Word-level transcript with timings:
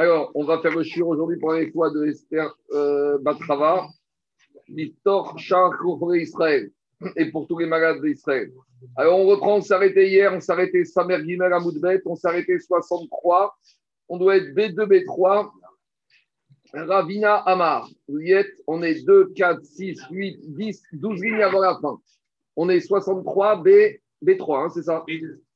Alors, 0.00 0.30
on 0.34 0.44
va 0.44 0.58
faire 0.62 0.74
le 0.74 0.82
chien 0.82 1.04
aujourd'hui 1.04 1.36
pour 1.36 1.52
les 1.52 1.70
fois 1.70 1.90
de 1.90 2.06
Esther 2.06 2.50
euh, 2.72 3.18
Batrava, 3.18 3.86
l'histoire 4.66 5.38
Shah 5.38 5.68
Israël, 6.14 6.70
et 7.16 7.30
pour 7.30 7.46
tous 7.46 7.58
les 7.58 7.66
malades 7.66 8.00
d'Israël. 8.00 8.50
Alors, 8.96 9.18
on 9.18 9.26
reprend, 9.26 9.56
on 9.58 9.60
s'arrêtait 9.60 10.08
hier, 10.08 10.32
on 10.32 10.40
s'arrêtait 10.40 10.86
Samer 10.86 11.22
Gimel 11.22 11.52
à 11.52 11.60
Moudbet, 11.60 12.00
on 12.06 12.16
s'arrêtait 12.16 12.58
63, 12.58 13.54
on 14.08 14.16
doit 14.16 14.38
être 14.38 14.54
B2, 14.54 14.86
B3, 14.86 15.50
Ravina 16.72 17.34
Amar. 17.34 17.86
Vous 18.08 18.20
y 18.20 18.32
êtes, 18.32 18.54
on 18.66 18.82
est 18.82 19.04
2, 19.04 19.34
4, 19.36 19.62
6, 19.62 20.00
8, 20.10 20.56
10, 20.56 20.82
12 20.94 21.22
lignes 21.22 21.42
avant 21.42 21.60
la 21.60 21.78
fin. 21.78 22.00
On 22.56 22.70
est 22.70 22.80
63, 22.80 23.56
B, 23.56 23.68
B3, 24.24 24.64
hein, 24.64 24.68
c'est 24.70 24.84
ça? 24.84 25.04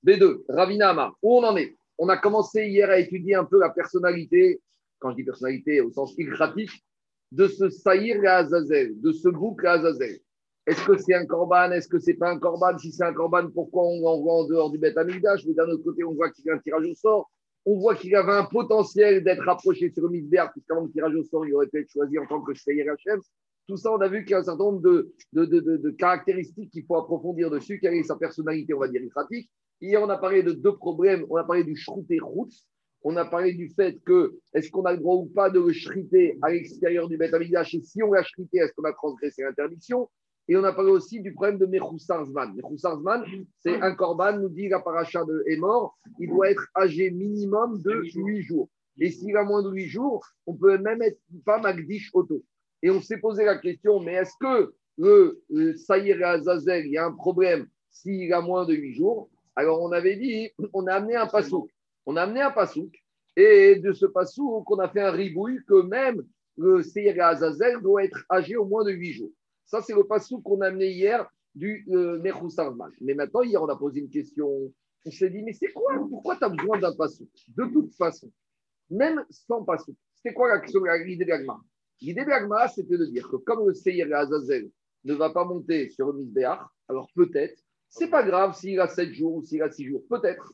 B2, 0.06 0.42
Ravina 0.50 0.90
Amar. 0.90 1.16
Où 1.22 1.38
on 1.38 1.44
en 1.44 1.56
est? 1.56 1.74
On 1.98 2.08
a 2.08 2.16
commencé 2.16 2.66
hier 2.66 2.90
à 2.90 2.98
étudier 2.98 3.34
un 3.34 3.44
peu 3.44 3.58
la 3.58 3.70
personnalité, 3.70 4.60
quand 4.98 5.10
je 5.10 5.16
dis 5.16 5.24
personnalité 5.24 5.80
au 5.80 5.90
sens 5.90 6.14
ilgratique, 6.18 6.84
de 7.32 7.46
ce 7.46 7.68
Saïr 7.68 8.20
à 8.26 8.36
Azazel, 8.38 9.00
de 9.00 9.12
ce 9.12 9.28
bouc 9.28 9.64
à 9.64 9.72
Azazel. 9.72 10.18
Est-ce 10.66 10.84
que 10.84 10.96
c'est 10.96 11.14
un 11.14 11.26
corban 11.26 11.70
Est-ce 11.72 11.88
que 11.88 11.98
c'est 11.98 12.14
pas 12.14 12.30
un 12.30 12.38
corban 12.38 12.78
Si 12.78 12.90
c'est 12.90 13.04
un 13.04 13.12
corban, 13.12 13.50
pourquoi 13.50 13.84
on 13.84 14.00
l'envoie 14.00 14.34
en 14.34 14.46
dehors 14.46 14.70
du 14.70 14.78
Beth 14.78 14.96
Amigdash 14.96 15.44
Mais 15.46 15.54
d'un 15.54 15.68
autre 15.68 15.84
côté, 15.84 16.04
on 16.04 16.14
voit 16.14 16.30
qu'il 16.30 16.46
y 16.46 16.50
a 16.50 16.54
un 16.54 16.58
tirage 16.58 16.86
au 16.86 16.94
sort 16.94 17.30
on 17.66 17.78
voit 17.78 17.94
qu'il 17.94 18.14
avait 18.14 18.32
un 18.32 18.44
potentiel 18.44 19.24
d'être 19.24 19.44
rapproché 19.44 19.90
sur 19.90 20.02
le 20.04 20.10
Midber, 20.10 20.44
puisqu'avant 20.52 20.82
le 20.82 20.90
tirage 20.90 21.14
au 21.14 21.24
sort, 21.24 21.46
il 21.46 21.54
aurait 21.54 21.66
pu 21.66 21.80
être 21.80 21.90
choisi 21.90 22.18
en 22.18 22.26
tant 22.26 22.40
que 22.42 22.54
Seyer 22.54 22.88
Hachem. 22.88 23.20
Tout 23.66 23.78
ça, 23.78 23.90
on 23.92 24.00
a 24.00 24.08
vu 24.08 24.24
qu'il 24.24 24.32
y 24.32 24.34
a 24.34 24.38
un 24.40 24.44
certain 24.44 24.64
nombre 24.64 24.82
de, 24.82 25.90
caractéristiques 25.92 26.70
qu'il 26.70 26.84
faut 26.84 26.96
approfondir 26.96 27.50
dessus, 27.50 27.78
quelle 27.80 27.94
est 27.94 28.02
sa 28.02 28.16
personnalité, 28.16 28.74
on 28.74 28.80
va 28.80 28.88
dire, 28.88 29.00
pratique. 29.10 29.50
Hier, 29.80 30.02
on 30.02 30.08
a 30.08 30.18
parlé 30.18 30.42
de 30.42 30.52
deux 30.52 30.76
problèmes. 30.76 31.26
On 31.30 31.36
a 31.36 31.44
parlé 31.44 31.64
du 31.64 31.76
shrouté 31.76 32.18
routes. 32.18 32.54
On 33.02 33.16
a 33.16 33.24
parlé 33.24 33.52
du 33.52 33.68
fait 33.68 34.00
que 34.04 34.34
est-ce 34.54 34.70
qu'on 34.70 34.84
a 34.84 34.92
le 34.92 34.98
droit 34.98 35.16
ou 35.16 35.26
pas 35.26 35.50
de 35.50 35.60
le 35.60 35.72
shriter 35.72 36.38
à 36.40 36.50
l'extérieur 36.50 37.06
du 37.06 37.18
Beth 37.18 37.34
Et 37.34 37.82
si 37.82 38.02
on 38.02 38.12
l'a 38.12 38.22
shrité, 38.22 38.58
est-ce 38.58 38.72
qu'on 38.72 38.84
a 38.84 38.92
transgressé 38.94 39.42
l'interdiction? 39.42 40.08
Et 40.48 40.56
on 40.56 40.64
a 40.64 40.72
parlé 40.72 40.90
aussi 40.90 41.20
du 41.20 41.32
problème 41.32 41.58
de 41.58 41.66
Mechousarzman. 41.66 42.54
Mechousarzman, 42.54 43.24
c'est 43.60 43.80
un 43.80 43.94
corban, 43.94 44.38
nous 44.38 44.48
dit 44.48 44.68
la 44.68 44.80
paracha 44.80 45.24
de 45.24 45.42
est 45.46 45.56
mort, 45.56 45.98
il 46.18 46.28
doit 46.28 46.50
être 46.50 46.66
âgé 46.76 47.10
minimum 47.10 47.80
de 47.80 48.02
8 48.14 48.42
jours. 48.42 48.68
Et 48.98 49.10
s'il 49.10 49.36
a 49.36 49.44
moins 49.44 49.62
de 49.62 49.70
8 49.70 49.86
jours, 49.86 50.24
on 50.46 50.54
peut 50.54 50.78
même 50.78 51.02
être 51.02 51.18
pas 51.44 51.58
Magdish 51.58 52.10
Auto. 52.12 52.42
Et 52.82 52.90
on 52.90 53.00
s'est 53.00 53.18
posé 53.18 53.44
la 53.44 53.56
question, 53.56 54.00
mais 54.00 54.14
est-ce 54.14 54.34
que 54.38 54.74
le, 54.98 55.42
Saïr 55.76 56.24
Azazel, 56.26 56.86
il 56.86 56.92
y 56.92 56.98
a 56.98 57.06
un 57.06 57.12
problème 57.12 57.66
s'il 57.90 58.32
a 58.32 58.42
moins 58.42 58.66
de 58.66 58.74
8 58.74 58.94
jours? 58.94 59.30
Alors 59.56 59.82
on 59.82 59.92
avait 59.92 60.16
dit, 60.16 60.50
on 60.72 60.86
a 60.86 60.94
amené 60.94 61.16
un 61.16 61.26
pasouk. 61.26 61.70
On 62.06 62.16
a 62.16 62.22
amené 62.22 62.40
un 62.40 62.50
pasouk. 62.50 62.92
Et 63.36 63.76
de 63.76 63.92
ce 63.92 64.06
pasouk, 64.06 64.70
on 64.70 64.78
a 64.78 64.88
fait 64.88 65.00
un 65.00 65.10
ribouille 65.10 65.60
que 65.66 65.82
même 65.82 66.22
le 66.56 66.82
Saïr 66.82 67.22
Azazel 67.24 67.80
doit 67.80 68.04
être 68.04 68.24
âgé 68.30 68.56
au 68.56 68.64
moins 68.64 68.84
de 68.84 68.92
8 68.92 69.12
jours. 69.12 69.32
Ça, 69.64 69.80
c'est 69.82 69.94
le 69.94 70.04
passou 70.04 70.40
qu'on 70.40 70.60
a 70.60 70.68
amené 70.68 70.90
hier 70.90 71.28
du 71.54 71.86
euh, 71.90 72.20
Mais 73.00 73.14
maintenant, 73.14 73.42
hier, 73.42 73.62
on 73.62 73.68
a 73.68 73.76
posé 73.76 74.00
une 74.00 74.10
question. 74.10 74.72
On 75.06 75.10
s'est 75.10 75.30
dit, 75.30 75.42
mais 75.42 75.52
c'est 75.52 75.72
quoi? 75.72 75.94
Pourquoi 76.08 76.36
tu 76.36 76.44
as 76.44 76.48
besoin 76.48 76.78
d'un 76.78 76.94
passou 76.94 77.28
De 77.56 77.64
toute 77.66 77.94
façon, 77.94 78.30
même 78.90 79.24
sans 79.30 79.64
passou. 79.64 79.94
C'était 80.14 80.34
quoi 80.34 80.60
l'idée 81.04 81.24
de 81.24 81.30
l'agma 81.30 81.60
L'idée 82.00 82.24
de 82.24 82.30
l'agma, 82.30 82.68
c'était 82.68 82.98
de 82.98 83.06
dire 83.06 83.28
que 83.28 83.36
comme 83.36 83.66
le 83.66 83.74
Seir 83.74 84.14
Azazel 84.14 84.70
ne 85.04 85.14
va 85.14 85.30
pas 85.30 85.44
monter 85.44 85.90
sur 85.90 86.08
le 86.08 86.18
Misbéach, 86.18 86.60
alors 86.88 87.08
peut-être, 87.14 87.62
c'est 87.96 88.08
pas 88.08 88.24
grave 88.24 88.56
s'il 88.56 88.80
a 88.80 88.88
7 88.88 89.12
jours 89.12 89.36
ou 89.36 89.42
s'il 89.42 89.62
a 89.62 89.70
6 89.70 89.86
jours, 89.86 90.02
peut-être. 90.10 90.52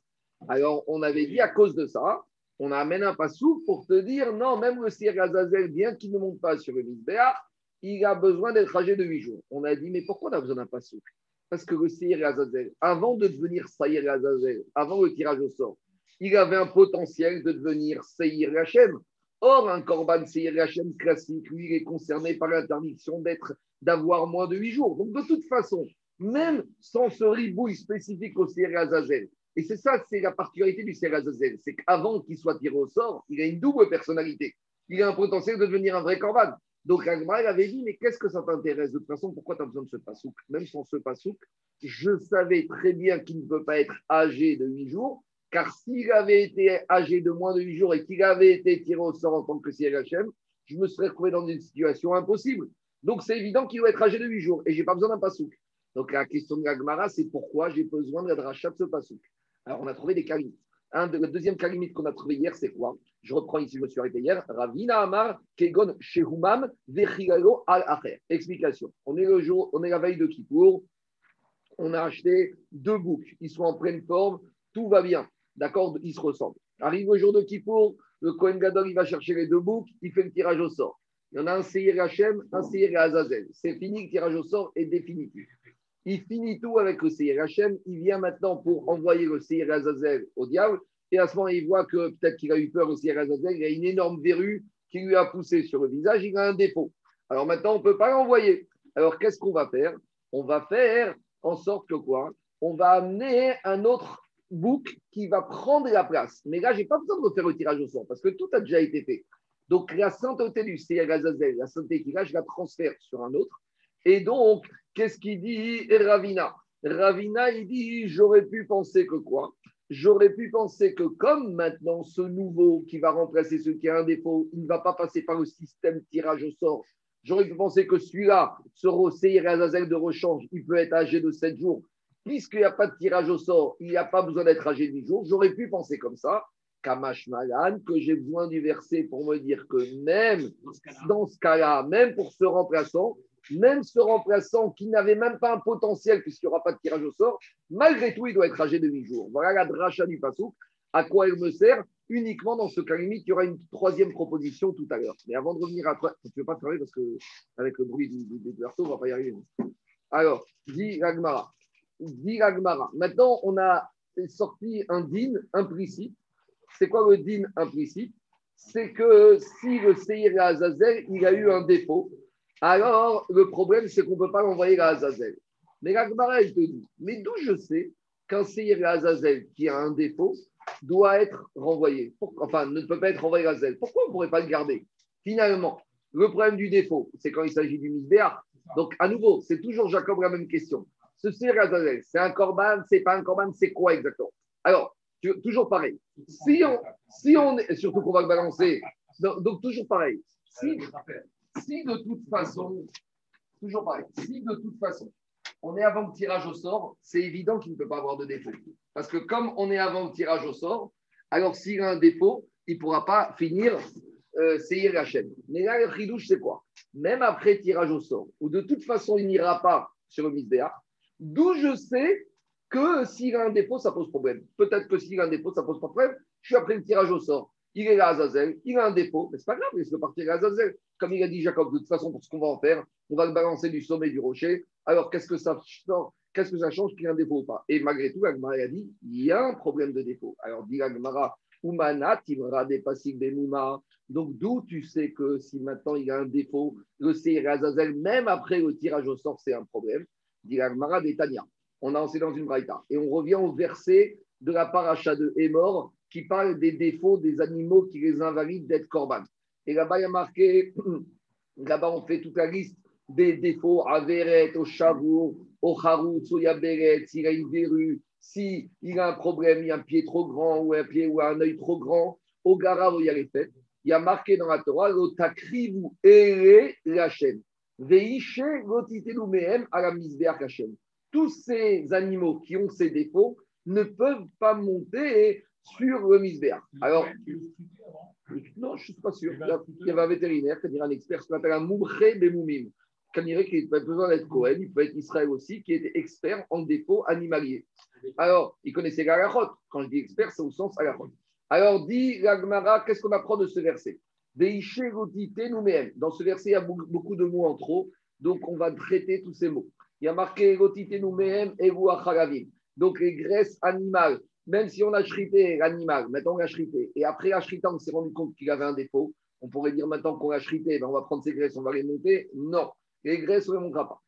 Alors, 0.48 0.84
on 0.88 1.02
avait 1.02 1.27
dit 1.27 1.41
à 1.41 1.48
cause 1.48 1.74
de 1.74 1.86
ça, 1.86 2.22
on 2.58 2.70
amène 2.70 3.02
un 3.02 3.14
passou 3.14 3.62
pour 3.64 3.86
te 3.86 3.98
dire 3.98 4.34
non, 4.34 4.58
même 4.58 4.83
le 4.83 4.91
Seir 4.91 5.14
et 5.14 5.20
Azazel, 5.20 5.68
bien 5.68 5.94
qu'il 5.94 6.12
ne 6.12 6.18
monte 6.18 6.38
pas 6.38 6.58
sur 6.58 6.74
le 6.74 6.83
Misbéach, 6.83 7.36
il 7.80 8.05
a 8.05 8.14
besoin 8.14 8.52
d'être 8.52 8.77
âgé 8.77 8.95
de 8.95 9.05
8 9.05 9.20
jours. 9.20 9.42
On 9.51 9.64
a 9.64 9.74
dit, 9.74 9.89
mais 9.89 10.02
pourquoi 10.02 10.30
on 10.30 10.34
a 10.34 10.40
besoin 10.40 10.56
d'un 10.56 10.67
passouk 10.67 11.02
Parce 11.48 11.64
que 11.64 11.74
le 11.74 11.89
Seir 11.89 12.27
Azazel, 12.27 12.73
avant 12.78 13.17
de 13.17 13.27
devenir 13.27 13.67
Seir 13.68 14.12
Azazel, 14.12 14.62
avant 14.74 15.02
le 15.02 15.14
tirage 15.14 15.40
au 15.40 15.48
sort, 15.48 15.78
il 16.20 16.36
avait 16.36 16.57
un 16.57 16.67
potentiel 16.67 17.42
de 17.42 17.52
devenir 17.52 18.05
Seir 18.05 18.55
Hachem. 18.58 18.98
Or, 19.40 19.70
un 19.70 19.80
Korban 19.80 20.27
Seir 20.27 20.61
Hachem 20.61 20.95
classique, 20.98 21.48
lui, 21.48 21.70
il 21.70 21.74
est 21.77 21.84
concerné 21.84 22.34
par 22.34 22.48
l'interdiction 22.51 23.18
d'être, 23.20 23.55
d'avoir 23.80 24.27
moins 24.27 24.46
de 24.46 24.57
8 24.57 24.72
jours. 24.72 24.96
Donc, 24.96 25.12
de 25.12 25.27
toute 25.27 25.46
façon, 25.46 25.86
même 26.20 26.64
sans 26.79 27.11
ce 27.11 27.25
ribouille 27.25 27.77
spécifique 27.77 28.39
au 28.39 28.47
Azazel, 28.77 29.29
et 29.57 29.63
c'est 29.63 29.77
ça, 29.77 30.03
c'est 30.08 30.20
la 30.20 30.33
particularité 30.33 30.85
du 30.85 30.92
Azazel, 30.92 31.58
c'est 31.63 31.75
qu'avant 31.75 32.20
qu'il 32.20 32.39
soit 32.39 32.58
tiré 32.58 32.77
au 32.77 32.86
sort, 32.86 33.25
il 33.29 33.41
a 33.41 33.47
une 33.47 33.58
double 33.58 33.89
personnalité. 33.89 34.55
Il 34.89 35.03
a 35.03 35.08
un 35.08 35.13
potentiel 35.13 35.58
de 35.58 35.67
devenir 35.67 35.97
un 35.97 36.03
vrai 36.03 36.19
Korban. 36.19 36.53
Donc 36.85 37.07
Agma, 37.07 37.36
avait 37.36 37.69
dit, 37.69 37.83
mais 37.83 37.97
qu'est-ce 37.97 38.19
que 38.19 38.29
ça 38.29 38.42
t'intéresse? 38.42 38.92
De 38.92 38.98
toute 38.98 39.07
façon, 39.07 39.33
pourquoi 39.33 39.57
tu 39.57 39.63
as 39.63 39.67
besoin 39.67 39.83
de 39.83 39.89
ce 39.89 39.97
pasouk? 39.97 40.35
Même 40.48 40.67
sans 40.67 40.85
ce 40.85 40.97
pasouk, 40.97 41.36
je 41.83 42.17
savais 42.19 42.67
très 42.69 42.92
bien 42.92 43.19
qu'il 43.19 43.41
ne 43.41 43.47
peut 43.47 43.64
pas 43.64 43.81
être 43.81 43.95
âgé 44.08 44.57
de 44.57 44.67
8 44.67 44.89
jours, 44.89 45.23
car 45.51 45.77
s'il 45.77 46.11
avait 46.13 46.45
été 46.45 46.81
âgé 46.89 47.20
de 47.20 47.31
moins 47.31 47.55
de 47.55 47.61
8 47.61 47.77
jours 47.77 47.95
et 47.95 48.05
qu'il 48.05 48.23
avait 48.23 48.52
été 48.52 48.83
tiré 48.83 49.01
au 49.01 49.13
sort 49.13 49.35
en 49.35 49.42
tant 49.42 49.58
que 49.58 49.70
CLHM, 49.70 50.31
je 50.67 50.77
me 50.77 50.87
serais 50.87 51.11
trouvé 51.11 51.31
dans 51.31 51.47
une 51.47 51.61
situation 51.61 52.14
impossible. 52.14 52.69
Donc 53.02 53.23
c'est 53.23 53.39
évident 53.39 53.67
qu'il 53.67 53.81
doit 53.81 53.91
être 53.91 54.02
âgé 54.02 54.19
de 54.19 54.27
8 54.27 54.41
jours 54.41 54.63
et 54.64 54.73
je 54.73 54.79
n'ai 54.79 54.85
pas 54.85 54.95
besoin 54.95 55.11
d'un 55.11 55.19
pasouk. 55.19 55.52
Donc 55.95 56.12
la 56.12 56.24
question 56.24 56.56
de 56.56 56.64
l'Agmara, 56.64 57.08
c'est 57.08 57.24
pourquoi 57.30 57.70
j'ai 57.70 57.84
besoin 57.84 58.23
de 58.23 58.28
la 58.28 58.52
de 58.52 58.56
ce 58.56 58.84
pasouk. 58.84 59.20
Alors 59.64 59.80
on 59.80 59.86
a 59.86 59.95
trouvé 59.95 60.14
des 60.14 60.24
cas 60.24 60.39
un, 60.92 61.06
le 61.06 61.28
deuxième 61.28 61.56
cas 61.56 61.68
limite 61.68 61.92
qu'on 61.92 62.05
a 62.06 62.12
trouvé 62.12 62.34
hier, 62.34 62.55
c'est 62.56 62.73
quoi? 62.73 62.96
Je 63.23 63.34
reprends 63.34 63.58
ici, 63.58 63.77
je 63.77 63.83
me 63.83 63.89
suis 63.89 64.01
arrêté 64.01 64.20
hier. 64.20 64.45
Ravina 64.48 65.01
Amar, 65.01 65.40
Kegon 65.56 65.95
Shehumam, 66.01 66.70
Vechigalo 66.89 67.62
al 67.67 67.84
Acher. 67.86 68.20
Explication. 68.28 68.92
On 69.06 69.17
est, 69.17 69.24
le 69.24 69.40
jour, 69.40 69.70
on 69.73 69.84
est 69.84 69.90
la 69.90 70.01
veille 70.01 70.17
de 70.17 70.27
Kippour. 70.27 70.83
On 71.78 71.95
a 71.95 72.02
acheté 72.02 72.57
deux 72.72 72.98
boucs. 72.98 73.36
Ils 73.40 73.51
sont 73.51 73.62
en 73.62 73.74
pleine 73.74 74.02
forme. 74.02 74.40
Tout 74.72 74.89
va 74.89 75.02
bien. 75.02 75.28
D'accord? 75.55 75.96
Ils 76.02 76.14
se 76.14 76.20
ressemblent. 76.20 76.58
Arrive 76.80 77.12
le 77.12 77.18
jour 77.18 77.33
de 77.33 77.42
Kippour. 77.42 77.96
Le 78.20 78.33
Kohen 78.33 78.58
Gadol, 78.58 78.89
il 78.89 78.95
va 78.95 79.05
chercher 79.05 79.34
les 79.34 79.46
deux 79.46 79.61
boucs. 79.61 79.89
Il 80.02 80.12
fait 80.12 80.24
le 80.24 80.33
tirage 80.33 80.58
au 80.58 80.68
sort. 80.68 81.01
Il 81.33 81.36
y 81.36 81.40
en 81.40 81.46
a 81.46 81.55
un 81.55 81.62
Seir 81.62 82.02
Hachem, 82.02 82.42
un 82.51 82.62
Seir 82.62 82.98
Azazel. 82.98 83.46
C'est 83.52 83.77
fini, 83.77 84.05
le 84.05 84.11
tirage 84.11 84.34
au 84.34 84.42
sort 84.42 84.72
est 84.74 84.86
définitif. 84.86 85.48
Il 86.06 86.22
finit 86.22 86.61
tout 86.61 86.78
avec 86.78 87.02
le 87.02 87.11
Seir. 87.11 87.46
Il 87.86 88.02
vient 88.02 88.18
maintenant 88.18 88.56
pour 88.56 88.88
envoyer 88.88 89.27
le 89.27 89.40
Seir 89.40 89.70
Azazel 89.70 90.27
au 90.36 90.46
diable. 90.46 90.80
Et 91.12 91.18
à 91.18 91.27
ce 91.27 91.36
moment, 91.36 91.48
il 91.48 91.66
voit 91.66 91.84
que 91.84 92.11
peut-être 92.11 92.36
qu'il 92.36 92.52
a 92.52 92.58
eu 92.58 92.70
peur 92.70 92.88
au 92.88 92.96
Seir 92.96 93.18
Azazel. 93.18 93.56
Il 93.56 93.64
a 93.64 93.68
une 93.68 93.84
énorme 93.84 94.20
verrue 94.22 94.64
qui 94.90 95.00
lui 95.00 95.14
a 95.14 95.27
poussé 95.27 95.62
sur 95.62 95.83
le 95.83 95.89
visage. 95.89 96.24
Il 96.24 96.36
a 96.36 96.48
un 96.48 96.55
défaut. 96.55 96.92
Alors 97.28 97.46
maintenant, 97.46 97.74
on 97.74 97.78
ne 97.78 97.83
peut 97.83 97.98
pas 97.98 98.10
l'envoyer. 98.10 98.68
Alors 98.94 99.18
qu'est-ce 99.18 99.39
qu'on 99.39 99.52
va 99.52 99.68
faire? 99.68 99.94
On 100.33 100.44
va 100.44 100.66
faire 100.68 101.14
en 101.42 101.56
sorte 101.56 101.89
que 101.89 101.94
quoi? 101.94 102.30
On 102.60 102.74
va 102.74 102.90
amener 102.90 103.55
un 103.64 103.84
autre 103.84 104.22
bouc 104.50 104.96
qui 105.12 105.28
va 105.28 105.42
prendre 105.42 105.89
la 105.89 106.05
place. 106.05 106.40
Mais 106.44 106.60
là, 106.60 106.72
je 106.72 106.78
n'ai 106.78 106.84
pas 106.84 106.98
besoin 106.98 107.16
de 107.16 107.22
refaire 107.22 107.46
le 107.46 107.56
tirage 107.56 107.80
au 107.80 107.89
sort 107.89 108.06
parce 108.06 108.20
que 108.20 108.30
tout 108.30 108.48
a 108.52 108.60
déjà 108.60 108.80
été 108.80 109.05
fait. 109.05 109.24
Donc 109.68 109.94
la 109.94 110.10
sainteté 110.10 110.64
du 110.64 110.77
Seir 110.77 111.10
Azazel, 111.10 111.56
la 111.56 111.66
sainteté 111.66 112.02
qu'il 112.02 112.18
a, 112.18 112.24
je 112.24 112.33
la 112.33 112.42
transfère 112.42 112.92
sur 112.98 113.22
un 113.22 113.33
autre. 113.34 113.62
Et 114.05 114.20
donc, 114.20 114.64
qu'est-ce 114.94 115.18
qu'il 115.18 115.40
dit 115.40 115.86
Ravina? 115.94 116.55
Ravina, 116.83 117.50
il 117.50 117.66
dit 117.66 118.08
j'aurais 118.08 118.44
pu 118.44 118.66
penser 118.66 119.06
que 119.06 119.16
quoi? 119.16 119.55
J'aurais 119.90 120.30
pu 120.30 120.50
penser 120.50 120.94
que 120.94 121.02
comme 121.02 121.55
maintenant 121.55 122.05
ce 122.05 122.22
nouveau 122.22 122.84
qui 122.89 122.98
va 122.98 123.10
remplacer 123.10 123.58
ce 123.58 123.70
qui 123.70 123.89
a 123.89 123.98
un 123.98 124.05
défaut, 124.05 124.48
il 124.52 124.62
ne 124.62 124.66
va 124.68 124.78
pas 124.78 124.94
passer 124.94 125.22
par 125.22 125.39
le 125.39 125.44
système 125.44 126.00
tirage 126.10 126.44
au 126.44 126.50
sort. 126.52 126.84
J'aurais 127.24 127.46
pu 127.46 127.55
penser 127.55 127.86
que 127.86 127.98
celui-là, 127.98 128.56
ce 128.72 128.88
Seir 129.10 129.46
Azazel 129.46 129.88
de 129.88 129.94
rechange, 129.94 130.46
il 130.52 130.64
peut 130.64 130.76
être 130.76 130.94
âgé 130.94 131.20
de 131.20 131.31
7 131.31 131.58
jours. 131.58 131.82
Puisqu'il 132.25 132.60
n'y 132.60 132.64
a 132.64 132.70
pas 132.70 132.87
de 132.87 132.96
tirage 132.99 133.28
au 133.28 133.38
sort, 133.38 133.76
il 133.81 133.90
n'y 133.90 133.96
a 133.96 134.05
pas 134.05 134.22
besoin 134.22 134.44
d'être 134.44 134.66
âgé 134.66 134.88
de 134.88 134.93
10 134.93 135.06
jours. 135.06 135.25
J'aurais 135.26 135.54
pu 135.54 135.69
penser 135.69 135.98
comme 135.98 136.16
ça, 136.16 136.44
Kamash 136.82 137.28
Malan, 137.28 137.78
que 137.86 137.98
j'ai 137.98 138.14
besoin 138.14 138.46
du 138.46 138.60
verset 138.60 139.04
pour 139.04 139.26
me 139.26 139.38
dire 139.38 139.66
que 139.69 140.02
même 140.04 140.50
dans 141.08 141.26
ce 141.26 141.38
cas-là, 141.38 141.82
même 141.88 142.14
pour 142.14 142.32
ce 142.32 142.44
remplaçant, 142.44 143.19
même 143.58 143.82
ce 143.82 144.00
remplaçant 144.00 144.70
qui 144.70 144.88
n'avait 144.88 145.14
même 145.14 145.38
pas 145.38 145.55
un 145.55 145.58
potentiel 145.58 146.23
puisqu'il 146.23 146.47
n'y 146.47 146.52
aura 146.52 146.62
pas 146.62 146.73
de 146.73 146.79
tirage 146.79 147.02
au 147.02 147.12
sort, 147.12 147.38
malgré 147.70 148.14
tout, 148.14 148.26
il 148.26 148.35
doit 148.35 148.47
être 148.47 148.61
âgé 148.61 148.79
de 148.79 148.88
8 148.88 149.05
jours. 149.05 149.29
Voilà 149.32 149.52
la 149.52 149.64
dracha 149.64 150.06
du 150.06 150.19
Passouk. 150.19 150.55
À 150.93 151.05
quoi 151.05 151.29
elle 151.29 151.38
me 151.38 151.50
sert? 151.50 151.85
Uniquement 152.08 152.56
dans 152.56 152.69
ce 152.69 152.81
cas 152.81 152.97
limite, 152.97 153.23
il 153.25 153.31
y 153.31 153.32
aura 153.32 153.44
une 153.44 153.58
troisième 153.70 154.12
proposition 154.12 154.73
tout 154.73 154.87
à 154.91 154.99
l'heure. 154.99 155.14
Mais 155.29 155.37
avant 155.37 155.55
de 155.55 155.62
revenir 155.62 155.87
à 155.87 155.94
toi, 155.94 156.12
tu 156.23 156.29
ne 156.37 156.43
veux 156.43 156.44
pas 156.44 156.56
travailler 156.56 156.81
parce 156.81 156.91
qu'avec 156.91 157.79
le 157.79 157.85
bruit 157.85 158.08
du, 158.08 158.25
du, 158.25 158.64
on 158.79 158.82
ne 158.82 158.88
va 158.88 158.99
pas 158.99 159.08
y 159.08 159.12
arriver. 159.12 159.37
Alors, 160.11 160.44
dit 160.67 161.00
Ragmara. 161.00 161.52
Dit 162.00 162.43
Ragmara. 162.43 162.91
Maintenant, 162.94 163.38
on 163.44 163.56
a 163.58 163.88
sorti 164.29 164.85
un 164.88 165.02
din 165.02 165.35
implicite. 165.52 166.14
C'est 166.79 166.88
quoi 166.88 167.08
le 167.08 167.19
din 167.19 167.44
implicite? 167.56 168.14
C'est 168.56 168.93
que 168.93 169.38
si 169.38 169.79
le 169.79 169.94
Seir 169.94 170.32
Azazel, 170.41 171.06
il 171.08 171.25
a 171.25 171.32
eu 171.32 171.50
un 171.50 171.62
défaut, 171.62 172.11
alors, 172.60 173.26
le 173.30 173.48
problème, 173.48 173.88
c'est 173.88 174.04
qu'on 174.04 174.12
ne 174.12 174.18
peut 174.18 174.32
pas 174.32 174.42
l'envoyer 174.42 174.78
à 174.78 174.88
Azazel. 174.88 175.36
Mais 175.82 175.92
la 175.92 176.08
elle 176.40 176.52
te 176.52 176.60
dit, 176.60 176.86
mais 176.98 177.22
d'où 177.22 177.32
je 177.42 177.56
sais 177.56 177.92
qu'un 178.28 178.44
Seir 178.44 178.86
Azazel 178.86 179.46
qui 179.56 179.68
a 179.68 179.76
un 179.76 179.92
défaut, 179.92 180.34
doit 180.82 181.20
être 181.20 181.50
renvoyé? 181.54 182.14
Enfin, 182.38 182.66
ne 182.66 182.80
peut 182.82 183.00
pas 183.00 183.10
être 183.10 183.22
renvoyé 183.22 183.46
à 183.46 183.54
Zel. 183.54 183.78
Pourquoi 183.78 184.04
on 184.04 184.08
ne 184.08 184.12
pourrait 184.12 184.30
pas 184.30 184.40
le 184.40 184.46
garder? 184.46 184.86
Finalement, 185.24 185.80
le 186.12 186.28
problème 186.28 186.56
du 186.56 186.68
défaut, 186.70 187.10
c'est 187.18 187.30
quand 187.30 187.44
il 187.44 187.52
s'agit 187.52 187.78
du 187.78 187.90
misbéar. 187.90 188.44
Donc, 188.76 188.94
à 188.98 189.08
nouveau, 189.08 189.40
c'est 189.40 189.60
toujours 189.60 189.88
Jacob 189.88 190.20
la 190.20 190.28
même 190.28 190.48
question. 190.48 190.86
Ce 191.16 191.30
Seir 191.30 191.58
Azazel, 191.60 192.02
c'est 192.04 192.18
un 192.18 192.30
corban, 192.30 192.82
c'est 192.88 193.00
pas 193.00 193.16
un 193.16 193.22
corban, 193.22 193.52
c'est 193.52 193.72
quoi 193.72 193.94
exactement? 193.94 194.32
Alors, 194.64 194.96
toujours 195.42 195.68
pareil. 195.68 195.98
Si 196.28 196.62
on, 196.64 196.78
si 197.08 197.36
on 197.36 197.58
est, 197.58 197.74
surtout 197.76 198.00
qu'on 198.00 198.12
va 198.12 198.22
le 198.22 198.28
balancer, 198.28 198.80
donc, 199.18 199.60
toujours 199.60 199.86
pareil. 199.86 200.22
Si, 200.44 200.78
si 201.58 201.85
de 201.85 201.97
toute 201.97 202.29
façon, 202.29 202.87
toujours 203.61 203.85
pareil, 203.85 204.05
si 204.19 204.41
de 204.41 204.55
toute 204.56 204.79
façon, 204.79 205.12
on 205.62 205.76
est 205.76 205.82
avant 205.82 206.06
le 206.06 206.12
tirage 206.12 206.47
au 206.47 206.55
sort, 206.55 206.97
c'est 207.02 207.20
évident 207.20 207.58
qu'il 207.58 207.73
ne 207.73 207.76
peut 207.76 207.88
pas 207.88 207.99
avoir 207.99 208.17
de 208.17 208.25
défaut. 208.25 208.52
Parce 208.94 209.08
que 209.08 209.19
comme 209.19 209.52
on 209.56 209.70
est 209.70 209.79
avant 209.79 210.06
le 210.06 210.12
tirage 210.12 210.44
au 210.47 210.52
sort, 210.52 210.93
alors 211.31 211.55
s'il 211.55 211.81
a 211.81 211.91
un 211.91 211.99
défaut, 211.99 212.49
il 212.67 212.76
ne 212.76 212.81
pourra 212.81 213.05
pas 213.05 213.35
finir 213.37 213.79
euh, 214.37 214.58
la 214.93 215.05
chaîne. 215.05 215.31
Mais 215.49 215.62
là, 215.62 215.79
le 215.79 215.87
ridouche, 215.87 216.29
c'est 216.29 216.41
quoi? 216.41 216.64
Même 216.94 217.23
après 217.23 217.58
tirage 217.58 217.91
au 217.91 218.00
sort, 218.00 218.29
ou 218.41 218.49
de 218.49 218.61
toute 218.61 218.85
façon, 218.85 219.19
il 219.19 219.26
n'ira 219.26 219.61
pas 219.61 219.91
sur 220.08 220.29
le 220.29 220.35
misbéa, 220.35 220.73
d'où 221.19 221.55
je 221.55 221.75
sais 221.76 222.26
que 222.69 223.05
s'il 223.05 223.35
a 223.37 223.47
un 223.47 223.50
défaut, 223.50 223.79
ça 223.79 223.93
pose 223.93 224.08
problème. 224.11 224.44
Peut-être 224.56 224.88
que 224.88 224.99
s'il 224.99 225.20
a 225.20 225.25
un 225.25 225.29
défaut, 225.29 225.52
ça 225.52 225.62
pose 225.62 225.81
pas 225.81 225.88
problème. 225.88 226.17
Je 226.41 226.49
suis 226.49 226.56
après 226.56 226.76
le 226.76 226.85
tirage 226.85 227.11
au 227.11 227.19
sort. 227.19 227.52
Il 227.75 227.87
est 227.87 227.97
là, 227.97 228.08
Azazel, 228.08 228.61
il 228.64 228.79
a 228.79 228.87
un 228.87 228.93
défaut, 228.93 229.29
mais 229.31 229.38
c'est 229.38 229.44
pas 229.44 229.56
grave, 229.56 229.70
il 229.76 229.88
peut 229.88 229.99
partir 229.99 230.31
à 230.31 230.35
Azazel. 230.35 230.76
Comme 231.00 231.14
il 231.14 231.23
a 231.23 231.29
dit 231.29 231.41
Jacob, 231.41 231.73
de 231.73 231.79
toute 231.79 231.88
façon, 231.88 232.12
pour 232.12 232.23
ce 232.23 232.29
qu'on 232.29 232.38
va 232.38 232.49
en 232.49 232.61
faire, 232.61 232.85
on 233.08 233.17
va 233.17 233.25
le 233.25 233.32
balancer 233.32 233.70
du 233.70 233.81
sommet 233.81 234.11
du 234.11 234.20
rocher. 234.20 234.67
Alors, 234.85 235.11
qu'est-ce 235.11 235.26
que 235.26 235.38
ça 235.38 235.58
change? 235.62 236.94
Qu'il 236.94 237.05
y 237.05 237.06
a 237.06 237.12
un 237.12 237.14
défaut 237.14 237.41
ou 237.41 237.44
pas? 237.44 237.64
Et 237.69 237.81
malgré 237.81 238.12
tout, 238.12 238.25
Agmara 238.25 238.55
a 238.55 238.69
dit 238.69 238.93
il 239.02 239.25
y 239.25 239.32
a 239.32 239.43
un 239.43 239.55
problème 239.55 239.93
de 239.93 240.02
défaut. 240.02 240.37
Alors, 240.41 240.67
dit 240.67 240.82
Agmara, 240.82 241.37
Umana, 241.64 242.20
Timra, 242.25 242.67
des 242.67 242.82
Mouma. 243.32 243.82
Donc, 244.08 244.37
d'où 244.37 244.62
tu 244.69 244.82
sais 244.82 245.12
que 245.12 245.38
si 245.38 245.58
maintenant 245.61 245.94
il 245.94 246.05
y 246.05 246.11
a 246.11 246.19
un 246.19 246.26
défaut, 246.26 246.76
le 246.99 247.14
Seir 247.14 247.49
Azazel, 247.49 247.94
même 247.97 248.29
après 248.29 248.61
le 248.61 248.76
tirage 248.76 249.08
au 249.08 249.17
sort, 249.17 249.41
c'est 249.41 249.55
un 249.55 249.64
problème? 249.64 250.05
Dit 250.44 250.61
Agmara, 250.61 251.00
des 251.00 251.17
Tania. 251.17 251.44
On 251.81 251.94
a 251.94 252.00
lancé 252.00 252.19
dans 252.19 252.35
une 252.35 252.44
braïta. 252.44 252.82
Et 252.91 252.99
on 252.99 253.08
revient 253.08 253.37
au 253.37 253.52
verset 253.52 254.19
de 254.41 254.52
la 254.52 254.67
paracha 254.67 255.17
de 255.17 255.32
Hémor 255.37 255.93
qui 256.11 256.23
parle 256.23 256.58
des 256.58 256.73
défauts 256.73 257.17
des 257.17 257.41
animaux 257.41 257.85
qui 257.85 258.00
les 258.00 258.20
invalident 258.20 258.67
d'être 258.67 258.88
corban. 258.88 259.23
Et 259.70 259.72
là-bas, 259.72 260.00
il 260.00 260.02
y 260.02 260.05
a 260.05 260.08
marqué, 260.08 260.75
là-bas, 261.56 261.93
on 261.93 262.05
fait 262.05 262.20
toute 262.20 262.37
la 262.37 262.50
liste 262.50 262.76
des 263.08 263.34
défauts, 263.34 263.87
Averet, 263.87 264.56
au 264.56 264.64
Chavour, 264.64 265.37
au 265.62 265.78
Harout, 265.81 266.25
au 266.28 266.38
Yaberet, 266.40 267.06
s'il 267.06 267.25
a 267.25 267.31
une 267.31 267.49
verrue, 267.52 268.00
s'il 268.19 268.69
a 268.99 269.11
un 269.11 269.12
problème, 269.12 269.62
il 269.62 269.70
a 269.70 269.76
un 269.76 269.78
pied 269.78 270.05
trop 270.05 270.26
grand 270.26 270.58
ou 270.58 270.75
un 270.75 270.82
pied 270.82 271.06
ou 271.06 271.20
un 271.20 271.40
œil 271.40 271.56
trop 271.56 271.78
grand, 271.78 272.19
au 272.43 272.56
Gara, 272.56 272.93
au 272.93 273.00
Yarefet, 273.00 273.52
il 273.84 273.90
y 273.90 273.93
a 273.93 274.00
marqué 274.00 274.37
dans 274.37 274.49
la 274.49 274.61
Torah, 274.61 274.88
le 274.88 275.14
Takrivu 275.17 275.84
Ere 276.02 276.73
Lachem, 276.84 277.40
Veishe 277.78 278.43
Gotitelu 278.64 279.25
Mehem 279.28 279.69
à 279.70 279.82
la 279.82 279.94
Misbeach 279.94 280.40
Lachem. 280.40 280.75
Tous 281.12 281.28
ces 281.28 281.87
animaux 281.93 282.40
qui 282.40 282.56
ont 282.56 282.69
ces 282.69 282.90
défauts 282.90 283.37
ne 283.66 283.84
peuvent 283.84 284.26
pas 284.40 284.55
monter 284.55 285.44
sur 285.62 286.08
le 286.08 286.19
Misbeach. 286.19 286.61
Alors, 286.81 287.06
non, 288.56 288.76
je 288.76 288.82
ne 288.82 288.84
suis 288.84 288.92
pas 288.94 289.12
sûr. 289.12 289.32
Il 289.34 289.86
y 289.86 289.90
avait 289.90 290.02
un 290.02 290.06
vétérinaire, 290.06 290.60
qui 290.60 290.80
un 290.80 290.90
expert, 290.90 291.22
ce 291.22 291.28
qu'on 291.28 291.36
appelle 291.36 291.52
un 291.52 291.60
Moumre 291.60 291.90
Bemoumim 292.18 292.70
quand 293.14 293.22
il 293.22 293.44
qu'il 293.44 293.68
pas 293.68 293.80
besoin 293.80 294.08
d'être 294.08 294.28
Cohen, 294.28 294.56
il 294.60 294.72
peut 294.72 294.84
être 294.84 294.94
Israël 294.94 295.28
aussi, 295.28 295.62
qui 295.62 295.74
était 295.74 295.92
expert 295.94 296.44
en 296.50 296.62
défauts 296.62 297.04
animaliers. 297.08 297.66
Alors, 298.16 298.58
il 298.64 298.72
connaissait 298.72 299.04
l'Alachot. 299.04 299.50
Quand 299.68 299.82
je 299.82 299.88
dis 299.88 299.98
expert, 299.98 300.30
c'est 300.32 300.42
au 300.42 300.50
sens 300.50 300.78
Alachot. 300.78 301.12
Alors, 301.48 301.86
dit 301.86 302.18
l'Agmara, 302.20 302.84
qu'est-ce 302.84 303.00
qu'on 303.00 303.12
apprend 303.12 303.36
de 303.36 303.46
ce 303.46 303.60
verset? 303.60 303.98
Dans 304.36 306.10
ce 306.10 306.22
verset, 306.22 306.50
il 306.50 306.52
y 306.52 306.56
a 306.56 306.60
beaucoup 306.60 307.16
de 307.16 307.24
mots 307.24 307.46
en 307.46 307.56
trop, 307.56 307.90
donc 308.20 308.48
on 308.48 308.56
va 308.56 308.70
traiter 308.70 309.22
tous 309.22 309.34
ces 309.34 309.48
mots. 309.48 309.66
Il 310.00 310.04
y 310.04 310.08
a 310.08 310.14
marqué 310.14 310.56
Donc, 312.76 313.00
les 313.00 313.14
graisses 313.14 313.58
animales, 313.60 314.20
même 314.46 314.69
si 314.69 314.82
on 314.82 314.92
a 314.92 315.02
chrité 315.02 315.56
l'animal, 315.56 316.08
maintenant 316.08 316.34
on 316.34 316.38
l'a 316.38 316.46
chrité, 316.46 316.90
et 316.94 317.04
après 317.04 317.28
la 317.28 317.40
on 317.64 317.78
s'est 317.78 317.90
rendu 317.90 318.12
compte 318.12 318.34
qu'il 318.34 318.50
avait 318.50 318.64
un 318.64 318.75
défaut, 318.75 319.12
on 319.40 319.48
pourrait 319.48 319.72
dire 319.72 319.87
maintenant 319.87 320.16
qu'on 320.16 320.31
l'a 320.31 320.40
chrité, 320.40 320.78
ben 320.78 320.87
on 320.87 320.92
va 320.92 321.02
prendre 321.02 321.25
ces 321.25 321.32
graisses, 321.32 321.56
on 321.56 321.62
va 321.62 321.72
les 321.72 321.82
monter. 321.82 322.28
Non, 322.34 322.70
les 323.04 323.19
graisses, 323.19 323.48
on 323.48 323.52
ne 323.52 323.58
les 323.58 323.64
montera 323.64 323.88
pas. 323.88 324.02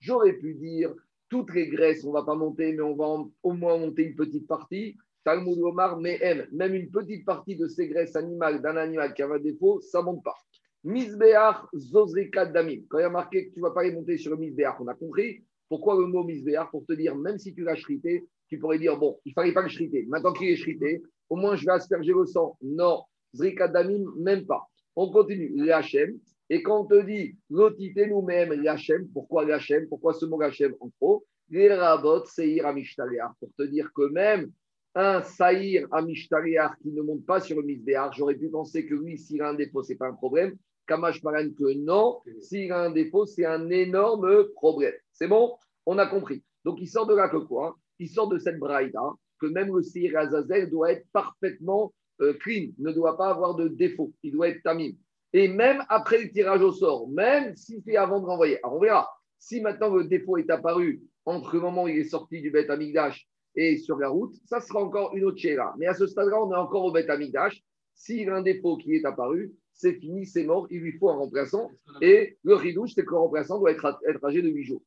J'aurais 0.00 0.32
pu 0.34 0.54
dire, 0.54 0.94
toutes 1.28 1.52
les 1.54 1.68
graisses, 1.68 2.04
on 2.04 2.08
ne 2.08 2.14
va 2.14 2.22
pas 2.22 2.34
monter, 2.34 2.72
mais 2.72 2.82
on 2.82 2.94
va 2.94 3.24
au 3.42 3.52
moins 3.52 3.76
monter 3.76 4.04
une 4.04 4.14
petite 4.14 4.46
partie. 4.46 4.96
Talmud 5.24 5.58
Omar, 5.58 5.98
mais 5.98 6.18
même 6.52 6.74
une 6.74 6.90
petite 6.90 7.26
partie 7.26 7.56
de 7.56 7.66
ces 7.66 7.88
graisses 7.88 8.16
animales 8.16 8.62
d'un 8.62 8.76
animal 8.76 9.12
qui 9.12 9.22
a 9.22 9.28
un 9.28 9.38
défaut, 9.38 9.80
ça 9.80 9.98
ne 10.00 10.04
monte 10.04 10.24
pas. 10.24 10.36
Misbeach 10.84 11.66
Zozrika 11.74 12.46
Damim. 12.46 12.82
Quand 12.88 12.98
il 12.98 13.02
y 13.02 13.04
a 13.04 13.10
marqué 13.10 13.48
que 13.48 13.54
tu 13.54 13.60
ne 13.60 13.66
vas 13.66 13.72
pas 13.72 13.82
les 13.82 13.92
monter 13.92 14.16
sur 14.16 14.30
le 14.30 14.38
Misbeach, 14.38 14.76
on 14.80 14.86
a 14.86 14.94
compris. 14.94 15.44
Pourquoi 15.68 15.98
le 15.98 16.06
mot 16.06 16.24
Misbeach 16.24 16.70
Pour 16.70 16.84
te 16.86 16.92
dire, 16.92 17.14
même 17.14 17.38
si 17.38 17.54
tu 17.54 17.62
l'as 17.62 17.76
chrité, 17.76 18.26
tu 18.48 18.58
pourrais 18.58 18.78
dire, 18.78 18.96
bon, 18.96 19.18
il 19.24 19.30
ne 19.30 19.34
fallait 19.34 19.52
pas 19.52 19.62
le 19.62 19.68
chriter. 19.68 20.06
Maintenant 20.08 20.32
qu'il 20.32 20.48
est 20.48 20.56
chrité, 20.56 21.02
au 21.28 21.36
moins 21.36 21.56
je 21.56 21.64
vais 21.64 21.72
asperger 21.72 22.12
le 22.12 22.24
sang. 22.24 22.56
Non, 22.62 23.02
Zrika 23.34 23.68
Damim, 23.68 24.04
même 24.16 24.46
pas. 24.46 24.66
On 24.96 25.10
continue. 25.10 25.52
L'Hachem. 25.54 26.18
Et 26.50 26.62
quand 26.62 26.80
on 26.80 26.86
te 26.86 27.04
dit 27.04 27.36
l'otité 27.50 28.06
nous-mêmes, 28.06 28.52
l'Hachem, 28.62 29.06
pourquoi 29.12 29.44
l'Hachem 29.44 29.86
Pourquoi 29.88 30.14
ce 30.14 30.24
mot 30.24 30.40
l'Hachem 30.40 30.74
en 30.80 30.88
trop? 30.98 31.24
Les 31.50 31.72
rabot, 31.72 32.24
seir 32.24 32.66
amishtariar. 32.66 33.34
Pour 33.38 33.50
te 33.56 33.62
dire 33.64 33.90
que 33.94 34.08
même 34.10 34.50
un 34.94 35.22
saïr 35.22 35.86
amishtariar 35.92 36.76
qui 36.78 36.90
ne 36.90 37.02
monte 37.02 37.24
pas 37.26 37.40
sur 37.40 37.60
le 37.60 37.66
misbéar, 37.66 38.12
j'aurais 38.12 38.34
pu 38.34 38.48
penser 38.48 38.86
que 38.86 38.94
lui, 38.94 39.18
s'il 39.18 39.42
a 39.42 39.50
un 39.50 39.54
défaut, 39.54 39.82
ce 39.82 39.92
n'est 39.92 39.98
pas 39.98 40.08
un 40.08 40.14
problème. 40.14 40.56
Kamash 40.88 41.22
Maran, 41.22 41.50
que 41.56 41.74
non. 41.74 42.20
S'il 42.40 42.72
a 42.72 42.80
un 42.80 42.90
défaut, 42.90 43.26
c'est 43.26 43.46
un 43.46 43.70
énorme 43.70 44.48
problème. 44.54 44.94
C'est 45.12 45.28
bon? 45.28 45.54
On 45.86 45.98
a 45.98 46.06
compris. 46.06 46.42
Donc 46.64 46.78
il 46.80 46.88
sort 46.88 47.06
de 47.06 47.14
là 47.14 47.28
que 47.28 47.36
quoi 47.36 47.76
Il 47.98 48.08
sort 48.08 48.28
de 48.28 48.38
cette 48.38 48.58
braïda 48.58 49.02
que 49.38 49.46
même 49.46 49.74
le 49.74 49.82
saïr 49.82 50.18
Azazel 50.18 50.68
doit 50.68 50.92
être 50.92 51.06
parfaitement 51.12 51.92
euh, 52.20 52.34
clean, 52.34 52.70
ne 52.78 52.92
doit 52.92 53.16
pas 53.16 53.30
avoir 53.30 53.54
de 53.54 53.68
défaut, 53.68 54.12
il 54.22 54.32
doit 54.32 54.48
être 54.48 54.62
tamim. 54.62 54.92
Et 55.32 55.48
même 55.48 55.84
après 55.88 56.22
le 56.22 56.30
tirage 56.30 56.62
au 56.62 56.72
sort, 56.72 57.08
même 57.08 57.54
si 57.54 57.80
c'est 57.84 57.96
avant 57.96 58.20
de 58.20 58.26
renvoyer. 58.26 58.58
Alors 58.64 58.76
on 58.76 58.80
verra, 58.80 59.08
si 59.38 59.60
maintenant 59.60 59.94
le 59.94 60.04
défaut 60.04 60.36
est 60.38 60.50
apparu 60.50 61.02
entre 61.24 61.54
le 61.54 61.60
moment 61.60 61.84
où 61.84 61.88
il 61.88 61.98
est 61.98 62.04
sorti 62.04 62.40
du 62.40 62.50
Beth 62.50 62.70
Amigdash 62.70 63.28
et 63.54 63.76
sur 63.76 63.98
la 63.98 64.08
route, 64.08 64.34
ça 64.46 64.60
sera 64.60 64.82
encore 64.82 65.14
une 65.14 65.24
autre 65.24 65.38
chéra. 65.38 65.74
Mais 65.78 65.86
à 65.86 65.94
ce 65.94 66.06
stade-là, 66.06 66.42
on 66.42 66.52
est 66.52 66.56
encore 66.56 66.84
au 66.84 66.92
Beth 66.92 67.10
Amigdash. 67.10 67.62
S'il 67.94 68.30
a 68.30 68.36
un 68.36 68.42
défaut 68.42 68.76
qui 68.76 68.94
est 68.94 69.04
apparu, 69.04 69.52
c'est 69.78 69.94
fini, 69.94 70.26
c'est 70.26 70.44
mort, 70.44 70.66
il 70.70 70.80
lui 70.80 70.92
faut 70.98 71.08
un 71.08 71.16
remplaçant. 71.16 71.70
Et 72.02 72.36
le 72.42 72.54
ridouche, 72.54 72.94
c'est 72.94 73.04
que 73.04 73.12
le 73.12 73.18
remplaçant 73.18 73.58
doit 73.58 73.70
être, 73.70 74.00
être 74.08 74.24
âgé 74.24 74.42
de 74.42 74.48
8 74.48 74.64
jours. 74.64 74.82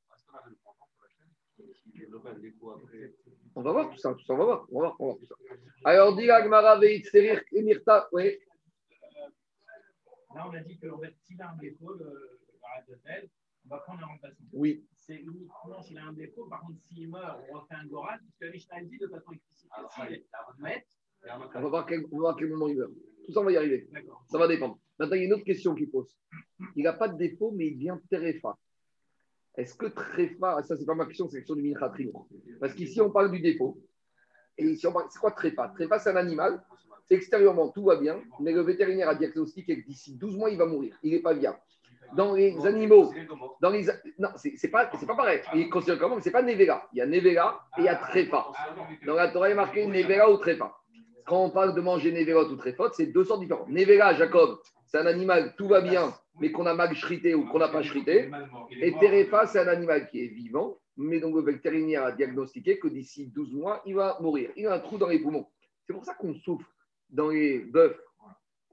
On 3.56 3.62
va 3.62 3.72
voir 3.72 3.90
tout 3.90 3.98
ça, 3.98 4.14
tout 4.14 4.26
ça, 4.26 4.34
on 4.34 4.38
va 4.38 4.44
voir, 4.44 4.68
on 4.70 4.82
va 4.82 4.88
voir, 4.88 4.96
on 5.00 5.06
va 5.06 5.14
voir 5.14 5.18
tout 5.18 5.26
ça. 5.26 5.36
Alors, 5.86 6.16
dit 6.16 6.30
Agmara 6.30 6.78
Veitzerir 6.78 7.42
Emirta, 7.54 8.10
oui. 8.12 8.38
Là, 10.36 10.48
on 10.50 10.54
a 10.54 10.60
dit 10.60 10.78
que 10.78 10.88
s'il 11.24 11.42
a 11.42 11.52
un 11.52 11.58
défaut, 11.58 11.94
le 11.94 12.40
Radhazel, 12.62 13.30
on 13.66 13.70
va 13.70 13.78
prendre 13.80 14.04
un 14.04 14.08
remplaçant. 14.08 14.44
Oui. 14.52 14.86
C'est 14.96 15.16
uniquement 15.16 15.82
s'il 15.82 15.98
a 15.98 16.06
un 16.06 16.14
défaut. 16.14 16.48
Par 16.48 16.62
contre, 16.62 16.80
s'il 16.88 17.10
meurt, 17.10 17.40
on 17.50 17.60
refait 17.60 17.76
un 17.76 17.86
Goran, 17.88 18.18
puisque 18.20 18.54
Mishnah 18.54 18.84
dit 18.84 18.98
de 18.98 19.08
façon 19.08 19.32
explicite. 19.32 19.70
Ah, 19.72 21.40
on 21.56 21.62
va 21.62 21.70
voir 21.70 21.86
quel, 21.86 22.06
on 22.12 22.18
va 22.18 22.20
voir 22.20 22.36
quel 22.36 22.50
moment 22.50 22.68
il 22.68 22.78
meurt. 22.78 22.92
Tout 23.26 23.34
ça, 23.34 23.42
on 23.42 23.44
va 23.44 23.52
y 23.52 23.58
arriver. 23.58 23.88
Ça 24.30 24.38
va 24.38 24.48
dépendre. 24.48 24.80
Maintenant, 25.00 25.16
il 25.16 25.20
y 25.20 25.24
a 25.24 25.26
une 25.26 25.34
autre 25.34 25.44
question 25.44 25.74
qui 25.76 25.88
pose. 25.88 26.16
Il 26.76 26.84
n'a 26.84 26.94
pas 26.94 27.08
de 27.08 27.18
défaut, 27.18 27.52
mais 27.56 27.68
il 27.68 27.78
vient 27.78 28.00
Terefa. 28.10 28.58
Est-ce 29.56 29.76
que 29.76 29.88
Tréfa, 29.88 30.64
ça 30.64 30.78
c'est 30.78 30.86
pas 30.86 30.96
ma 30.96 31.06
question, 31.06 31.28
c'est 31.28 31.38
la 31.38 31.42
question 31.42 31.56
du 31.56 31.64
Mincha 31.64 31.92
Parce 32.60 32.74
qu'ici 32.74 33.02
on 33.02 33.12
parle 33.12 33.32
du 33.32 33.42
défaut. 33.42 33.78
Et 34.58 34.66
ici 34.66 34.88
on 34.88 34.94
parle, 34.94 35.08
c'est 35.10 35.20
quoi 35.20 35.32
Tréfa? 35.32 35.70
Tréfa 35.76 36.00
c'est 36.00 36.12
un 36.12 36.16
animal, 36.16 36.64
extérieurement 37.10 37.70
tout 37.70 37.84
va 37.84 37.98
bien, 37.98 38.22
mais 38.40 38.54
le 38.54 38.62
vétérinaire 38.62 39.10
a 39.10 39.16
diagnostiqué 39.16 39.82
que 39.82 39.86
d'ici 39.86 40.16
12 40.16 40.38
mois 40.38 40.50
il 40.50 40.58
va 40.58 40.66
mourir, 40.66 40.98
il 41.04 41.12
n'est 41.12 41.20
pas 41.20 41.34
viable. 41.34 41.58
Dans 42.16 42.34
les 42.34 42.66
animaux, 42.66 43.14
dans 43.62 43.70
les, 43.70 43.86
non, 44.20 44.30
c'est, 44.36 44.68
pas, 44.70 44.92
c'est 45.00 45.06
pas 45.06 45.16
pareil. 45.16 45.42
Il 45.56 45.70
considère 45.70 45.98
comment 45.98 46.20
c'est 46.20 46.32
pas 46.32 46.42
Nevela. 46.42 46.86
Il 46.92 46.98
y 46.98 47.02
a 47.02 47.06
Nevela 47.06 47.62
et 47.78 47.82
il 47.82 47.86
y 47.86 47.88
a 47.88 47.96
Tréfa. 47.96 48.48
Dans 49.06 49.14
la 49.14 49.30
Torah, 49.30 49.48
il 49.48 49.54
est 49.54 49.56
marqué 49.56 49.86
Nevela 49.88 50.30
ou 50.30 50.36
Tréfa. 50.38 50.76
Quand 51.26 51.46
on 51.46 51.50
parle 51.50 51.76
de 51.76 51.82
manger 51.82 52.12
Nevela 52.12 52.44
ou 52.44 52.56
Tréfa, 52.56 52.90
c'est 52.94 53.08
deux 53.08 53.24
sortes 53.24 53.42
différentes. 53.42 53.70
Nevela, 53.70 54.14
Jacob, 54.14 54.60
c'est 54.86 54.98
un 54.98 55.06
animal, 55.06 55.54
tout 55.58 55.68
va 55.68 55.82
bien, 55.82 56.14
mais 56.40 56.52
qu'on 56.52 56.66
a 56.66 56.74
mal 56.74 56.94
chrité 56.94 57.34
ou 57.34 57.46
qu'on 57.46 57.60
n'a 57.60 57.70
pas 57.70 57.82
chrité. 57.82 58.30
Et 58.82 58.92
Terefa, 58.94 59.48
c'est 59.48 59.60
un 59.60 59.68
animal 59.68 60.10
qui 60.10 60.24
est 60.24 60.28
vivant, 60.28 60.78
mais 60.98 61.20
dont 61.20 61.34
le 61.34 61.42
vétérinaire 61.42 62.04
a 62.04 62.12
diagnostiqué 62.12 62.80
que 62.80 62.88
d'ici 62.88 63.28
12 63.28 63.54
mois, 63.54 63.82
il 63.86 63.96
va 63.96 64.18
mourir. 64.20 64.52
Il 64.56 64.68
a 64.68 64.74
un 64.74 64.80
trou 64.80 64.98
dans 64.98 65.08
les 65.08 65.20
poumons. 65.20 65.48
C'est 65.86 65.94
pour 65.94 66.04
ça 66.04 66.14
qu'on 66.14 66.34
souffre 66.36 66.68
dans 67.10 67.30
les 67.30 67.60
bœufs. 67.60 67.98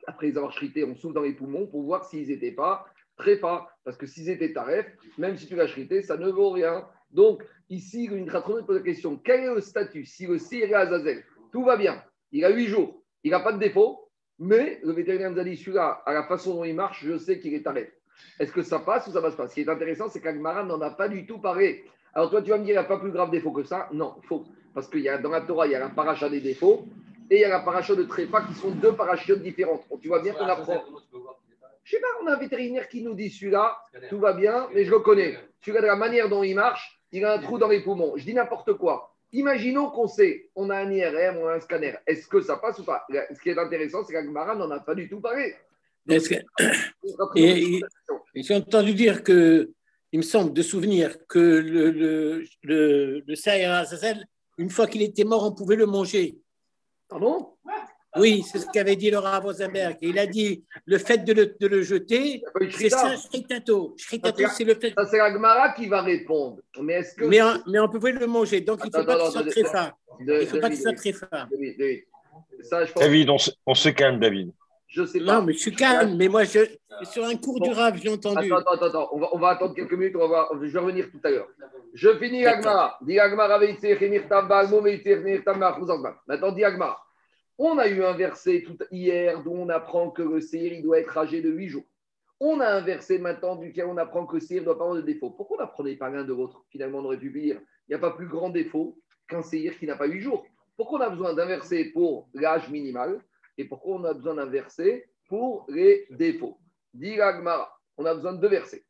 Après 0.06 0.26
les 0.26 0.36
avoir 0.36 0.54
chrité, 0.54 0.84
on 0.84 0.96
souffle 0.96 1.14
dans 1.14 1.22
les 1.22 1.34
poumons 1.34 1.66
pour 1.66 1.82
voir 1.82 2.04
s'ils 2.04 2.28
n'étaient 2.28 2.52
pas 2.52 2.86
tréfa. 3.16 3.68
Parce 3.84 3.96
que 3.96 4.06
s'ils 4.06 4.30
étaient 4.30 4.52
taref, 4.52 4.86
même 5.18 5.36
si 5.36 5.46
tu 5.46 5.54
l'as 5.54 5.66
chrité, 5.66 6.02
ça 6.02 6.16
ne 6.16 6.30
vaut 6.30 6.50
rien. 6.50 6.86
Donc, 7.10 7.44
ici, 7.68 8.04
une 8.04 8.26
pose 8.26 8.64
la 8.68 8.80
question 8.80 9.16
quel 9.16 9.40
est 9.40 9.54
le 9.54 9.60
statut? 9.60 10.04
Si 10.04 10.26
le 10.26 10.36
est 10.36 10.74
Azazel, 10.74 11.24
tout 11.52 11.64
va 11.64 11.76
bien, 11.76 12.02
il 12.32 12.44
a 12.44 12.50
huit 12.50 12.66
jours, 12.66 13.02
il 13.24 13.30
n'a 13.30 13.40
pas 13.40 13.52
de 13.52 13.58
défaut, 13.58 14.08
mais 14.38 14.80
le 14.84 14.92
vétérinaire 14.92 15.30
nous 15.30 15.38
a 15.38 15.44
dit 15.44 15.56
celui-là, 15.56 16.02
à 16.06 16.12
la 16.12 16.24
façon 16.24 16.54
dont 16.54 16.64
il 16.64 16.74
marche, 16.74 17.04
je 17.04 17.18
sais 17.18 17.38
qu'il 17.40 17.54
est 17.54 17.66
arrêté. 17.66 17.92
Est-ce 18.38 18.52
que 18.52 18.62
ça 18.62 18.78
passe 18.80 19.06
ou 19.06 19.12
ça 19.12 19.20
passe 19.20 19.36
pas? 19.36 19.48
Ce 19.48 19.54
qui 19.54 19.60
est 19.62 19.68
intéressant, 19.68 20.08
c'est 20.08 20.20
qu'Agmara 20.20 20.64
n'en 20.64 20.80
a 20.80 20.90
pas 20.90 21.08
du 21.08 21.26
tout 21.26 21.38
parlé. 21.38 21.84
Alors 22.14 22.30
toi, 22.30 22.42
tu 22.42 22.50
vas 22.50 22.58
me 22.58 22.64
dire, 22.64 22.74
il 22.74 22.78
n'y 22.78 22.84
a 22.84 22.84
pas 22.84 22.98
plus 22.98 23.10
grave 23.10 23.30
défaut 23.30 23.52
que 23.52 23.62
ça? 23.64 23.88
Non, 23.92 24.16
faux. 24.22 24.44
Parce 24.74 24.88
qu'il 24.88 25.00
y 25.00 25.08
a 25.08 25.18
dans 25.18 25.30
la 25.30 25.40
Torah, 25.40 25.66
il 25.66 25.72
y 25.72 25.74
a 25.74 25.78
la 25.78 25.88
paracha 25.88 26.28
des 26.28 26.40
défauts 26.40 26.86
et 27.30 27.36
il 27.36 27.40
y 27.40 27.44
a 27.44 27.48
la 27.48 27.60
paracha 27.60 27.94
de 27.94 28.04
trépas 28.04 28.42
qui 28.42 28.54
sont 28.54 28.70
deux 28.70 28.92
parachutes 28.94 29.42
différentes. 29.42 29.84
tu 30.00 30.08
vois 30.08 30.20
bien 30.20 30.32
qu'on 30.32 30.46
apprend. 30.46 30.84
Je 31.84 31.96
sais 31.96 32.00
pas, 32.00 32.08
on 32.22 32.26
a 32.26 32.34
un 32.34 32.38
vétérinaire 32.38 32.88
qui 32.88 33.02
nous 33.02 33.14
dit 33.14 33.30
celui-là, 33.30 33.76
tout 34.08 34.18
va 34.18 34.32
bien, 34.34 34.68
mais 34.74 34.84
je 34.84 34.90
le 34.90 34.98
connais. 34.98 35.38
Celui-là, 35.60 35.80
de 35.80 35.86
la 35.86 35.96
manière 35.96 36.28
dont 36.28 36.42
il 36.42 36.54
marche, 36.54 37.00
il 37.12 37.24
a 37.24 37.34
un 37.34 37.38
trou 37.38 37.58
dans 37.58 37.68
les 37.68 37.82
poumons. 37.82 38.16
Je 38.16 38.24
dis 38.24 38.34
n'importe 38.34 38.74
quoi. 38.74 39.14
Imaginons 39.32 39.90
qu'on 39.90 40.08
sait, 40.08 40.48
on 40.56 40.70
a 40.70 40.76
un 40.78 40.90
IRM, 40.90 41.36
on 41.36 41.48
a 41.48 41.54
un 41.54 41.60
scanner. 41.60 41.94
Est-ce 42.06 42.26
que 42.26 42.40
ça 42.40 42.56
passe 42.56 42.78
ou 42.78 42.84
pas? 42.84 43.06
Ce 43.10 43.40
qui 43.40 43.50
est 43.50 43.58
intéressant, 43.58 44.04
c'est 44.04 44.12
qu'Agmara 44.14 44.54
n'en 44.54 44.70
a 44.70 44.80
pas 44.80 44.94
du 44.94 45.08
tout 45.08 45.20
parlé. 45.20 45.54
et, 47.36 47.80
j'ai 48.34 48.54
entendu 48.54 48.94
dire 48.94 49.22
que, 49.22 49.70
il 50.12 50.20
me 50.20 50.24
semble 50.24 50.54
de 50.54 50.62
souvenir 50.62 51.26
que 51.26 51.38
le, 51.38 51.90
le, 51.90 52.44
le, 52.62 53.22
le 53.26 54.14
une 54.56 54.70
fois 54.70 54.86
qu'il 54.86 55.02
était 55.02 55.24
mort, 55.24 55.44
on 55.44 55.54
pouvait 55.54 55.76
le 55.76 55.86
manger. 55.86 56.38
Pardon? 57.08 57.54
Oui, 58.18 58.44
c'est 58.50 58.58
ce 58.58 58.66
qu'avait 58.72 58.96
dit 58.96 59.10
Laura 59.10 59.38
Rosenberg. 59.38 59.96
Il 60.02 60.18
a 60.18 60.26
dit 60.26 60.64
le 60.86 60.98
fait 60.98 61.18
de 61.18 61.32
le, 61.32 61.56
de 61.58 61.66
le 61.66 61.82
jeter, 61.82 62.42
c'est 62.70 62.90
ça, 62.90 63.16
shritato. 63.16 63.94
Shritato, 63.96 64.42
c'est 64.56 64.64
le 64.64 64.74
fait. 64.74 64.92
Ça, 64.96 65.06
c'est 65.06 65.20
Agmara 65.20 65.70
qui 65.70 65.88
va 65.88 66.02
répondre. 66.02 66.58
Mais, 66.80 66.94
est-ce 66.94 67.14
que 67.14 67.24
mais, 67.24 67.42
on, 67.42 67.62
mais 67.66 67.78
on 67.78 67.88
pouvait 67.88 68.12
le 68.12 68.26
manger, 68.26 68.60
donc 68.60 68.80
il 68.84 68.90
ne 68.92 68.98
faut 68.98 69.04
pas 69.04 69.18
qu'il 69.18 69.30
soit 69.30 69.44
très 69.44 69.64
fin. 69.64 69.92
Il 70.20 70.26
ne 70.26 70.44
faut 70.46 70.60
pas 70.60 70.68
qu'il 70.68 70.80
soit 70.80 70.94
très 70.94 71.12
fin. 71.12 71.48
David, 72.96 73.30
on 73.66 73.74
se 73.74 73.88
calme, 73.90 74.18
David. 74.18 74.52
Je 74.88 75.04
sais 75.04 75.20
pas. 75.20 75.34
Non, 75.34 75.42
mais 75.42 75.52
je 75.52 75.58
suis 75.58 75.74
calme, 75.74 76.16
mais 76.16 76.28
moi, 76.28 76.44
je, 76.44 76.60
sur 77.04 77.24
un 77.24 77.36
cours 77.36 77.60
du 77.60 77.70
rap, 77.70 77.96
j'ai 78.02 78.08
entendu. 78.08 78.52
Attends, 78.52 78.72
attends, 78.72 78.86
attends, 78.86 79.08
on 79.12 79.18
va, 79.18 79.28
on 79.32 79.38
va 79.38 79.48
attendre 79.50 79.74
quelques 79.74 79.92
minutes, 79.92 80.16
on 80.16 80.28
va, 80.28 80.48
je 80.60 80.66
vais 80.66 80.78
revenir 80.78 81.10
tout 81.10 81.20
à 81.24 81.30
l'heure. 81.30 81.48
Je 81.94 82.16
finis 82.18 82.46
Agmara. 82.46 82.98
Dis 83.02 83.18
Agmara, 83.18 83.60
Maintenant, 86.26 86.52
dis 86.52 86.64
Agmara. 86.64 87.04
On 87.60 87.76
a 87.76 87.88
eu 87.88 88.04
un 88.04 88.12
verset 88.12 88.62
tout 88.64 88.78
hier 88.92 89.42
d'où 89.42 89.50
on 89.50 89.68
apprend 89.68 90.10
que 90.10 90.22
le 90.22 90.38
il 90.54 90.80
doit 90.80 91.00
être 91.00 91.18
âgé 91.18 91.42
de 91.42 91.50
8 91.50 91.68
jours. 91.68 91.84
On 92.38 92.60
a 92.60 92.68
un 92.68 92.80
verset 92.82 93.18
maintenant 93.18 93.56
duquel 93.56 93.86
on 93.86 93.96
apprend 93.96 94.26
que 94.26 94.36
le 94.36 94.60
ne 94.60 94.64
doit 94.64 94.78
pas 94.78 94.84
avoir 94.84 94.96
de 94.96 95.02
défaut. 95.02 95.30
Pourquoi 95.30 95.56
on 95.56 95.60
n'apprenait 95.60 95.96
pas 95.96 96.08
l'un 96.08 96.22
de 96.22 96.32
l'autre? 96.32 96.64
Finalement, 96.70 96.98
on 96.98 97.04
aurait 97.06 97.18
pu 97.18 97.30
dire 97.30 97.60
il 97.88 97.90
n'y 97.90 97.96
a 97.96 97.98
pas 97.98 98.12
plus 98.12 98.28
grand 98.28 98.50
défaut 98.50 98.96
qu'un 99.28 99.42
Seir 99.42 99.76
qui 99.76 99.86
n'a 99.86 99.96
pas 99.96 100.06
8 100.06 100.20
jours. 100.20 100.46
Pourquoi 100.76 101.00
on 101.00 101.02
a 101.02 101.10
besoin 101.10 101.34
d'un 101.34 101.46
verset 101.46 101.86
pour 101.86 102.28
l'âge 102.32 102.70
minimal 102.70 103.20
et 103.56 103.64
pourquoi 103.64 103.96
on 103.96 104.04
a 104.04 104.14
besoin 104.14 104.36
d'un 104.36 104.46
verset 104.46 105.08
pour 105.28 105.66
les 105.68 106.06
défauts? 106.10 106.58
Dit 106.94 107.18
on 107.96 108.04
a 108.04 108.14
besoin 108.14 108.34
de 108.34 108.40
deux 108.40 108.48
versets. 108.48 108.84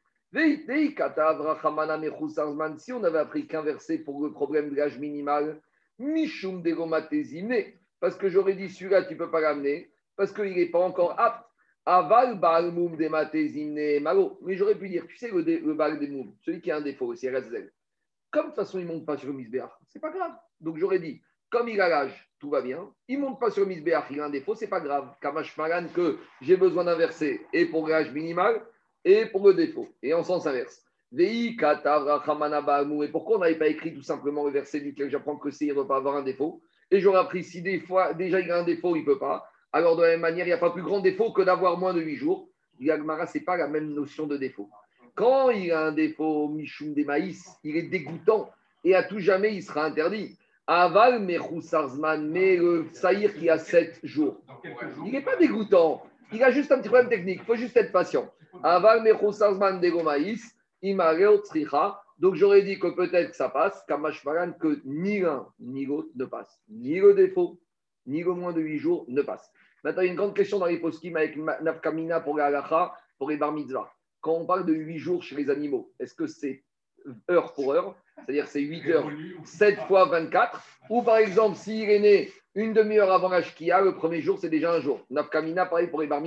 Si 2.77 2.93
on 2.93 3.03
avait 3.03 3.19
appris 3.19 3.47
qu'un 3.47 3.63
verset 3.63 3.97
pour 3.97 4.23
le 4.23 4.31
problème 4.31 4.69
de 4.69 4.77
l'âge 4.77 4.99
minimal, 4.99 5.59
Mishum 5.99 6.63
parce 8.01 8.17
que 8.17 8.29
j'aurais 8.29 8.55
dit 8.55 8.69
celui-là, 8.69 9.05
tu 9.05 9.15
ne 9.15 9.19
peux 9.19 9.31
pas 9.31 9.41
l'amener, 9.41 9.91
parce 10.17 10.33
qu'il 10.33 10.55
n'est 10.55 10.71
pas 10.71 10.81
encore 10.81 11.19
apte. 11.19 11.45
Aval 11.87 12.39
Balmoum 12.39 12.99
des 12.99 13.09
Malo. 14.01 14.39
Mais 14.43 14.57
j'aurais 14.57 14.75
pu 14.75 14.91
dire, 14.91 15.07
tu 15.09 15.17
sais, 15.17 15.31
le, 15.31 15.41
le 15.41 15.75
Bal 15.75 15.99
des 15.99 16.09
Moum, 16.09 16.35
celui 16.43 16.61
qui 16.61 16.71
a 16.71 16.77
un 16.77 16.83
défaut, 16.83 17.15
c'est 17.15 17.35
Rezel. 17.35 17.73
Comme 18.31 18.43
de 18.43 18.47
toute 18.49 18.57
façon, 18.57 18.79
il 18.79 18.87
ne 18.87 18.93
monte 18.93 19.07
pas 19.07 19.17
sur 19.17 19.29
le 19.29 19.33
Misbéach, 19.33 19.71
c'est 19.87 19.99
pas 19.99 20.11
grave. 20.11 20.33
Donc 20.61 20.77
j'aurais 20.77 20.99
dit, 20.99 21.23
comme 21.49 21.67
il 21.69 21.81
a 21.81 21.89
l'âge, 21.89 22.31
tout 22.39 22.51
va 22.51 22.61
bien. 22.61 22.93
Il 23.09 23.19
ne 23.21 23.25
monte 23.25 23.41
pas 23.41 23.51
sur 23.51 23.65
le 23.65 23.73
il 23.73 23.91
a 23.91 24.05
un 24.25 24.29
défaut, 24.29 24.55
c'est 24.55 24.67
pas 24.69 24.81
grave. 24.81 25.15
Kamash 25.23 25.57
Maran, 25.57 25.87
que 25.95 26.19
j'ai 26.43 26.59
besoin 26.59 26.85
d'inverser 26.85 27.47
et 27.55 27.65
pour 27.65 27.89
l'âge 27.89 28.13
minimal 28.13 28.61
et 29.03 29.25
pour 29.27 29.47
le 29.47 29.55
défaut. 29.55 29.89
Et 30.03 30.13
en 30.13 30.23
sens 30.23 30.47
inverse. 30.47 30.85
Et 31.17 31.57
pourquoi 33.11 33.37
on 33.37 33.39
n'avait 33.39 33.59
pas 33.59 33.69
écrit 33.69 33.95
tout 33.95 34.03
simplement 34.03 34.45
le 34.45 34.53
verset 34.53 34.81
duquel 34.81 35.11
j'apprends 35.11 35.39
que 35.39 35.51
c'est 35.51 35.65
il 35.65 35.71
ne 35.71 35.75
doit 35.75 35.89
pas 35.89 35.97
avoir 35.97 36.17
un 36.17 36.23
défaut 36.23 36.61
Et 36.91 37.01
j'aurais 37.01 37.19
appris 37.19 37.45
si 37.45 37.63
des 37.63 37.81
fois, 37.81 38.15
déjà 38.15 38.41
il 38.41 38.51
a 38.51 38.59
un 38.59 38.65
défaut, 38.65 38.97
il 38.97 39.01
ne 39.01 39.07
peut 39.07 39.19
pas. 39.19 39.51
Alors 39.73 39.97
de 39.97 40.03
la 40.03 40.09
même 40.09 40.21
manière, 40.21 40.47
il 40.47 40.49
n'y 40.49 40.55
a 40.55 40.59
pas 40.59 40.71
plus 40.71 40.83
grand 40.83 41.01
défaut 41.01 41.33
que 41.33 41.43
d'avoir 41.43 41.79
moins 41.79 41.93
de 41.93 42.01
8 42.01 42.17
jours. 42.17 42.49
Yagmara, 42.81 43.27
ce 43.27 43.39
n'est 43.39 43.45
pas 43.45 43.57
la 43.57 43.69
même 43.69 43.93
notion 43.93 44.27
de 44.27 44.37
défaut. 44.37 44.71
Quand 45.15 45.51
il 45.51 45.73
a 45.73 45.87
un 45.87 45.93
défaut, 45.93 46.49
Michoum 46.49 46.95
des 46.95 47.05
maïs, 47.05 47.49
il 47.65 47.77
est 47.77 47.83
dégoûtant 47.83 48.51
et 48.85 48.95
à 48.95 49.03
tout 49.03 49.19
jamais 49.19 49.55
il 49.55 49.63
sera 49.63 49.85
interdit. 49.85 50.39
Aval 50.67 51.27
Sarzman, 51.63 52.29
mais 52.31 52.57
le 52.57 52.87
Saïr 52.93 53.35
qui 53.35 53.49
a 53.49 53.59
7 53.59 54.01
jours. 54.03 54.41
Il 55.05 55.13
n'est 55.13 55.23
pas 55.23 55.37
dégoûtant. 55.37 56.03
Il 56.33 56.45
a 56.45 56.51
juste 56.51 56.71
un 56.73 56.79
petit 56.79 56.89
problème 56.89 57.09
technique. 57.09 57.41
Il 57.43 57.47
faut 57.47 57.57
juste 57.57 57.77
être 57.77 57.91
patient. 57.91 58.31
Aval 58.63 59.03
Sarzman 59.33 59.81
de 59.81 59.89
Gomaïs, 59.89 60.55
donc 62.19 62.35
j'aurais 62.35 62.63
dit 62.63 62.79
que 62.79 62.89
peut-être 62.89 63.35
ça 63.35 63.49
passe, 63.49 63.85
Kamashmaran, 63.87 64.53
que 64.53 64.81
ni 64.85 65.21
l'un 65.21 65.47
ni 65.61 65.87
l'autre 65.87 66.09
ne 66.17 66.25
passe. 66.25 66.61
Ni 66.69 66.99
le 66.99 67.15
défaut, 67.15 67.61
ni 68.07 68.23
le 68.23 68.35
moins 68.35 68.53
de 68.53 68.61
8 68.61 68.79
jours 68.79 69.05
ne 69.09 69.23
passe. 69.23 69.53
Maintenant, 69.85 70.03
il 70.03 70.07
y 70.07 70.09
a 70.09 70.11
une 70.11 70.17
grande 70.17 70.35
question 70.35 70.59
dans 70.59 70.67
les 70.67 70.79
poskim 70.79 71.17
avec 71.17 71.37
Nafkamina 71.37 72.21
pour 72.21 72.37
les 72.37 72.61
pour 73.19 73.31
les 73.31 73.37
bar. 73.37 73.55
Quand 74.21 74.33
on 74.33 74.47
parle 74.47 74.67
de 74.67 74.75
8 74.75 74.99
jours 74.99 75.23
chez 75.23 75.37
les 75.37 75.49
animaux, 75.49 75.93
est-ce 76.01 76.15
que 76.15 76.27
c'est 76.27 76.65
heure 77.31 77.53
pour 77.53 77.73
heure? 77.73 77.95
C'est-à-dire 78.17 78.49
c'est 78.49 78.61
8 78.61 78.91
heures, 78.91 79.09
7 79.45 79.79
fois 79.83 80.07
24 80.07 80.61
Ou 80.91 81.03
par 81.03 81.19
exemple, 81.19 81.57
s'il 81.57 81.89
est 81.89 82.01
né 82.01 82.33
une 82.57 82.73
demi-heure 82.73 83.13
avant 83.13 83.29
la 83.29 83.43
shkia, 83.43 83.81
le 83.81 83.95
premier 83.95 84.21
jour, 84.21 84.39
c'est 84.41 84.49
déjà 84.49 84.73
un 84.73 84.81
jour. 84.81 85.07
Nafkamina, 85.11 85.67
pareil 85.67 85.87
pour 85.87 86.01
les 86.01 86.09
bar. 86.09 86.21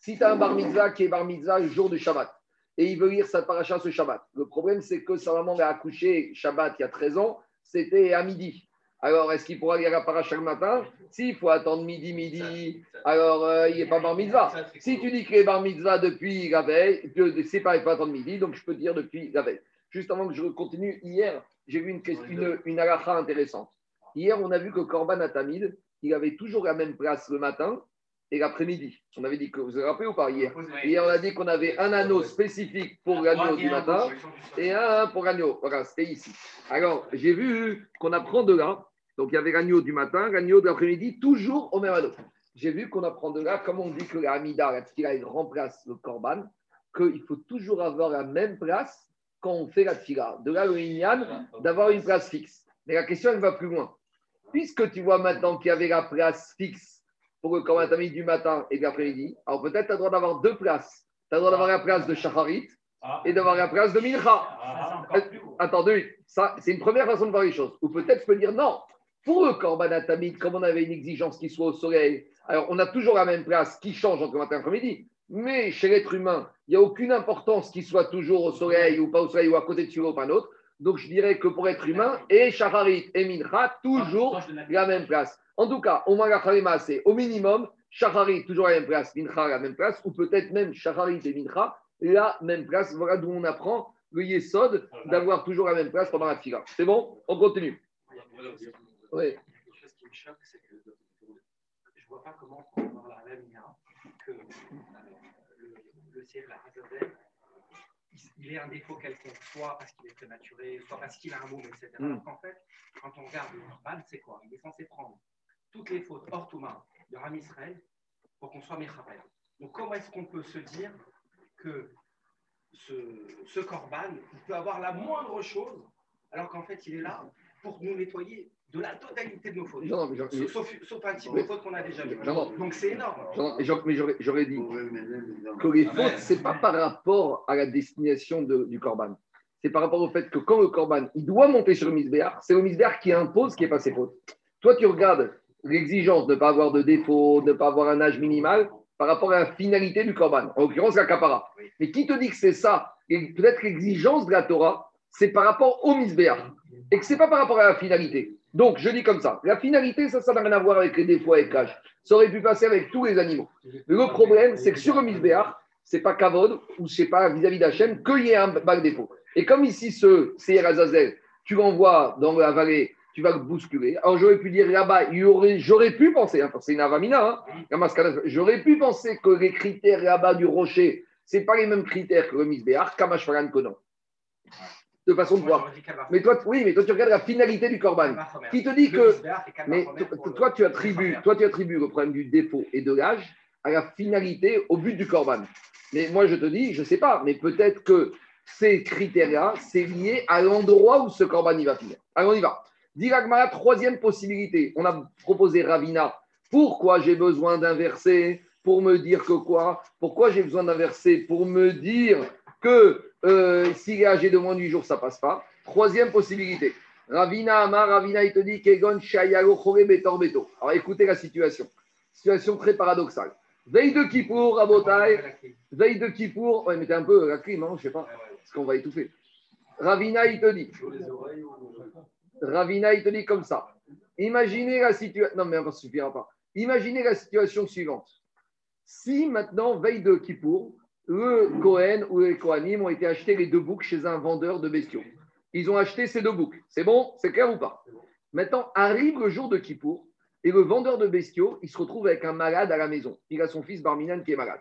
Si 0.00 0.16
tu 0.16 0.24
as 0.24 0.32
un 0.32 0.36
bar 0.36 0.56
qui 0.94 1.04
est 1.04 1.08
bar 1.08 1.26
mitzvah 1.26 1.58
le 1.58 1.68
jour 1.68 1.90
du 1.90 1.98
Shabbat, 1.98 2.32
et 2.78 2.86
il 2.86 2.98
veut 2.98 3.08
lire 3.08 3.26
sa 3.26 3.42
paracha 3.42 3.78
ce 3.80 3.90
Shabbat. 3.90 4.22
Le 4.34 4.46
problème, 4.46 4.80
c'est 4.80 5.02
que 5.02 5.16
sa 5.16 5.34
maman 5.34 5.58
a 5.58 5.66
accouché 5.66 6.32
Shabbat 6.32 6.76
il 6.78 6.82
y 6.82 6.84
a 6.84 6.88
13 6.88 7.18
ans, 7.18 7.40
c'était 7.62 8.14
à 8.14 8.22
midi. 8.22 8.68
Alors, 9.00 9.32
est-ce 9.32 9.44
qu'il 9.44 9.58
pourra 9.58 9.78
lire 9.78 9.90
la 9.90 10.00
paracha 10.00 10.36
le 10.36 10.42
matin? 10.42 10.84
S'il 11.10 11.34
faut 11.34 11.50
attendre 11.50 11.84
midi, 11.84 12.12
midi, 12.12 12.82
alors 13.04 13.44
euh, 13.44 13.68
il 13.68 13.76
n'est 13.76 13.86
pas 13.86 14.00
bar 14.00 14.16
mitzvah. 14.16 14.52
Si 14.78 14.98
tu 15.00 15.10
dis 15.10 15.24
qu'il 15.24 15.36
est 15.36 15.44
bar 15.44 15.60
mitzvah 15.60 15.98
depuis 15.98 16.48
la 16.48 16.62
veille, 16.62 17.12
c'est 17.44 17.60
pas, 17.60 17.76
il 17.76 17.82
faut 17.82 17.90
attendre 17.90 18.12
midi, 18.12 18.38
donc 18.38 18.54
je 18.54 18.64
peux 18.64 18.74
dire 18.74 18.94
depuis 18.94 19.30
la 19.32 19.42
veille. 19.42 19.60
Juste 19.90 20.10
avant 20.10 20.28
que 20.28 20.34
je 20.34 20.42
continue, 20.44 21.00
hier, 21.02 21.42
j'ai 21.66 21.80
vu 21.80 21.90
une, 21.90 22.02
une, 22.28 22.58
une 22.64 22.80
intéressante. 22.80 23.70
Hier, 24.14 24.40
on 24.40 24.50
a 24.50 24.58
vu 24.58 24.72
que 24.72 24.80
Corban 24.80 25.20
Atamid, 25.20 25.76
il 26.02 26.14
avait 26.14 26.36
toujours 26.36 26.64
la 26.64 26.74
même 26.74 26.96
place 26.96 27.28
le 27.28 27.38
matin 27.38 27.82
et 28.30 28.38
l'après-midi. 28.38 28.98
On 29.16 29.24
avait 29.24 29.38
dit 29.38 29.50
que 29.50 29.60
vous 29.60 29.72
vous 29.72 29.82
rappelez 29.82 30.06
ou 30.06 30.14
pas 30.14 30.30
hier 30.30 30.52
Hier, 30.84 31.02
on 31.04 31.08
a 31.08 31.18
dit 31.18 31.34
qu'on 31.34 31.46
avait 31.46 31.78
un 31.78 31.92
anneau 31.92 32.22
spécifique 32.22 33.02
pour 33.04 33.20
l'agneau 33.22 33.56
du 33.56 33.68
matin 33.70 34.08
et 34.56 34.72
un 34.72 35.06
pour 35.08 35.24
l'agneau. 35.24 35.58
Voilà, 35.60 35.84
c'était 35.84 36.04
ici. 36.04 36.30
Alors, 36.70 37.06
j'ai 37.12 37.32
vu 37.32 37.90
qu'on 37.98 38.12
apprend 38.12 38.42
de 38.42 38.54
là. 38.54 38.84
Donc, 39.16 39.30
il 39.32 39.34
y 39.34 39.38
avait 39.38 39.52
l'agneau 39.52 39.80
du 39.80 39.92
matin, 39.92 40.30
l'agneau 40.30 40.60
de 40.60 40.66
l'après-midi, 40.66 41.18
toujours 41.18 41.72
au 41.72 41.80
même 41.80 41.94
anneau. 41.94 42.12
J'ai 42.54 42.70
vu 42.70 42.88
qu'on 42.88 43.02
apprend 43.02 43.30
de 43.30 43.40
là, 43.40 43.58
comme 43.58 43.80
on 43.80 43.90
dit 43.90 44.06
que 44.06 44.18
la 44.18 44.32
Hamida, 44.32 44.72
la 44.72 44.82
tfila, 44.82 45.14
il 45.14 45.24
remplace 45.24 45.84
le 45.86 45.94
korban, 45.94 46.44
qu'il 46.96 47.22
faut 47.22 47.36
toujours 47.36 47.82
avoir 47.82 48.10
la 48.10 48.24
même 48.24 48.58
place 48.58 49.08
quand 49.40 49.52
on 49.52 49.68
fait 49.68 49.84
la 49.84 49.94
tfila. 49.94 50.38
De 50.44 50.52
là, 50.52 50.66
le 50.66 50.78
Inyan, 50.78 51.46
d'avoir 51.60 51.90
une 51.90 52.02
place 52.02 52.28
fixe. 52.28 52.64
Mais 52.86 52.94
la 52.94 53.04
question, 53.04 53.30
elle 53.32 53.40
va 53.40 53.52
plus 53.52 53.68
loin. 53.68 53.94
Puisque 54.52 54.90
tu 54.90 55.02
vois 55.02 55.18
maintenant 55.18 55.58
qu'il 55.58 55.68
y 55.68 55.70
avait 55.70 55.88
la 55.88 56.02
place 56.02 56.54
fixe 56.56 56.97
pour 57.42 57.56
le 57.56 57.62
Korban 57.62 57.86
du 57.96 58.24
matin 58.24 58.66
et 58.70 58.78
de 58.78 58.82
l'après-midi, 58.82 59.36
alors 59.46 59.62
peut-être 59.62 59.86
tu 59.86 59.92
as 59.92 59.94
le 59.94 59.98
droit 59.98 60.10
d'avoir 60.10 60.40
deux 60.40 60.56
places. 60.56 61.06
Tu 61.30 61.34
as 61.34 61.38
le 61.38 61.40
droit 61.40 61.50
d'avoir 61.50 61.68
la 61.68 61.78
place 61.78 62.06
de 62.06 62.14
Shacharit 62.14 62.68
ah. 63.02 63.22
et 63.24 63.32
d'avoir 63.32 63.54
la 63.54 63.68
place 63.68 63.92
de 63.92 64.00
Mincha. 64.00 64.42
Ah, 64.60 65.06
Attendez, 65.58 66.16
ça, 66.26 66.56
c'est 66.58 66.72
une 66.72 66.80
première 66.80 67.06
façon 67.06 67.26
de 67.26 67.30
voir 67.30 67.44
les 67.44 67.52
choses. 67.52 67.76
Ou 67.82 67.88
peut-être 67.88 68.20
tu 68.20 68.26
peux 68.26 68.36
dire 68.36 68.52
non. 68.52 68.80
Pour 69.24 69.44
le 69.44 69.54
Korban 69.54 69.90
comme 70.38 70.54
on 70.54 70.62
avait 70.62 70.84
une 70.84 70.92
exigence 70.92 71.38
qui 71.38 71.50
soit 71.50 71.66
au 71.66 71.72
soleil, 71.72 72.26
alors 72.46 72.66
on 72.70 72.78
a 72.78 72.86
toujours 72.86 73.14
la 73.14 73.24
même 73.24 73.44
place 73.44 73.78
qui 73.78 73.92
change 73.92 74.22
entre 74.22 74.36
matin 74.36 74.56
et 74.56 74.58
après-midi. 74.60 75.08
Mais 75.28 75.70
chez 75.70 75.88
l'être 75.88 76.14
humain, 76.14 76.48
il 76.66 76.70
n'y 76.70 76.76
a 76.76 76.80
aucune 76.80 77.12
importance 77.12 77.70
qu'il 77.70 77.84
soit 77.84 78.06
toujours 78.06 78.44
au 78.44 78.52
soleil 78.52 78.98
ou 78.98 79.10
pas 79.10 79.20
au 79.20 79.28
soleil 79.28 79.48
ou 79.48 79.56
à 79.56 79.62
côté 79.66 79.86
de 79.86 79.90
celui 79.90 80.06
ou 80.06 80.14
pas 80.14 80.24
un 80.24 80.30
autre. 80.30 80.48
Donc 80.80 80.98
je 80.98 81.08
dirais 81.08 81.38
que 81.38 81.48
pour 81.48 81.68
être 81.68 81.86
humain, 81.88 82.20
et 82.30 82.50
Shacharit 82.50 83.10
et 83.14 83.26
Mincha, 83.26 83.78
toujours 83.82 84.40
la 84.68 84.86
même 84.86 85.06
place. 85.06 85.38
En 85.56 85.68
tout 85.68 85.80
cas, 85.80 86.04
au 86.06 86.14
moins 86.14 86.28
la 86.28 86.78
c'est 86.78 87.02
au 87.04 87.14
minimum, 87.14 87.68
Shahari, 87.90 88.44
toujours 88.44 88.68
à 88.68 88.70
la 88.70 88.80
même 88.80 88.88
place, 88.88 89.14
Mincha 89.16 89.48
la 89.48 89.58
même 89.58 89.74
place, 89.74 90.00
ou 90.04 90.12
peut-être 90.12 90.52
même 90.52 90.72
Shahari 90.72 91.20
et 91.24 91.34
Mincha, 91.34 91.76
la 92.00 92.38
même 92.42 92.66
place. 92.66 92.94
Voilà 92.94 93.16
d'où 93.16 93.30
on 93.30 93.42
apprend 93.44 93.92
le 94.12 94.24
Yesod 94.24 94.88
d'avoir 95.06 95.44
toujours 95.44 95.66
la 95.66 95.74
même 95.74 95.90
place 95.90 96.10
pendant 96.10 96.26
la 96.26 96.36
fila. 96.36 96.62
C'est 96.76 96.84
bon? 96.84 97.22
On 97.26 97.38
continue. 97.38 97.82
Oui. 99.12 99.32
Quelque 99.32 99.76
chose 99.80 99.92
qui 99.94 100.04
me 100.04 100.12
choque, 100.12 100.38
c'est 100.44 100.58
que 100.58 100.76
je 100.76 102.02
ne 102.02 102.08
vois 102.08 102.22
pas 102.22 102.36
comment 102.38 102.64
on 102.76 102.80
peut 102.80 102.86
avoir 102.86 103.18
la 103.24 103.34
même 103.34 103.44
que 104.24 104.32
le, 104.32 105.74
le 106.14 106.24
ciel, 106.24 106.44
la 106.48 106.56
il 108.38 108.52
ait 108.52 108.58
un 108.58 108.68
défaut 108.68 108.96
quelconque, 108.96 109.38
soit 109.52 109.76
parce 109.78 109.92
qu'il 109.92 110.10
est 110.10 110.14
prématuré, 110.14 110.80
soit 110.86 110.98
parce 110.98 111.16
qu'il 111.16 111.32
a 111.34 111.42
un 111.42 111.46
mot, 111.46 111.60
etc. 111.60 111.90
Mm. 111.98 112.14
Donc 112.14 112.28
en 112.28 112.38
fait, 112.38 112.62
quand 113.00 113.12
on 113.18 113.26
regarde 113.26 113.52
le 113.54 113.60
Corban, 113.60 114.02
c'est 114.06 114.20
quoi? 114.20 114.40
Il 114.44 114.54
est 114.54 114.58
censé 114.58 114.84
prendre 114.84 115.18
toutes 115.70 115.90
les 115.90 116.00
fautes 116.02 116.26
hors 116.32 116.48
Touma 116.48 116.84
de 117.10 117.16
Ram 117.16 117.34
Israël 117.36 117.80
pour 118.38 118.50
qu'on 118.50 118.62
soit 118.62 118.78
Mechabel. 118.78 119.20
Donc 119.60 119.72
comment 119.72 119.94
est-ce 119.94 120.10
qu'on 120.10 120.24
peut 120.24 120.42
se 120.42 120.58
dire 120.58 120.92
que 121.56 121.92
ce, 122.72 123.26
ce 123.46 123.60
Corban 123.60 124.14
il 124.32 124.40
peut 124.40 124.54
avoir 124.54 124.78
la 124.80 124.92
moindre 124.92 125.40
chose 125.42 125.82
alors 126.30 126.48
qu'en 126.50 126.62
fait 126.62 126.86
il 126.86 126.96
est 126.96 127.00
là 127.00 127.30
pour 127.62 127.82
nous 127.82 127.96
nettoyer? 127.96 128.52
De 128.74 128.80
la 128.80 128.90
totalité 128.96 129.50
de 129.50 129.56
nos 129.56 129.64
fautes 129.64 129.84
Non, 129.84 129.96
non, 130.06 130.08
mais 130.10 130.18
sauf, 130.18 130.52
sauf- 130.52 130.82
sauf 130.84 131.04
un 131.06 131.14
type 131.14 131.34
de 131.34 131.42
faute 131.42 131.62
qu'on 131.62 131.72
a 131.74 131.82
déjà 131.82 132.04
vu. 132.04 132.18
Donc 132.58 132.74
c'est 132.74 132.90
énorme. 132.90 133.14
Mais 133.56 133.64
j'aurais- 133.64 134.44
dit 134.46 134.58
que 135.58 135.68
les 135.68 135.84
fautes, 135.86 136.18
c'est 136.18 136.42
pas 136.42 136.54
par 136.54 136.74
rapport 136.74 137.44
à 137.48 137.56
la 137.56 137.66
destination 137.66 138.42
de- 138.42 138.64
du 138.64 138.78
Corban. 138.78 139.16
C'est 139.62 139.70
par 139.70 139.82
rapport 139.82 140.00
au 140.02 140.08
fait 140.10 140.28
que 140.30 140.38
quand 140.38 140.60
le 140.60 140.68
Corban, 140.68 141.08
il 141.14 141.24
doit 141.24 141.48
monter 141.48 141.74
sur 141.74 141.88
le 141.88 141.94
misbéar, 141.94 142.38
c'est 142.42 142.54
le 142.54 142.62
misbéar 142.62 143.00
qui 143.00 143.10
impose 143.12 143.56
qui 143.56 143.64
est 143.64 143.68
pas 143.68 143.78
ses 143.80 143.92
fautes. 143.92 144.14
Toi, 144.60 144.76
tu 144.76 144.86
regardes 144.86 145.32
l'exigence 145.64 146.26
de 146.26 146.34
ne 146.34 146.38
pas 146.38 146.50
avoir 146.50 146.70
de 146.70 146.82
défaut, 146.82 147.40
de 147.40 147.52
ne 147.52 147.56
pas 147.56 147.68
avoir 147.68 147.88
un 147.88 148.00
âge 148.00 148.18
minimal 148.20 148.68
par 148.98 149.08
rapport 149.08 149.32
à 149.32 149.40
la 149.40 149.46
finalité 149.52 150.04
du 150.04 150.14
Corban, 150.14 150.52
en 150.56 150.62
l'occurrence 150.62 150.94
la 150.94 151.06
capara. 151.06 151.50
Mais 151.80 151.90
qui 151.90 152.06
te 152.06 152.12
dit 152.18 152.28
que 152.30 152.36
c'est 152.36 152.52
ça? 152.52 152.94
Et 153.08 153.32
peut-être 153.32 153.62
l'exigence 153.62 154.26
de 154.26 154.32
la 154.32 154.42
Torah, 154.42 154.90
c'est 155.10 155.28
par 155.28 155.44
rapport 155.44 155.84
au 155.84 155.94
misbéar 155.94 156.52
et 156.92 156.98
que 156.98 157.04
c'est 157.04 157.16
pas 157.16 157.28
par 157.28 157.38
rapport 157.40 157.58
à 157.58 157.64
la 157.70 157.74
finalité. 157.76 158.37
Donc, 158.58 158.78
je 158.78 158.90
dis 158.90 159.04
comme 159.04 159.20
ça, 159.20 159.40
la 159.44 159.56
finalité, 159.56 160.08
ça, 160.08 160.20
ça 160.20 160.32
n'a 160.32 160.40
rien 160.40 160.50
à 160.50 160.58
voir 160.58 160.78
avec 160.78 160.96
les 160.96 161.04
défauts 161.04 161.34
avec 161.34 161.52
l'âge. 161.52 161.80
Ça 162.02 162.16
aurait 162.16 162.28
pu 162.28 162.42
passer 162.42 162.66
avec 162.66 162.90
tous 162.90 163.04
les 163.04 163.16
animaux. 163.16 163.48
Le 163.86 164.08
problème, 164.08 164.56
c'est 164.56 164.72
que 164.72 164.80
sur 164.80 164.96
le 164.96 165.02
misbéar, 165.02 165.62
c'est 165.84 166.00
pas 166.00 166.14
Kavod 166.14 166.58
ou 166.80 166.88
c'est 166.88 167.06
pas 167.06 167.28
vis-à-vis 167.28 167.60
d'Hachem 167.60 168.02
qu'il 168.02 168.26
y 168.26 168.30
ait 168.30 168.36
un 168.36 168.48
bac 168.48 168.82
défaut. 168.82 169.10
Et 169.36 169.46
comme 169.46 169.64
ici, 169.64 169.92
ce 169.92 170.34
Seir 170.38 170.66
Azazel, 170.66 171.16
tu 171.44 171.54
l'envoies 171.54 172.16
dans 172.20 172.36
la 172.36 172.50
vallée, 172.50 172.96
tu 173.14 173.22
vas 173.22 173.30
le 173.30 173.38
bousculer. 173.38 173.96
Alors 173.98 174.18
j'aurais 174.18 174.38
pu 174.38 174.50
dire 174.50 174.66
là-bas, 174.66 175.06
j'aurais 175.58 175.92
pu 175.92 176.12
penser, 176.12 176.42
hein, 176.42 176.50
c'est 176.60 176.72
une 176.72 176.80
avamina, 176.80 177.44
hein, 177.70 177.88
j'aurais 178.24 178.60
pu 178.64 178.76
penser 178.76 179.20
que 179.22 179.30
les 179.30 179.52
critères 179.52 180.02
là-bas 180.02 180.34
du 180.34 180.46
rocher, 180.46 181.04
c'est 181.24 181.44
pas 181.44 181.56
les 181.56 181.66
mêmes 181.66 181.84
critères 181.84 182.28
que 182.28 182.36
le 182.36 182.44
misbéar, 182.44 182.96
Kamash 182.96 183.24
Konon. 183.52 183.76
De 185.08 185.14
façon 185.14 185.38
de 185.38 185.42
voir. 185.42 185.72
Mais 186.10 186.20
toi, 186.20 186.38
oui, 186.44 186.62
mais 186.64 186.74
toi, 186.74 186.84
tu 186.84 186.92
regardes 186.92 187.08
la 187.08 187.20
finalité 187.20 187.70
du 187.70 187.78
Corban. 187.78 188.14
Qui 188.50 188.62
te 188.62 188.68
dit 188.74 188.90
que 188.90 189.14
mais 189.66 189.86
toi, 190.36 190.50
tu 190.50 190.66
attribues, 190.66 191.16
toi, 191.24 191.34
tu 191.34 191.44
attribues 191.44 191.78
le 191.78 191.88
problème 191.88 192.12
du 192.12 192.26
défaut 192.26 192.66
et 192.74 192.82
de 192.82 192.92
l'âge 192.92 193.34
à 193.64 193.70
la 193.70 193.82
finalité, 193.96 194.64
au 194.68 194.76
but 194.76 194.94
du 194.94 195.06
corban. 195.06 195.40
Mais 195.92 196.08
moi, 196.12 196.26
je 196.26 196.34
te 196.34 196.44
dis, 196.44 196.74
je 196.74 196.80
ne 196.80 196.86
sais 196.86 196.98
pas, 196.98 197.22
mais 197.24 197.34
peut-être 197.34 197.82
que 197.84 198.12
ces 198.44 198.82
critères-là, 198.82 199.54
c'est 199.70 199.84
lié 199.84 200.24
à 200.28 200.42
l'endroit 200.42 201.02
où 201.02 201.08
ce 201.08 201.24
corban 201.24 201.56
il 201.58 201.64
va 201.64 201.76
finir. 201.76 201.96
Alors, 202.14 202.32
on 202.32 202.34
y 202.34 202.40
va. 202.40 202.62
Diragmara, 202.94 203.48
troisième 203.48 204.00
possibilité. 204.00 204.72
On 204.76 204.84
a 204.84 205.10
proposé 205.22 205.62
Ravina. 205.62 206.14
Pourquoi 206.50 207.00
j'ai 207.00 207.16
besoin 207.16 207.56
d'un 207.58 207.74
verset 207.74 208.42
pour 208.62 208.82
me 208.82 208.98
dire 208.98 209.24
que 209.24 209.32
quoi? 209.32 209.82
Pourquoi 210.00 210.30
j'ai 210.30 210.42
besoin 210.42 210.64
d'un 210.64 210.74
verset 210.74 211.18
pour 211.28 211.46
me 211.46 211.72
dire 211.72 212.18
que 212.60 213.07
euh, 213.24 213.72
s'il 213.74 214.00
est 214.00 214.06
âgé 214.06 214.30
de 214.30 214.38
moins 214.38 214.54
de 214.54 214.60
8 214.60 214.70
jours, 214.70 214.84
ça 214.84 214.96
passe 214.96 215.18
pas 215.18 215.44
Troisième 215.64 216.10
possibilité. 216.10 216.74
Ravina 217.08 217.60
Amar, 217.60 217.88
Ravina, 217.88 218.22
il 218.24 218.32
te 218.32 218.38
dit 218.38 218.60
Kegon 218.62 218.98
Betor 219.86 220.18
Beto. 220.18 220.50
Alors 220.60 220.72
écoutez 220.72 221.06
la 221.06 221.14
situation. 221.14 221.68
Situation 222.12 222.56
très 222.56 222.74
paradoxale. 222.74 223.32
Veille 223.66 223.92
de 223.92 224.04
Kippour, 224.04 224.56
Rabotai, 224.56 225.20
veille 225.72 225.98
de 225.98 226.08
Kippour, 226.08 226.66
ouais, 226.66 226.76
mettez 226.76 226.94
un 226.94 227.02
peu 227.02 227.28
la 227.28 227.38
clim, 227.38 227.62
hein, 227.62 227.74
je 227.76 227.82
sais 227.82 227.90
pas, 227.90 228.06
parce 228.38 228.50
qu'on 228.50 228.64
va 228.64 228.76
étouffer. 228.76 229.10
Ravina, 229.78 230.26
il 230.26 230.40
te 230.40 230.50
dit, 230.52 230.72
Ravina, 232.40 232.94
il 232.94 233.02
te 233.02 233.10
dit 233.10 233.24
comme 233.24 233.44
ça. 233.44 233.74
Imaginez 234.16 234.80
la 234.80 234.92
situation, 234.92 235.36
non 235.36 235.44
mais 235.44 235.58
ça 235.58 235.64
ne 235.64 235.70
suffira 235.70 236.12
pas. 236.12 236.28
Imaginez 236.54 237.02
la 237.02 237.14
situation 237.14 237.66
suivante. 237.66 238.08
Si 238.86 239.26
maintenant, 239.26 239.78
veille 239.78 240.02
de 240.02 240.14
Kippour, 240.16 240.74
le 241.08 241.58
Cohen 241.62 242.04
ou 242.10 242.20
les 242.20 242.36
Kohanim 242.36 242.82
ont 242.82 242.90
été 242.90 243.06
achetés 243.06 243.34
les 243.34 243.46
deux 243.46 243.60
boucs 243.60 243.82
chez 243.82 244.04
un 244.04 244.18
vendeur 244.18 244.60
de 244.60 244.68
bestiaux. 244.68 245.02
Ils 245.54 245.70
ont 245.70 245.78
acheté 245.78 246.06
ces 246.06 246.20
deux 246.20 246.32
boucs. 246.32 246.62
C'est 246.68 246.84
bon 246.84 247.14
C'est 247.16 247.32
clair 247.32 247.50
ou 247.50 247.56
pas? 247.56 247.82
Maintenant, 248.34 248.70
arrive 248.74 249.18
le 249.18 249.30
jour 249.30 249.48
de 249.48 249.56
Kippour 249.56 250.06
et 250.44 250.52
le 250.52 250.60
vendeur 250.60 250.98
de 250.98 251.06
bestiaux, 251.06 251.58
il 251.62 251.70
se 251.70 251.78
retrouve 251.78 252.06
avec 252.06 252.26
un 252.26 252.34
malade 252.34 252.70
à 252.70 252.76
la 252.76 252.88
maison. 252.88 253.18
Il 253.30 253.40
a 253.40 253.48
son 253.48 253.62
fils 253.62 253.82
Barminan 253.82 254.22
qui 254.22 254.32
est 254.32 254.36
malade. 254.36 254.60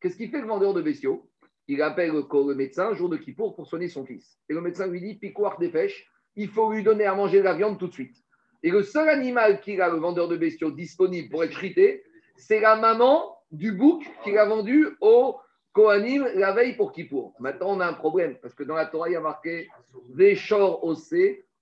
Qu'est-ce 0.00 0.16
qu'il 0.16 0.30
fait 0.30 0.40
le 0.40 0.46
vendeur 0.46 0.72
de 0.72 0.80
bestiaux? 0.80 1.28
Il 1.66 1.82
appelle 1.82 2.12
le, 2.12 2.54
médecin 2.54 2.94
jour 2.94 3.08
de 3.08 3.16
Kippour 3.16 3.56
pour 3.56 3.66
soigner 3.66 3.88
son 3.88 4.06
fils. 4.06 4.38
Et 4.48 4.54
le 4.54 4.60
médecin 4.60 4.86
lui 4.86 5.00
dit 5.00 5.16
Piquoir 5.16 5.58
des 5.58 5.68
pêches, 5.68 6.08
il 6.36 6.48
faut 6.48 6.72
lui 6.72 6.84
donner 6.84 7.06
à 7.06 7.14
manger 7.16 7.38
de 7.38 7.44
la 7.44 7.54
viande 7.54 7.76
tout 7.76 7.88
de 7.88 7.92
suite. 7.92 8.16
Et 8.62 8.70
le 8.70 8.84
seul 8.84 9.08
animal 9.08 9.60
qu'il 9.60 9.82
a, 9.82 9.88
le 9.88 9.98
vendeur 9.98 10.28
de 10.28 10.36
bestiaux, 10.36 10.70
disponible 10.70 11.28
pour 11.28 11.42
être 11.42 11.50
chrité, 11.50 12.04
c'est 12.36 12.60
la 12.60 12.76
maman 12.76 13.36
du 13.50 13.72
bouc 13.72 14.08
qu'il 14.22 14.38
a 14.38 14.46
vendu 14.46 14.86
au 15.00 15.36
Kohanim 15.72 16.26
la 16.34 16.52
veille 16.52 16.76
pour 16.76 16.92
Kippour. 16.92 17.34
Maintenant, 17.38 17.76
on 17.76 17.80
a 17.80 17.86
un 17.86 17.92
problème, 17.92 18.36
parce 18.42 18.54
que 18.54 18.64
dans 18.64 18.74
la 18.74 18.86
Torah, 18.86 19.08
il 19.08 19.12
y 19.12 19.16
a 19.16 19.20
marqué 19.20 19.68
Veshor 20.14 20.82
Ose, 20.84 21.14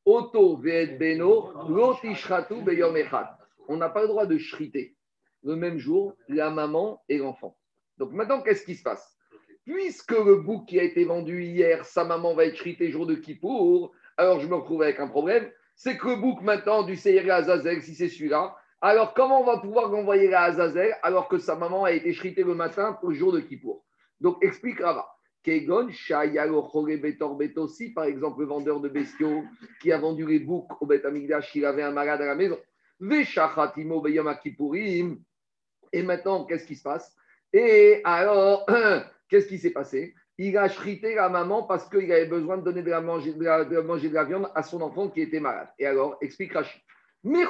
Oto 0.05 0.57
Ve'et 0.57 0.97
Beno, 0.99 1.53
Lotishratu 1.69 2.63
Beyom 2.63 2.97
Echad. 2.97 3.27
On 3.69 3.77
n'a 3.77 3.89
pas 3.89 4.03
le 4.03 4.09
droit 4.09 4.27
de 4.27 4.39
shriter 4.39 4.95
le 5.43 5.57
même 5.57 5.79
jour 5.79 6.15
la 6.29 6.51
maman 6.51 7.03
et 7.09 7.19
l'enfant. 7.19 7.57
Donc 7.99 8.13
maintenant, 8.13 8.43
qu'est-ce 8.43 8.65
qui 8.65 8.75
se 8.75 8.83
passe? 8.83 9.17
Puisque 9.65 10.13
le 10.13 10.37
bouc 10.37 10.67
qui 10.67 10.79
a 10.79 10.83
été 10.83 11.05
vendu 11.05 11.43
hier, 11.43 11.85
sa 11.85 12.05
maman 12.05 12.35
va 12.35 12.45
être 12.45 12.57
shritée 12.57 12.91
jour 12.91 13.07
de 13.07 13.15
Kippour, 13.15 13.93
alors 14.17 14.41
je 14.41 14.47
me 14.47 14.55
retrouve 14.55 14.83
avec 14.83 15.01
un 15.01 15.09
problème. 15.09 15.51
C'est 15.75 15.97
que 15.97 16.09
le 16.09 16.17
bouc 16.17 16.41
maintenant 16.43 16.83
du 16.83 16.97
Seir 16.97 17.33
Azazel, 17.33 17.83
si 17.83 17.95
c'est 17.95 18.09
celui-là, 18.09 18.57
alors 18.81 19.15
comment 19.15 19.41
on 19.41 19.45
va 19.45 19.59
pouvoir 19.59 19.89
l'envoyer 19.89 20.33
à 20.35 20.43
Azazel 20.43 20.97
alors 21.03 21.29
que 21.29 21.39
sa 21.39 21.57
maman 21.57 21.85
a 21.85 21.93
été 21.93 22.13
shritée 22.13 22.45
le 22.45 22.55
matin 22.55 22.93
pour 22.95 23.11
le 23.11 23.15
jour 23.15 23.33
de 23.33 23.41
Kippour? 23.41 23.86
Donc 24.21 24.43
explique 24.43 24.81
Rava. 24.81 25.07
Kegon, 25.47 25.89
Betor, 27.01 27.37
Betosi, 27.37 27.91
par 27.91 28.05
exemple, 28.05 28.41
le 28.41 28.47
vendeur 28.47 28.81
de 28.81 28.89
bestiaux 28.89 29.45
qui 29.81 29.93
a 29.93 29.99
vendu 29.99 30.27
les 30.27 30.41
boucs 30.41 30.67
au 30.81 30.87
Bet 30.87 31.07
Amigdash, 31.07 31.55
il 31.55 31.65
avait 31.65 31.85
un 31.85 31.93
malade 31.93 32.21
à 32.21 32.27
la 32.27 32.35
maison. 32.35 32.59
Veshachatimo. 32.99 34.05
Et 35.93 36.03
maintenant, 36.03 36.45
qu'est-ce 36.47 36.67
qui 36.67 36.75
se 36.75 36.83
passe? 36.83 37.15
Et 37.53 38.01
alors, 38.03 38.67
qu'est-ce 39.29 39.47
qui 39.47 39.59
s'est 39.59 39.71
passé? 39.71 40.15
Il 40.37 40.59
a 40.59 40.69
shrité 40.69 41.15
la 41.15 41.29
maman 41.29 41.63
parce 41.63 41.89
qu'il 41.89 42.11
avait 42.13 42.27
besoin 42.27 42.59
de 42.59 42.63
donner 42.63 42.83
de 42.83 42.91
la, 42.91 43.01
manger, 43.01 43.33
de, 43.33 43.45
la, 43.45 43.65
de 43.65 43.77
la 43.77 43.83
manger 43.83 44.09
de 44.09 44.15
la 44.15 44.25
viande 44.25 44.51
à 44.55 44.65
son 44.65 44.83
enfant 44.83 45.09
qui 45.09 45.21
était 45.21 45.41
malade. 45.41 45.69
Et 45.79 45.87
alors, 45.87 46.19
explique 46.21 46.53
Rachid. 46.55 46.83
Donc 47.29 47.43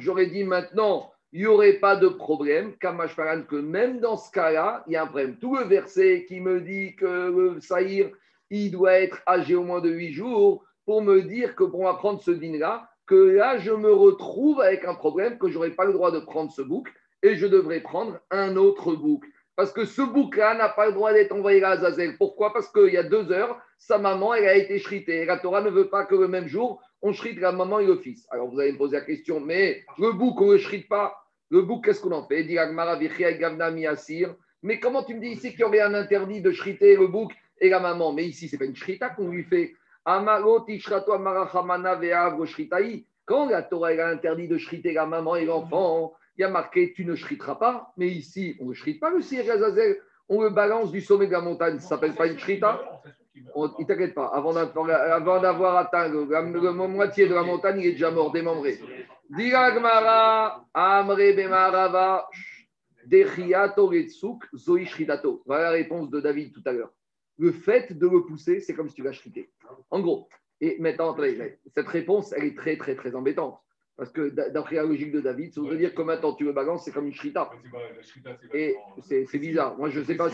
j'aurais 0.00 0.26
dit 0.26 0.44
maintenant, 0.44 1.12
il 1.32 1.40
n'y 1.40 1.46
aurait 1.46 1.74
pas 1.74 1.96
de 1.96 2.08
problème, 2.08 2.76
que 2.78 3.56
même 3.56 4.00
dans 4.00 4.16
ce 4.16 4.30
cas-là, 4.30 4.82
il 4.86 4.94
y 4.94 4.96
a 4.96 5.02
un 5.02 5.06
problème. 5.06 5.36
Tout 5.36 5.56
le 5.56 5.64
verset 5.64 6.24
qui 6.26 6.40
me 6.40 6.62
dit 6.62 6.96
que 6.96 7.04
le 7.04 7.60
Saïr, 7.60 8.10
il 8.48 8.70
doit 8.70 8.94
être 8.94 9.22
âgé 9.26 9.54
au 9.54 9.64
moins 9.64 9.80
de 9.80 9.90
8 9.90 10.12
jours, 10.12 10.64
pour 10.86 11.02
me 11.02 11.20
dire 11.20 11.54
que 11.54 11.64
pour 11.64 11.88
apprendre 11.88 12.22
ce 12.22 12.30
dîner-là, 12.30 12.89
que 13.10 13.16
là, 13.16 13.58
je 13.58 13.72
me 13.72 13.92
retrouve 13.92 14.60
avec 14.60 14.84
un 14.84 14.94
problème, 14.94 15.36
que 15.36 15.48
je 15.48 15.54
n'aurai 15.54 15.70
pas 15.70 15.84
le 15.84 15.92
droit 15.92 16.12
de 16.12 16.20
prendre 16.20 16.52
ce 16.52 16.62
bouc, 16.62 16.86
et 17.24 17.34
je 17.34 17.48
devrais 17.48 17.80
prendre 17.80 18.20
un 18.30 18.54
autre 18.54 18.94
bouc. 18.94 19.24
Parce 19.56 19.72
que 19.72 19.84
ce 19.84 20.00
bouc-là 20.00 20.54
n'a 20.54 20.68
pas 20.68 20.86
le 20.86 20.92
droit 20.92 21.12
d'être 21.12 21.32
envoyé 21.32 21.60
à 21.64 21.70
Azazel. 21.70 22.16
Pourquoi? 22.16 22.52
Parce 22.52 22.70
qu'il 22.70 22.92
y 22.94 22.96
a 22.96 23.02
deux 23.02 23.32
heures, 23.32 23.60
sa 23.78 23.98
maman, 23.98 24.32
elle 24.34 24.46
a 24.46 24.54
été 24.54 24.78
shritée. 24.78 25.22
Et 25.22 25.24
la 25.24 25.38
Torah 25.38 25.60
ne 25.60 25.70
veut 25.70 25.88
pas 25.88 26.04
que 26.04 26.14
le 26.14 26.28
même 26.28 26.46
jour, 26.46 26.80
on 27.02 27.12
shrite 27.12 27.40
la 27.40 27.50
maman 27.50 27.80
et 27.80 27.86
le 27.86 27.96
fils. 27.96 28.28
Alors 28.30 28.48
vous 28.48 28.60
allez 28.60 28.72
me 28.72 28.78
poser 28.78 28.98
la 28.98 29.04
question, 29.04 29.40
mais 29.40 29.82
le 29.98 30.12
bouc, 30.12 30.40
on 30.40 30.46
ne 30.46 30.52
le 30.52 30.58
shrite 30.58 30.88
pas. 30.88 31.16
Le 31.50 31.62
bouc, 31.62 31.84
qu'est-ce 31.84 32.00
qu'on 32.00 32.12
en 32.12 32.28
fait? 32.28 32.44
Mais 34.62 34.78
comment 34.78 35.02
tu 35.02 35.14
me 35.14 35.20
dis 35.20 35.30
ici 35.30 35.50
qu'il 35.50 35.60
y 35.60 35.64
aurait 35.64 35.80
un 35.80 35.94
interdit 35.94 36.42
de 36.42 36.52
shriter 36.52 36.94
le 36.94 37.08
bouc 37.08 37.32
et 37.60 37.70
la 37.70 37.80
maman? 37.80 38.12
Mais 38.12 38.26
ici, 38.26 38.46
ce 38.46 38.54
n'est 38.54 38.60
pas 38.60 38.66
une 38.66 38.76
shrita 38.76 39.08
qu'on 39.10 39.30
lui 39.30 39.42
fait. 39.42 39.74
Quand 43.24 43.46
la 43.48 43.62
Torah 43.62 43.88
a 43.88 44.08
interdit 44.08 44.48
de 44.48 44.58
shriter 44.58 44.92
la 44.92 45.06
maman 45.06 45.36
et 45.36 45.44
l'enfant, 45.44 46.14
il 46.36 46.42
y 46.42 46.44
a 46.44 46.48
marqué 46.48 46.92
tu 46.92 47.04
ne 47.04 47.14
shriteras 47.14 47.56
pas. 47.56 47.92
Mais 47.96 48.08
ici, 48.08 48.56
on 48.60 48.66
ne 48.66 48.74
shrite 48.74 49.00
pas 49.00 49.10
le 49.10 49.18
Azazel. 49.18 50.00
On 50.28 50.42
le 50.42 50.50
balance 50.50 50.90
du 50.90 51.00
sommet 51.00 51.26
de 51.26 51.32
la 51.32 51.40
montagne. 51.40 51.78
Ça 51.78 51.84
ne 51.84 51.88
s'appelle 51.88 52.14
pas 52.14 52.26
une 52.26 52.38
shrita 52.38 52.80
il 53.78 53.86
t'inquiète 53.86 54.14
pas, 54.14 54.26
avant 54.26 54.52
d'avoir 54.52 55.76
atteint 55.76 56.08
le, 56.08 56.72
moitié 56.72 57.28
de 57.28 57.34
la 57.34 57.42
montagne, 57.42 57.80
il 57.80 57.86
est 57.86 57.92
déjà 57.92 58.10
mort, 58.10 58.32
démembré. 58.32 58.78
Amre 60.74 61.34
Bemarava. 61.36 62.28
Voilà 65.46 65.62
la 65.64 65.70
réponse 65.70 66.10
de 66.10 66.20
David 66.20 66.52
tout 66.52 66.62
à 66.66 66.72
l'heure. 66.72 66.90
Le 67.40 67.52
fait 67.52 67.92
de 67.92 68.06
le 68.06 68.24
pousser, 68.26 68.60
c'est 68.60 68.74
comme 68.74 68.88
si 68.90 68.96
tu 68.96 69.02
l'as. 69.02 69.18
En 69.90 70.00
gros, 70.00 70.28
Et 70.60 70.76
maintenant, 70.78 71.16
cette 71.74 71.88
réponse, 71.88 72.34
elle 72.36 72.44
est 72.44 72.56
très, 72.56 72.76
très, 72.76 72.94
très 72.94 73.14
embêtante. 73.14 73.58
Parce 73.96 74.12
que 74.12 74.28
d'après 74.28 74.76
la 74.76 74.84
logique 74.84 75.12
de 75.12 75.20
David, 75.20 75.52
ça 75.52 75.60
veut 75.60 75.76
dire 75.76 75.94
que 75.94 76.02
maintenant 76.02 76.34
tu 76.34 76.44
le 76.44 76.52
balances, 76.52 76.84
c'est 76.84 76.92
comme 76.92 77.06
une 77.06 77.14
shrita. 77.14 77.50
Et 78.54 78.76
c'est 79.02 79.38
bizarre. 79.38 79.76
Moi, 79.78 79.90
je 79.90 80.00
ne 80.00 80.04
sais 80.04 80.16
pas, 80.16 80.28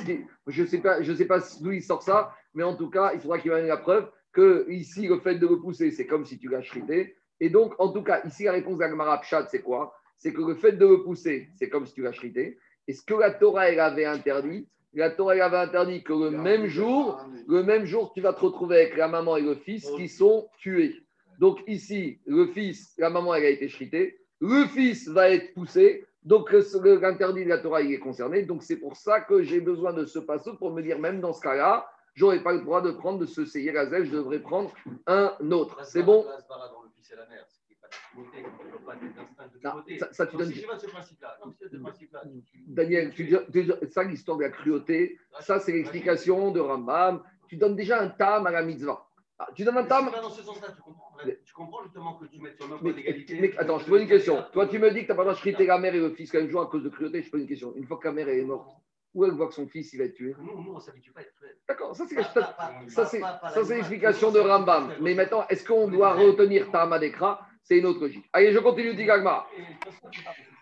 je 0.46 0.64
sais 0.64 0.78
pas, 0.78 1.02
je 1.02 1.12
sais 1.12 1.26
pas 1.26 1.40
d'où 1.60 1.72
il 1.72 1.82
sort 1.82 2.02
ça, 2.02 2.32
mais 2.54 2.62
en 2.62 2.76
tout 2.76 2.90
cas, 2.90 3.12
il 3.14 3.20
faudra 3.20 3.38
qu'il 3.38 3.52
ait 3.52 3.66
la 3.66 3.76
preuve 3.76 4.10
que 4.32 4.66
ici, 4.70 5.08
le 5.08 5.18
fait 5.20 5.36
de 5.36 5.46
repousser, 5.46 5.90
c'est 5.90 6.06
comme 6.06 6.24
si 6.24 6.38
tu 6.38 6.48
l'as 6.48 6.62
shrité. 6.62 7.16
Et 7.40 7.50
donc, 7.50 7.74
en 7.78 7.92
tout 7.92 8.02
cas, 8.02 8.22
ici, 8.24 8.44
la 8.44 8.52
réponse 8.52 8.78
d'Agmara 8.78 9.20
Pshat, 9.20 9.46
c'est 9.50 9.62
quoi? 9.62 9.94
C'est 10.16 10.32
que 10.32 10.42
le 10.42 10.54
fait 10.54 10.72
de 10.72 10.84
repousser, 10.84 11.50
c'est 11.56 11.68
comme 11.68 11.86
si 11.86 11.94
tu 11.94 12.02
l'as 12.02 12.12
shrité. 12.12 12.58
Et 12.88 12.92
ce 12.92 13.02
que 13.02 13.14
la 13.14 13.30
Torah, 13.32 13.68
elle 13.68 13.80
avait 13.80 14.04
interdit, 14.04 14.68
la 14.96 15.10
Torah 15.10 15.34
elle 15.34 15.42
avait 15.42 15.58
interdit 15.58 16.02
que 16.02 16.12
le 16.12 16.30
même 16.30 16.66
jour, 16.66 17.20
le 17.46 17.62
même 17.62 17.84
jour, 17.84 18.12
tu 18.14 18.20
vas 18.20 18.32
te 18.32 18.40
retrouver 18.40 18.76
avec 18.76 18.96
la 18.96 19.08
maman 19.08 19.36
et 19.36 19.42
le 19.42 19.54
fils 19.54 19.90
qui 19.96 20.08
sont 20.08 20.48
tués. 20.58 20.96
Donc 21.38 21.58
ici, 21.66 22.18
le 22.26 22.46
fils, 22.46 22.94
la 22.96 23.10
maman, 23.10 23.34
elle 23.34 23.44
a 23.44 23.50
été 23.50 23.68
chritée. 23.68 24.18
Le 24.40 24.66
fils 24.66 25.08
va 25.08 25.30
être 25.30 25.52
poussé. 25.54 26.06
Donc 26.22 26.50
l'interdit 26.50 27.44
de 27.44 27.48
la 27.50 27.58
Torah, 27.58 27.82
il 27.82 27.92
est 27.92 27.98
concerné. 27.98 28.42
Donc 28.42 28.62
c'est 28.62 28.78
pour 28.78 28.96
ça 28.96 29.20
que 29.20 29.42
j'ai 29.42 29.60
besoin 29.60 29.92
de 29.92 30.06
ce 30.06 30.18
passage 30.18 30.56
pour 30.58 30.72
me 30.72 30.82
dire, 30.82 30.98
même 30.98 31.20
dans 31.20 31.32
ce 31.32 31.40
cas-là, 31.42 31.86
j'aurais 32.14 32.42
pas 32.42 32.52
le 32.52 32.60
droit 32.60 32.80
de 32.80 32.90
prendre 32.90 33.18
de 33.18 33.26
ce 33.26 33.44
Seyer 33.44 33.76
Azel, 33.76 34.06
je 34.06 34.12
devrais 34.12 34.40
prendre 34.40 34.72
un 35.06 35.32
autre. 35.50 35.84
C'est 35.84 36.02
bon? 36.02 36.24
Ça, 40.12 40.26
tu 40.26 40.36
donnes... 40.36 40.52
Daniel, 42.66 43.12
tu 43.12 43.36
ça, 43.90 44.02
l'histoire 44.04 44.38
de 44.38 44.44
la 44.44 44.50
cruauté, 44.50 45.18
ça, 45.40 45.58
c'est 45.58 45.72
l'explication 45.72 46.50
de 46.50 46.60
Rambam. 46.60 47.22
Tu 47.48 47.56
donnes 47.56 47.76
déjà 47.76 48.00
un 48.00 48.08
tam 48.08 48.46
à 48.46 48.50
la 48.50 48.62
mitzvah. 48.62 49.06
Ah, 49.38 49.48
tu 49.54 49.64
donnes 49.64 49.76
un 49.76 49.84
tam. 49.84 50.10
Dans 50.10 50.30
ce 50.30 50.42
sens-là, 50.42 50.68
tu 50.74 50.80
comprends, 50.82 51.12
tu 51.44 51.52
comprends 51.52 51.82
justement 51.84 52.14
que 52.14 52.24
tu 52.24 52.40
mets 52.40 52.54
sur 52.56 52.66
le 52.66 52.92
d'égalité. 52.92 53.38
Mais, 53.40 53.56
attends, 53.58 53.78
je 53.78 53.84
te 53.84 53.90
pose 53.90 54.00
une 54.00 54.08
question. 54.08 54.44
Toi, 54.52 54.66
tu 54.66 54.78
me 54.78 54.90
dis 54.90 55.02
que 55.02 55.04
tu 55.04 55.10
n'as 55.10 55.14
pas 55.14 55.22
le 55.22 55.28
droit 55.28 55.34
de 55.34 55.40
chriter 55.40 55.66
la 55.66 55.78
mère 55.78 55.94
et 55.94 56.00
le 56.00 56.10
fils 56.10 56.34
un 56.34 56.48
jour 56.48 56.62
à 56.62 56.66
cause 56.66 56.82
de 56.82 56.88
cruauté. 56.88 57.20
Je 57.20 57.26
te 57.26 57.30
pose 57.32 57.42
une 57.42 57.48
question. 57.48 57.74
Une 57.76 57.86
fois 57.86 57.98
que 57.98 58.08
la 58.08 58.14
mère 58.14 58.28
est 58.28 58.42
morte, 58.42 58.70
où 59.14 59.24
elle 59.24 59.32
voit 59.32 59.48
que 59.48 59.54
son 59.54 59.66
fils 59.66 59.92
il 59.92 59.98
va 59.98 60.04
être 60.04 60.14
tué? 60.14 60.34
Nous, 60.38 60.62
nous 60.62 60.72
on 60.72 60.74
ne 60.76 60.80
s'habitue 60.80 61.12
pas 61.12 61.20
à 61.20 61.22
être 61.22 61.34
tué. 61.34 61.48
D'accord, 61.68 61.94
ça 61.94 62.06
c'est 63.06 63.74
l'explication 63.74 64.30
de 64.30 64.40
Rambam. 64.40 64.94
Mais 65.00 65.14
maintenant, 65.14 65.46
est-ce 65.48 65.64
qu'on 65.66 65.88
doit 65.88 66.14
retenir 66.14 66.70
Tamadekra 66.70 67.45
C'est 67.66 67.78
une 67.78 67.86
autre 67.86 68.00
logique. 68.00 68.24
Allez, 68.32 68.52
je 68.52 68.58
continue, 68.58 68.94
Digagma. 68.94 69.46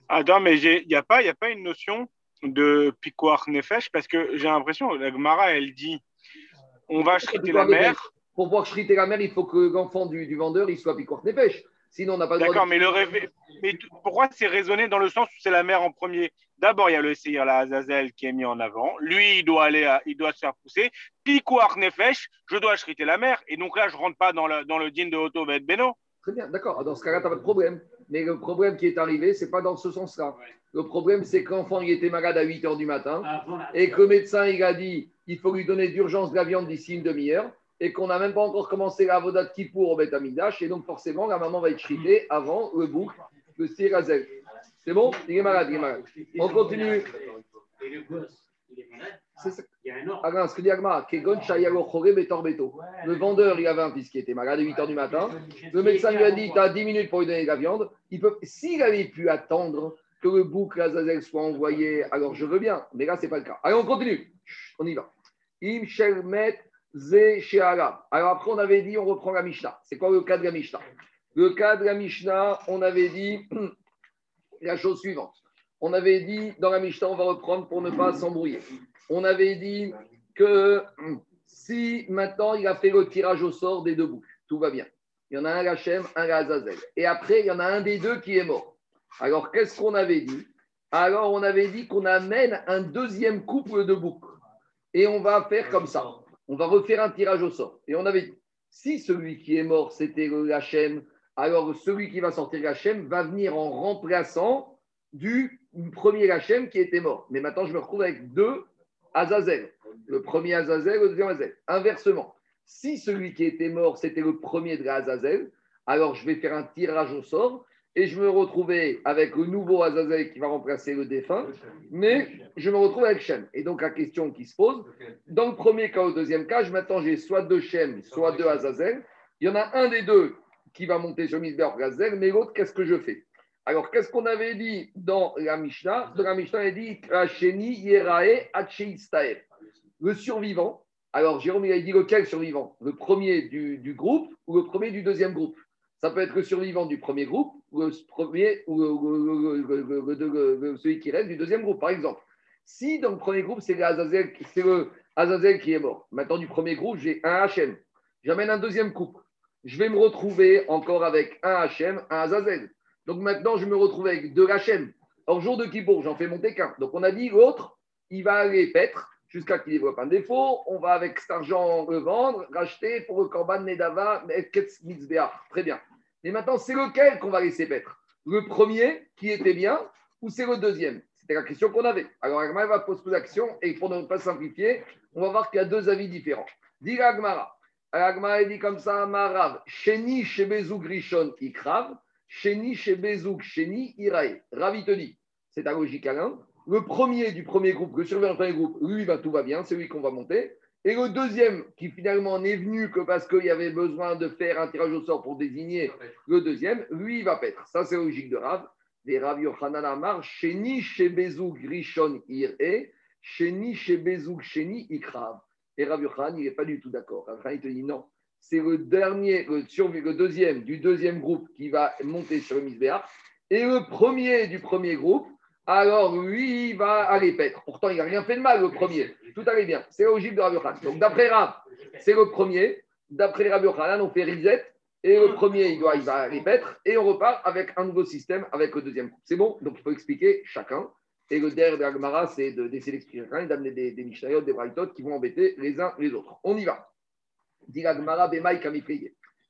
Attends, 0.08 0.40
mais 0.40 0.58
il 0.58 0.86
n'y 0.88 0.94
a, 0.94 1.02
pas, 1.02 1.18
a 1.18 1.34
pas 1.34 1.50
une 1.50 1.62
notion 1.62 2.08
de 2.42 2.94
piquoir 3.00 3.44
nefesh? 3.48 3.90
Parce 3.90 4.06
que 4.06 4.36
j'ai 4.36 4.48
l'impression, 4.48 4.92
la 4.94 5.10
Gemara, 5.10 5.52
elle 5.52 5.74
dit 5.74 6.00
on 6.88 7.02
va 7.02 7.18
chriter 7.18 7.52
la 7.52 7.66
mère 7.66 8.12
pour 8.34 8.46
pouvoir 8.46 8.64
chriter 8.64 8.94
la 8.94 9.06
mère, 9.06 9.20
il 9.20 9.30
faut 9.30 9.44
que 9.44 9.72
l'enfant 9.72 10.06
du, 10.06 10.26
du, 10.26 10.36
vendeur 10.36 10.68
il 10.68 10.78
soit 10.78 10.96
piquant 10.96 11.18
pêche. 11.18 11.62
Sinon, 11.90 12.14
on 12.14 12.18
n'a 12.18 12.26
pas 12.26 12.34
le 12.34 12.40
droit. 12.40 12.52
D'accord, 12.52 12.66
mais, 12.66 12.78
le 12.78 12.90
mais 13.62 13.78
pourquoi 14.02 14.28
c'est 14.32 14.48
raisonné 14.48 14.88
dans 14.88 14.98
le 14.98 15.08
sens 15.08 15.28
où 15.28 15.36
c'est 15.38 15.50
la 15.50 15.62
mère 15.62 15.82
en 15.82 15.92
premier? 15.92 16.32
D'abord, 16.58 16.90
il 16.90 16.94
y 16.94 16.96
a 16.96 17.00
le 17.00 17.14
Seir 17.14 17.44
la 17.44 17.58
Azazel 17.58 18.12
qui 18.12 18.26
est 18.26 18.32
mis 18.32 18.44
en 18.44 18.58
avant. 18.58 18.96
Lui, 18.98 19.38
il 19.38 19.44
doit 19.44 19.66
aller, 19.66 19.88
il 20.04 20.16
doit 20.16 20.32
se 20.32 20.40
faire 20.40 20.54
pousser. 20.56 20.90
Piquoar 21.22 21.78
Nefesh, 21.78 22.28
je 22.50 22.56
dois 22.56 22.74
chriter 22.76 23.04
la 23.04 23.18
mère. 23.18 23.40
Et 23.46 23.56
donc 23.56 23.76
là, 23.76 23.86
je 23.88 23.94
ne 23.94 24.00
rentre 24.00 24.16
pas 24.16 24.32
dans 24.32 24.48
le, 24.48 24.64
dans 24.64 24.78
le 24.78 24.90
din 24.90 25.08
de 25.08 25.16
Otto 25.16 25.46
Beno. 25.46 25.96
Très 26.24 26.32
bien, 26.32 26.48
d'accord. 26.48 26.82
Dans 26.84 26.94
ce 26.94 27.04
cas-là, 27.04 27.18
tu 27.18 27.24
n'as 27.24 27.30
pas 27.30 27.36
de 27.36 27.42
problème. 27.42 27.80
Mais 28.08 28.22
le 28.22 28.38
problème 28.38 28.78
qui 28.78 28.86
est 28.86 28.96
arrivé, 28.96 29.34
ce 29.34 29.44
n'est 29.44 29.50
pas 29.50 29.60
dans 29.60 29.76
ce 29.76 29.90
sens-là. 29.90 30.34
Le 30.72 30.86
problème, 30.86 31.22
c'est 31.22 31.44
que 31.44 31.50
l'enfant 31.50 31.82
il 31.82 31.90
était 31.90 32.08
malade 32.08 32.38
à 32.38 32.42
8 32.42 32.64
h 32.64 32.76
du 32.78 32.86
matin 32.86 33.22
et 33.74 33.90
que 33.90 34.00
le 34.00 34.06
médecin 34.06 34.46
il 34.46 34.62
a 34.62 34.72
dit 34.72 35.10
il 35.26 35.38
faut 35.38 35.52
lui 35.52 35.66
donner 35.66 35.88
d'urgence 35.88 36.30
de 36.30 36.36
la 36.36 36.44
viande 36.44 36.66
d'ici 36.66 36.94
une 36.94 37.02
demi-heure 37.02 37.50
et 37.78 37.92
qu'on 37.92 38.06
n'a 38.06 38.18
même 38.18 38.32
pas 38.32 38.40
encore 38.40 38.70
commencé 38.70 39.04
la 39.04 39.20
Vodat 39.20 39.46
Kippour 39.46 39.90
au 39.90 39.96
Betamidash, 39.96 40.62
et 40.62 40.68
donc 40.68 40.86
forcément, 40.86 41.26
la 41.26 41.38
maman 41.38 41.60
va 41.60 41.70
être 41.70 41.78
chritée 41.78 42.26
avant 42.30 42.70
le 42.74 42.86
bouc, 42.86 43.10
le 43.58 43.66
Sirazel. 43.66 44.26
C'est 44.78 44.94
bon? 44.94 45.10
Il 45.28 45.36
est 45.36 45.42
malade, 45.42 45.66
il 45.68 45.76
est 45.76 45.78
malade. 45.78 46.02
On 46.38 46.48
continue. 46.48 47.02
Et 47.82 47.88
le 47.90 48.02
gosse, 48.02 48.48
il 49.84 49.90
est 49.90 49.92
malade 49.92 49.92
il 49.92 49.92
y 49.92 49.92
a 49.92 49.96
un 49.96 50.08
ordre. 50.08 50.22
Ah 50.24 50.48
ce 50.48 50.54
que 50.54 50.62
dit 50.62 50.70
Agma, 50.70 51.06
le 53.06 53.14
vendeur, 53.14 53.60
il 53.60 53.66
avait 53.66 53.82
un 53.82 53.92
fils 53.92 54.08
qui 54.08 54.18
était 54.18 54.34
malade 54.34 54.58
à 54.58 54.62
8 54.62 54.72
h 54.72 54.86
du 54.86 54.94
matin. 54.94 55.28
Le 55.72 55.82
médecin 55.82 56.10
lui 56.10 56.24
a 56.24 56.30
dit 56.30 56.50
Tu 56.52 56.58
as 56.58 56.70
10 56.70 56.84
minutes 56.84 57.10
pour 57.10 57.20
lui 57.20 57.26
donner 57.26 57.42
de 57.42 57.46
la 57.46 57.56
viande. 57.56 57.90
S'il 58.42 58.82
avait 58.82 59.04
pu 59.04 59.28
attendre 59.28 59.96
que 60.22 60.28
le 60.28 60.44
bouc 60.44 60.78
Azazel 60.78 61.22
soit 61.22 61.42
envoyé, 61.42 62.04
alors 62.12 62.34
je 62.34 62.46
veux 62.46 62.58
bien. 62.58 62.86
Mais 62.94 63.04
là, 63.04 63.16
ce 63.16 63.22
n'est 63.22 63.28
pas 63.28 63.38
le 63.38 63.44
cas. 63.44 63.58
Allez, 63.62 63.74
on 63.74 63.84
continue. 63.84 64.32
On 64.78 64.86
y 64.86 64.94
va. 64.94 65.10
Im 65.62 65.84
Shelmet 65.84 66.58
alors 68.10 68.30
après, 68.30 68.50
on 68.52 68.58
avait 68.58 68.82
dit, 68.82 68.96
on 68.96 69.04
reprend 69.04 69.32
la 69.32 69.42
Mishnah. 69.42 69.80
C'est 69.82 69.98
quoi 69.98 70.10
le 70.10 70.20
cas 70.20 70.38
de 70.38 70.44
la 70.44 70.52
Mishnah? 70.52 70.80
Le 71.34 71.50
cas 71.50 71.76
de 71.76 71.84
la 71.84 71.94
Mishnah, 71.94 72.60
on 72.68 72.82
avait 72.82 73.08
dit 73.08 73.48
la 74.60 74.76
chose 74.76 75.00
suivante. 75.00 75.34
On 75.80 75.92
avait 75.92 76.20
dit, 76.20 76.52
dans 76.60 76.70
la 76.70 76.78
Mishnah, 76.78 77.08
on 77.08 77.16
va 77.16 77.24
reprendre 77.24 77.68
pour 77.68 77.82
ne 77.82 77.90
pas 77.90 78.12
s'embrouiller. 78.14 78.60
On 79.10 79.24
avait 79.24 79.56
dit 79.56 79.92
que 80.34 80.82
si 81.46 82.06
maintenant 82.08 82.54
il 82.54 82.66
a 82.66 82.74
fait 82.76 82.90
le 82.90 83.08
tirage 83.08 83.42
au 83.42 83.52
sort 83.52 83.82
des 83.82 83.94
deux 83.94 84.06
boucs, 84.06 84.24
tout 84.48 84.58
va 84.58 84.70
bien. 84.70 84.86
Il 85.30 85.36
y 85.36 85.38
en 85.38 85.44
a 85.44 85.52
un 85.52 85.66
Hachem, 85.66 86.04
un 86.16 86.28
Azazel. 86.28 86.76
Et 86.96 87.06
après, 87.06 87.40
il 87.40 87.46
y 87.46 87.50
en 87.50 87.58
a 87.58 87.66
un 87.66 87.80
des 87.80 87.98
deux 87.98 88.20
qui 88.20 88.38
est 88.38 88.44
mort. 88.44 88.76
Alors, 89.20 89.50
qu'est-ce 89.50 89.78
qu'on 89.78 89.94
avait 89.94 90.20
dit? 90.20 90.46
Alors, 90.90 91.32
on 91.32 91.42
avait 91.42 91.68
dit 91.68 91.88
qu'on 91.88 92.04
amène 92.04 92.62
un 92.66 92.80
deuxième 92.80 93.44
couple 93.44 93.84
de 93.86 93.94
boucs. 93.94 94.24
Et 94.92 95.06
on 95.06 95.20
va 95.20 95.44
faire 95.48 95.70
comme 95.70 95.86
ça 95.86 96.04
on 96.48 96.56
va 96.56 96.66
refaire 96.66 97.02
un 97.02 97.10
tirage 97.10 97.42
au 97.42 97.50
sort. 97.50 97.80
Et 97.88 97.94
on 97.94 98.06
avait 98.06 98.22
dit, 98.22 98.34
si 98.70 98.98
celui 98.98 99.38
qui 99.38 99.56
est 99.56 99.62
mort, 99.62 99.92
c'était 99.92 100.26
le 100.26 100.52
Hachem, 100.52 101.02
alors 101.36 101.74
celui 101.76 102.10
qui 102.10 102.20
va 102.20 102.32
sortir 102.32 102.68
Hachem 102.68 103.06
va 103.08 103.22
venir 103.22 103.56
en 103.56 103.70
remplaçant 103.70 104.78
du 105.12 105.60
premier 105.92 106.30
Hachem 106.30 106.68
qui 106.68 106.78
était 106.78 107.00
mort. 107.00 107.26
Mais 107.30 107.40
maintenant, 107.40 107.66
je 107.66 107.72
me 107.72 107.78
retrouve 107.78 108.02
avec 108.02 108.32
deux 108.32 108.64
Azazel. 109.14 109.70
Le 110.06 110.22
premier 110.22 110.54
Azazel, 110.54 111.00
le 111.00 111.08
deuxième 111.08 111.28
Azazel. 111.28 111.56
Inversement, 111.68 112.34
si 112.66 112.98
celui 112.98 113.34
qui 113.34 113.44
était 113.44 113.68
mort, 113.68 113.98
c'était 113.98 114.20
le 114.20 114.38
premier 114.38 114.76
de 114.76 114.86
Azazel, 114.86 115.50
alors 115.86 116.14
je 116.14 116.26
vais 116.26 116.36
faire 116.36 116.54
un 116.54 116.64
tirage 116.64 117.12
au 117.12 117.22
sort 117.22 117.64
et 117.96 118.06
je 118.06 118.20
me 118.20 118.28
retrouvais 118.28 119.00
avec 119.04 119.36
le 119.36 119.46
nouveau 119.46 119.82
Azazel 119.82 120.32
qui 120.32 120.40
va 120.40 120.48
remplacer 120.48 120.94
le 120.94 121.04
défunt, 121.04 121.46
mais 121.90 122.28
je 122.56 122.70
me 122.70 122.76
retrouve 122.76 123.04
avec 123.04 123.20
Shem. 123.20 123.46
Et 123.54 123.62
donc 123.62 123.82
la 123.82 123.90
question 123.90 124.32
qui 124.32 124.44
se 124.46 124.56
pose, 124.56 124.84
dans 125.28 125.50
le 125.50 125.54
premier 125.54 125.90
cas, 125.90 126.02
au 126.02 126.12
deuxième 126.12 126.46
cas, 126.46 126.68
maintenant 126.70 127.00
j'ai 127.00 127.16
soit 127.16 127.42
deux 127.42 127.60
Shem, 127.60 128.02
soit 128.02 128.32
deux 128.32 128.46
Azazel. 128.46 129.04
Il 129.40 129.48
y 129.48 129.50
en 129.50 129.54
a 129.54 129.70
un 129.74 129.88
des 129.88 130.02
deux 130.02 130.34
qui 130.72 130.86
va 130.86 130.98
monter 130.98 131.28
sur 131.28 131.38
Misber 131.38 131.68
Azazel, 131.78 132.18
mais 132.18 132.30
l'autre, 132.30 132.52
qu'est-ce 132.52 132.72
que 132.72 132.84
je 132.84 132.98
fais? 132.98 133.24
Alors, 133.66 133.90
qu'est-ce 133.90 134.10
qu'on 134.10 134.26
avait 134.26 134.54
dit 134.54 134.90
dans 134.94 135.34
la 135.36 135.56
Mishnah 135.56 136.12
Dans 136.16 136.22
la 136.22 136.34
Mishnah, 136.34 136.68
il 136.68 136.74
dit 136.74 137.00
Le 140.00 140.14
survivant. 140.14 140.84
Alors, 141.12 141.40
Jérôme, 141.40 141.64
a 141.64 141.80
dit 141.80 141.92
lequel 141.92 142.26
survivant 142.26 142.76
Le 142.80 142.94
premier 142.94 143.42
du, 143.42 143.78
du 143.78 143.94
groupe 143.94 144.34
ou 144.46 144.56
le 144.56 144.64
premier 144.64 144.90
du 144.90 145.02
deuxième 145.02 145.32
groupe 145.32 145.56
ça 146.04 146.10
peut 146.10 146.20
être 146.20 146.34
le 146.34 146.42
survivant 146.42 146.84
du 146.84 146.98
premier 146.98 147.24
groupe 147.24 147.54
ou 147.72 147.80
le 147.80 147.90
premier 148.08 148.62
ou 148.66 148.78
celui 150.76 151.00
qui 151.00 151.10
reste 151.10 151.28
du 151.28 151.38
deuxième 151.38 151.62
groupe, 151.62 151.80
par 151.80 151.88
exemple. 151.88 152.20
Si 152.66 152.98
dans 152.98 153.12
le 153.12 153.16
premier 153.16 153.42
groupe, 153.42 153.62
c'est 153.62 153.72
le 153.72 154.90
Azazel 155.16 155.60
qui 155.62 155.72
est 155.72 155.78
mort, 155.78 156.06
maintenant 156.12 156.36
du 156.36 156.46
premier 156.46 156.76
groupe, 156.76 156.98
j'ai 156.98 157.22
un 157.24 157.46
HM. 157.46 157.78
J'amène 158.22 158.50
un 158.50 158.58
deuxième 158.58 158.92
couple. 158.92 159.22
Je 159.64 159.78
vais 159.78 159.88
me 159.88 159.96
retrouver 159.96 160.68
encore 160.68 161.04
avec 161.04 161.40
un 161.42 161.66
HM, 161.66 162.02
un 162.10 162.18
Azazel. 162.18 162.70
Donc 163.06 163.20
maintenant, 163.20 163.56
je 163.56 163.66
me 163.66 163.76
retrouve 163.76 164.06
avec 164.06 164.32
deux 164.34 164.46
HM. 164.46 164.92
Or, 165.26 165.40
jour 165.40 165.56
de 165.56 165.66
Kippour, 165.66 166.02
j'en 166.02 166.14
fais 166.16 166.26
monter 166.26 166.54
qu'un. 166.54 166.74
Donc 166.78 166.90
on 166.94 167.02
a 167.02 167.10
dit 167.10 167.28
l'autre, 167.28 167.78
il 168.10 168.24
va 168.24 168.34
aller 168.34 168.72
paître 168.72 169.10
jusqu'à 169.28 169.58
qu'il 169.58 169.72
développe 169.72 169.98
un 169.98 170.06
défaut. 170.06 170.60
On 170.66 170.78
va 170.78 170.92
avec 170.92 171.18
cet 171.18 171.30
argent 171.30 171.86
le 171.88 171.98
vendre, 171.98 172.46
racheter 172.52 173.00
pour 173.02 173.22
le 173.22 173.28
Korban 173.28 173.60
Nedava, 173.60 174.24
Ketz 174.52 174.82
Mitzbeach. 174.84 175.30
Très 175.50 175.62
bien. 175.62 175.80
Et 176.22 176.30
maintenant, 176.30 176.56
c'est 176.56 176.74
lequel 176.74 177.18
qu'on 177.18 177.30
va 177.30 177.40
laisser 177.40 177.66
paître? 177.66 177.98
Le 178.26 178.46
premier 178.46 179.08
qui 179.16 179.30
était 179.30 179.54
bien 179.54 179.80
ou 180.22 180.30
c'est 180.30 180.46
le 180.46 180.56
deuxième? 180.56 181.02
C'était 181.18 181.34
la 181.34 181.42
question 181.42 181.70
qu'on 181.70 181.84
avait. 181.84 182.06
Alors, 182.22 182.40
Agmara 182.40 182.66
va 182.66 182.78
poser 182.80 183.02
la 183.06 183.20
question 183.20 183.46
et 183.62 183.74
pour 183.74 183.90
ne 183.90 184.02
pas 184.02 184.18
simplifier, 184.18 184.82
on 185.14 185.22
va 185.22 185.28
voir 185.30 185.50
qu'il 185.50 185.58
y 185.58 185.60
a 185.60 185.66
deux 185.66 185.88
avis 185.88 186.08
différents. 186.08 186.46
Dit 186.80 187.00
Agmara. 187.00 187.58
Agmara 187.92 188.44
dit 188.44 188.58
comme 188.58 188.78
ça 188.78 189.06
Marav. 189.06 189.60
Sheni 189.66 190.24
Shebezouk 190.24 190.84
Rishon 190.84 191.34
Ikrav. 191.40 191.96
Sheni 192.36 192.74
Shebezouk 192.74 193.42
Sheni 193.42 193.94
Irae. 193.96 194.42
Ravi 194.50 194.84
te 194.84 194.90
dit. 194.90 195.16
C'est 195.50 195.62
ta 195.62 195.72
logique, 195.72 196.04
Alain. 196.04 196.36
Le 196.66 196.84
premier 196.84 197.30
du 197.30 197.44
premier 197.44 197.72
groupe, 197.72 197.96
le 197.96 198.04
surveillant 198.04 198.32
du 198.32 198.38
premier 198.38 198.52
groupe, 198.52 198.76
lui, 198.82 199.06
tout 199.22 199.30
va 199.30 199.44
bien, 199.44 199.62
c'est 199.62 199.76
lui 199.76 199.86
qu'on 199.86 200.00
va 200.00 200.10
monter. 200.10 200.56
Et 200.84 200.94
le 200.96 201.10
deuxième, 201.10 201.64
qui 201.76 201.90
finalement 201.90 202.40
n'est 202.40 202.56
venu 202.56 202.90
que 202.90 203.00
parce 203.00 203.28
qu'il 203.28 203.44
y 203.44 203.50
avait 203.50 203.70
besoin 203.70 204.16
de 204.16 204.28
faire 204.28 204.60
un 204.60 204.66
tirage 204.66 204.92
au 204.92 205.04
sort 205.04 205.22
pour 205.22 205.36
désigner 205.36 205.92
le 206.26 206.40
deuxième, 206.40 206.84
lui, 206.90 207.20
il 207.20 207.24
va 207.24 207.36
paître. 207.36 207.68
Ça, 207.68 207.84
c'est 207.84 207.96
logique 207.96 208.30
de 208.30 208.36
Rav. 208.36 208.66
Des 209.04 209.20
Rav 209.20 209.40
Yochanan 209.40 209.84
Amar, 209.84 210.20
Rishon 210.42 212.22
Sheni 213.22 214.86
Ikrav. 214.90 215.38
Et 215.76 215.84
Rav 215.84 216.02
il 216.36 216.44
n'est 216.44 216.50
pas 216.50 216.64
du 216.64 216.80
tout 216.80 216.90
d'accord. 216.90 217.26
Rav 217.28 217.60
te 217.60 217.68
dit 217.68 217.84
non. 217.84 218.06
C'est 218.48 218.60
le 218.60 218.76
dernier, 218.78 219.44
le, 219.44 220.12
deuxième 220.12 220.64
du 220.64 220.78
deuxième 220.78 221.20
groupe 221.20 221.48
qui 221.56 221.70
va 221.70 221.94
monter 222.02 222.40
sur 222.40 222.56
le 222.56 222.62
Misbéach. 222.62 223.02
Et 223.50 223.64
le 223.64 223.88
premier 223.88 224.48
du 224.48 224.58
premier 224.58 224.96
groupe, 224.96 225.26
alors 225.66 226.20
lui, 226.20 226.70
il 226.70 226.76
va 226.76 227.04
aller 227.04 227.32
paître. 227.32 227.62
Pourtant, 227.64 227.88
il 227.88 227.96
n'a 227.96 228.04
rien 228.04 228.22
fait 228.22 228.36
de 228.36 228.42
mal, 228.42 228.60
le 228.60 228.70
premier. 228.70 229.14
Tout 229.34 229.44
allait 229.46 229.64
bien. 229.64 229.82
C'est 229.90 230.04
logique 230.04 230.34
de 230.34 230.40
Rabbi 230.40 230.80
Donc, 230.82 230.98
d'après 230.98 231.28
Rab, 231.28 231.54
c'est 232.00 232.12
le 232.12 232.30
premier. 232.30 232.82
D'après 233.08 233.48
Rabbi 233.48 233.66
on 233.66 234.10
fait 234.10 234.24
reset. 234.24 234.64
Et 235.02 235.18
le 235.18 235.34
premier, 235.34 235.68
il, 235.68 235.78
doit, 235.78 235.96
il 235.96 236.02
va 236.02 236.16
aller 236.16 236.42
paître. 236.42 236.78
Et 236.84 236.96
on 236.98 237.04
repart 237.04 237.40
avec 237.46 237.72
un 237.76 237.84
nouveau 237.84 238.04
système 238.04 238.46
avec 238.52 238.74
le 238.74 238.82
deuxième 238.82 239.08
groupe. 239.08 239.22
C'est 239.24 239.36
bon? 239.36 239.58
Donc, 239.62 239.76
il 239.78 239.82
faut 239.82 239.90
expliquer 239.90 240.42
chacun. 240.44 240.88
Et 241.30 241.38
le 241.38 241.50
dernier 241.50 241.78
de 241.78 241.82
l'Agmara, 241.82 242.26
c'est 242.26 242.52
d'essayer 242.52 242.92
d'expliquer 242.92 243.24
chacun 243.24 243.46
d'amener 243.46 243.70
des, 243.70 243.92
des 243.92 244.04
des 244.04 244.52
Braithot 244.52 244.88
qui 244.88 245.02
vont 245.02 245.14
embêter 245.14 245.54
les 245.58 245.80
uns 245.80 245.94
les 245.98 246.12
autres. 246.12 246.36
On 246.44 246.56
y 246.58 246.64
va. 246.64 246.90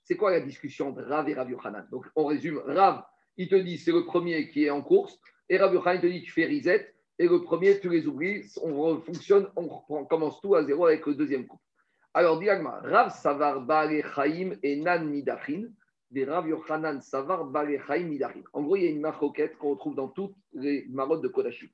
C'est 0.04 0.16
quoi 0.16 0.30
la 0.30 0.40
discussion 0.40 0.90
de 0.92 1.02
Rav 1.02 1.28
et 1.28 1.34
Rabbi 1.34 1.52
Yochanan? 1.52 1.86
Donc, 1.90 2.06
on 2.14 2.26
résume. 2.26 2.58
Rav, 2.66 3.04
il 3.36 3.48
te 3.48 3.54
dit, 3.54 3.78
c'est 3.78 3.92
le 3.92 4.04
premier 4.04 4.50
qui 4.50 4.64
est 4.64 4.70
en 4.70 4.82
course. 4.82 5.18
Et 5.48 5.56
Rabbi 5.56 5.76
Yochanan 5.76 6.00
te 6.00 6.06
dit, 6.06 6.22
tu 6.22 6.30
fais 6.30 6.46
reset. 6.46 6.94
Et 7.18 7.26
le 7.26 7.42
premier, 7.42 7.78
tu 7.80 7.88
les 7.88 8.06
oublies. 8.06 8.44
On 8.62 9.00
fonctionne, 9.00 9.48
on, 9.56 10.04
commence 10.04 10.40
tout 10.40 10.54
à 10.54 10.64
zéro 10.64 10.86
avec 10.86 11.06
le 11.06 11.14
deuxième 11.14 11.46
coup. 11.46 11.60
Alors, 12.12 12.38
diagma, 12.38 12.80
Rav 12.84 13.10
Savar 13.10 13.60
Bale 13.60 14.04
Chaim 14.14 14.56
et 14.62 14.76
Nan 14.76 15.08
Midachin. 15.08 15.68
Des 16.10 16.24
Rav 16.24 16.48
Yochanan 16.48 17.00
Savar 17.00 17.44
Bale 17.46 17.80
Chaim 17.86 18.04
Midachin. 18.04 18.42
En 18.52 18.62
gros, 18.62 18.76
il 18.76 18.84
y 18.84 18.86
a 18.86 18.90
une 18.90 19.00
maroquette 19.00 19.56
qu'on 19.56 19.70
retrouve 19.70 19.94
dans 19.94 20.08
toutes 20.08 20.36
les 20.52 20.86
marottes 20.90 21.22
de 21.22 21.28
Kodashik. 21.28 21.72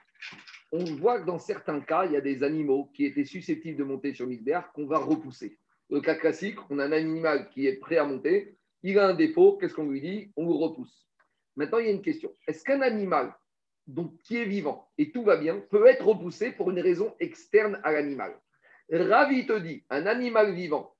On 0.73 0.85
voit 0.85 1.21
que 1.21 1.27
dans 1.27 1.39
certains 1.39 1.81
cas, 1.81 2.07
il 2.07 2.13
y 2.13 2.17
a 2.17 2.21
des 2.21 2.43
animaux 2.43 2.91
qui 2.95 3.05
étaient 3.05 3.25
susceptibles 3.25 3.77
de 3.77 3.85
monter 3.85 4.15
sur 4.15 4.27
Misbéar 4.27 4.73
qu'on 4.73 4.87
va 4.87 4.99
repousser. 4.99 5.59
Le 5.91 6.01
cas 6.01 6.15
classique, 6.15 6.57
on 6.71 6.79
a 6.79 6.85
un 6.85 6.93
animal 6.93 7.49
qui 7.51 7.67
est 7.67 7.77
prêt 7.77 7.97
à 7.97 8.05
monter, 8.05 8.57
il 8.85 8.99
a 8.99 9.09
un 9.09 9.15
défaut, 9.15 9.57
qu'est-ce 9.57 9.75
qu'on 9.75 9.89
lui 9.89 10.01
dit? 10.01 10.33
On 10.37 10.47
le 10.47 10.55
repousse. 10.55 11.09
Maintenant, 11.57 11.79
il 11.79 11.87
y 11.87 11.89
a 11.89 11.93
une 11.93 12.03
question. 12.03 12.33
Est-ce 12.47 12.63
qu'un 12.65 12.81
animal 12.81 13.35
donc, 13.89 14.17
qui 14.23 14.37
est 14.37 14.45
vivant 14.45 14.89
et 14.99 15.11
tout 15.11 15.25
va 15.25 15.37
bien 15.37 15.59
peut 15.59 15.87
être 15.87 16.07
repoussé 16.07 16.53
pour 16.53 16.71
une 16.71 16.79
raison 16.79 17.15
externe 17.19 17.81
à 17.83 17.91
l'animal? 17.91 18.39
Ravi 18.93 19.47
te 19.47 19.59
dit, 19.59 19.85
un 19.91 20.07
animal 20.07 20.55
vivant 20.55 20.95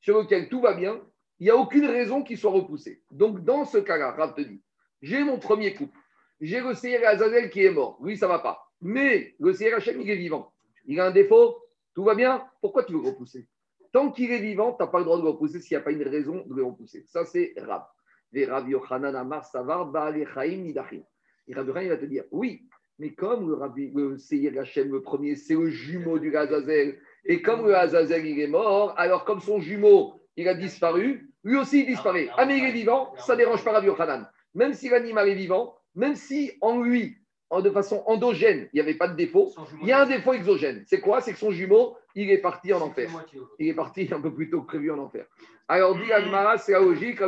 sur 0.00 0.18
lequel 0.18 0.48
tout 0.48 0.60
va 0.60 0.74
bien, 0.74 1.00
il 1.38 1.44
n'y 1.44 1.50
a 1.50 1.56
aucune 1.56 1.86
raison 1.86 2.24
qu'il 2.24 2.36
soit 2.36 2.50
repoussé. 2.50 3.00
Donc, 3.12 3.44
dans 3.44 3.64
ce 3.64 3.78
cas-là, 3.78 4.10
Rav 4.10 4.34
te 4.34 4.40
dit, 4.40 4.60
j'ai 5.02 5.22
mon 5.22 5.38
premier 5.38 5.74
couple, 5.74 5.98
j'ai 6.40 6.60
le 6.60 6.74
Seir 6.74 7.08
Azazel 7.08 7.48
qui 7.48 7.64
est 7.64 7.70
mort, 7.70 7.98
lui, 8.02 8.16
ça 8.16 8.26
ne 8.26 8.32
va 8.32 8.40
pas. 8.40 8.72
Mais 8.80 9.36
le 9.38 9.52
Seir 9.52 9.76
Hachem, 9.76 10.00
il 10.00 10.10
est 10.10 10.16
vivant. 10.16 10.52
Il 10.86 10.98
a 10.98 11.06
un 11.06 11.10
défaut, 11.12 11.58
tout 11.94 12.02
va 12.02 12.16
bien, 12.16 12.44
pourquoi 12.60 12.82
tu 12.82 12.92
veux 12.92 13.00
repousser? 13.00 13.46
Tant 13.92 14.10
qu'il 14.10 14.32
est 14.32 14.40
vivant, 14.40 14.72
tu 14.72 14.82
n'as 14.82 14.88
pas 14.88 14.98
le 14.98 15.04
droit 15.04 15.18
de 15.18 15.22
le 15.22 15.28
repousser 15.28 15.60
s'il 15.60 15.76
n'y 15.76 15.80
a 15.80 15.84
pas 15.84 15.92
une 15.92 16.02
raison 16.02 16.44
de 16.46 16.54
le 16.54 16.64
repousser. 16.64 17.04
Ça, 17.06 17.24
c'est 17.24 17.54
Rav. 17.58 17.84
Et 18.32 18.46
Rav 18.46 18.68
Yochanan 18.68 19.14
Amar 19.14 19.44
Savar 19.44 19.86
Ba'alechaim 19.86 20.62
Nidachim. 20.62 21.02
Et 21.48 21.54
Rabbi 21.54 21.72
il 21.82 21.88
va 21.88 21.96
te 21.96 22.06
dire, 22.06 22.24
oui, 22.30 22.62
mais 22.98 23.12
comme 23.12 23.48
le, 23.48 23.54
Rabbi, 23.54 23.90
le 23.94 24.16
Seir 24.16 24.58
Hachem, 24.58 24.90
le 24.90 25.02
premier, 25.02 25.34
c'est 25.36 25.54
le 25.54 25.68
jumeau 25.68 26.18
du 26.18 26.34
Azazel, 26.36 26.98
et 27.24 27.42
comme 27.42 27.66
le 27.66 27.76
Azazel, 27.76 28.24
il 28.26 28.40
est 28.40 28.46
mort, 28.46 28.94
alors 28.96 29.24
comme 29.24 29.40
son 29.40 29.60
jumeau, 29.60 30.14
il 30.36 30.48
a 30.48 30.54
disparu, 30.54 31.28
lui 31.44 31.56
aussi, 31.56 31.80
il 31.80 31.86
disparaît. 31.86 32.28
Ah, 32.36 32.46
mais 32.46 32.58
il 32.58 32.64
est 32.64 32.72
vivant, 32.72 33.12
ça 33.18 33.34
ne 33.34 33.38
dérange 33.38 33.64
pas 33.64 33.72
Rabbi 33.72 33.88
Yochanan. 33.88 34.28
Même 34.54 34.72
si 34.72 34.88
l'animal 34.88 35.28
est 35.28 35.34
vivant, 35.34 35.74
même 35.94 36.14
si 36.14 36.52
en 36.60 36.80
lui, 36.80 37.18
de 37.60 37.70
façon 37.70 38.02
endogène, 38.06 38.68
il 38.72 38.76
n'y 38.76 38.80
avait 38.80 38.94
pas 38.94 39.08
de 39.08 39.16
défaut, 39.16 39.52
il 39.82 39.88
y 39.88 39.92
a 39.92 40.02
un 40.02 40.06
défaut 40.06 40.32
exogène. 40.32 40.84
C'est 40.86 41.00
quoi? 41.00 41.20
C'est 41.20 41.32
que 41.32 41.38
son 41.38 41.50
jumeau, 41.50 41.96
il 42.14 42.30
est 42.30 42.38
parti 42.38 42.72
en 42.72 42.80
enfer. 42.80 43.10
Il 43.58 43.68
est 43.68 43.74
parti 43.74 44.08
un 44.12 44.20
peu 44.20 44.32
plus 44.32 44.48
tôt 44.48 44.62
que 44.62 44.66
prévu 44.66 44.90
en 44.90 44.98
enfer. 44.98 45.26
Alors, 45.68 45.96
dit 45.96 46.10
Agmara, 46.12 46.56
c'est 46.58 46.72
la 46.72 46.80
logique, 46.80 47.20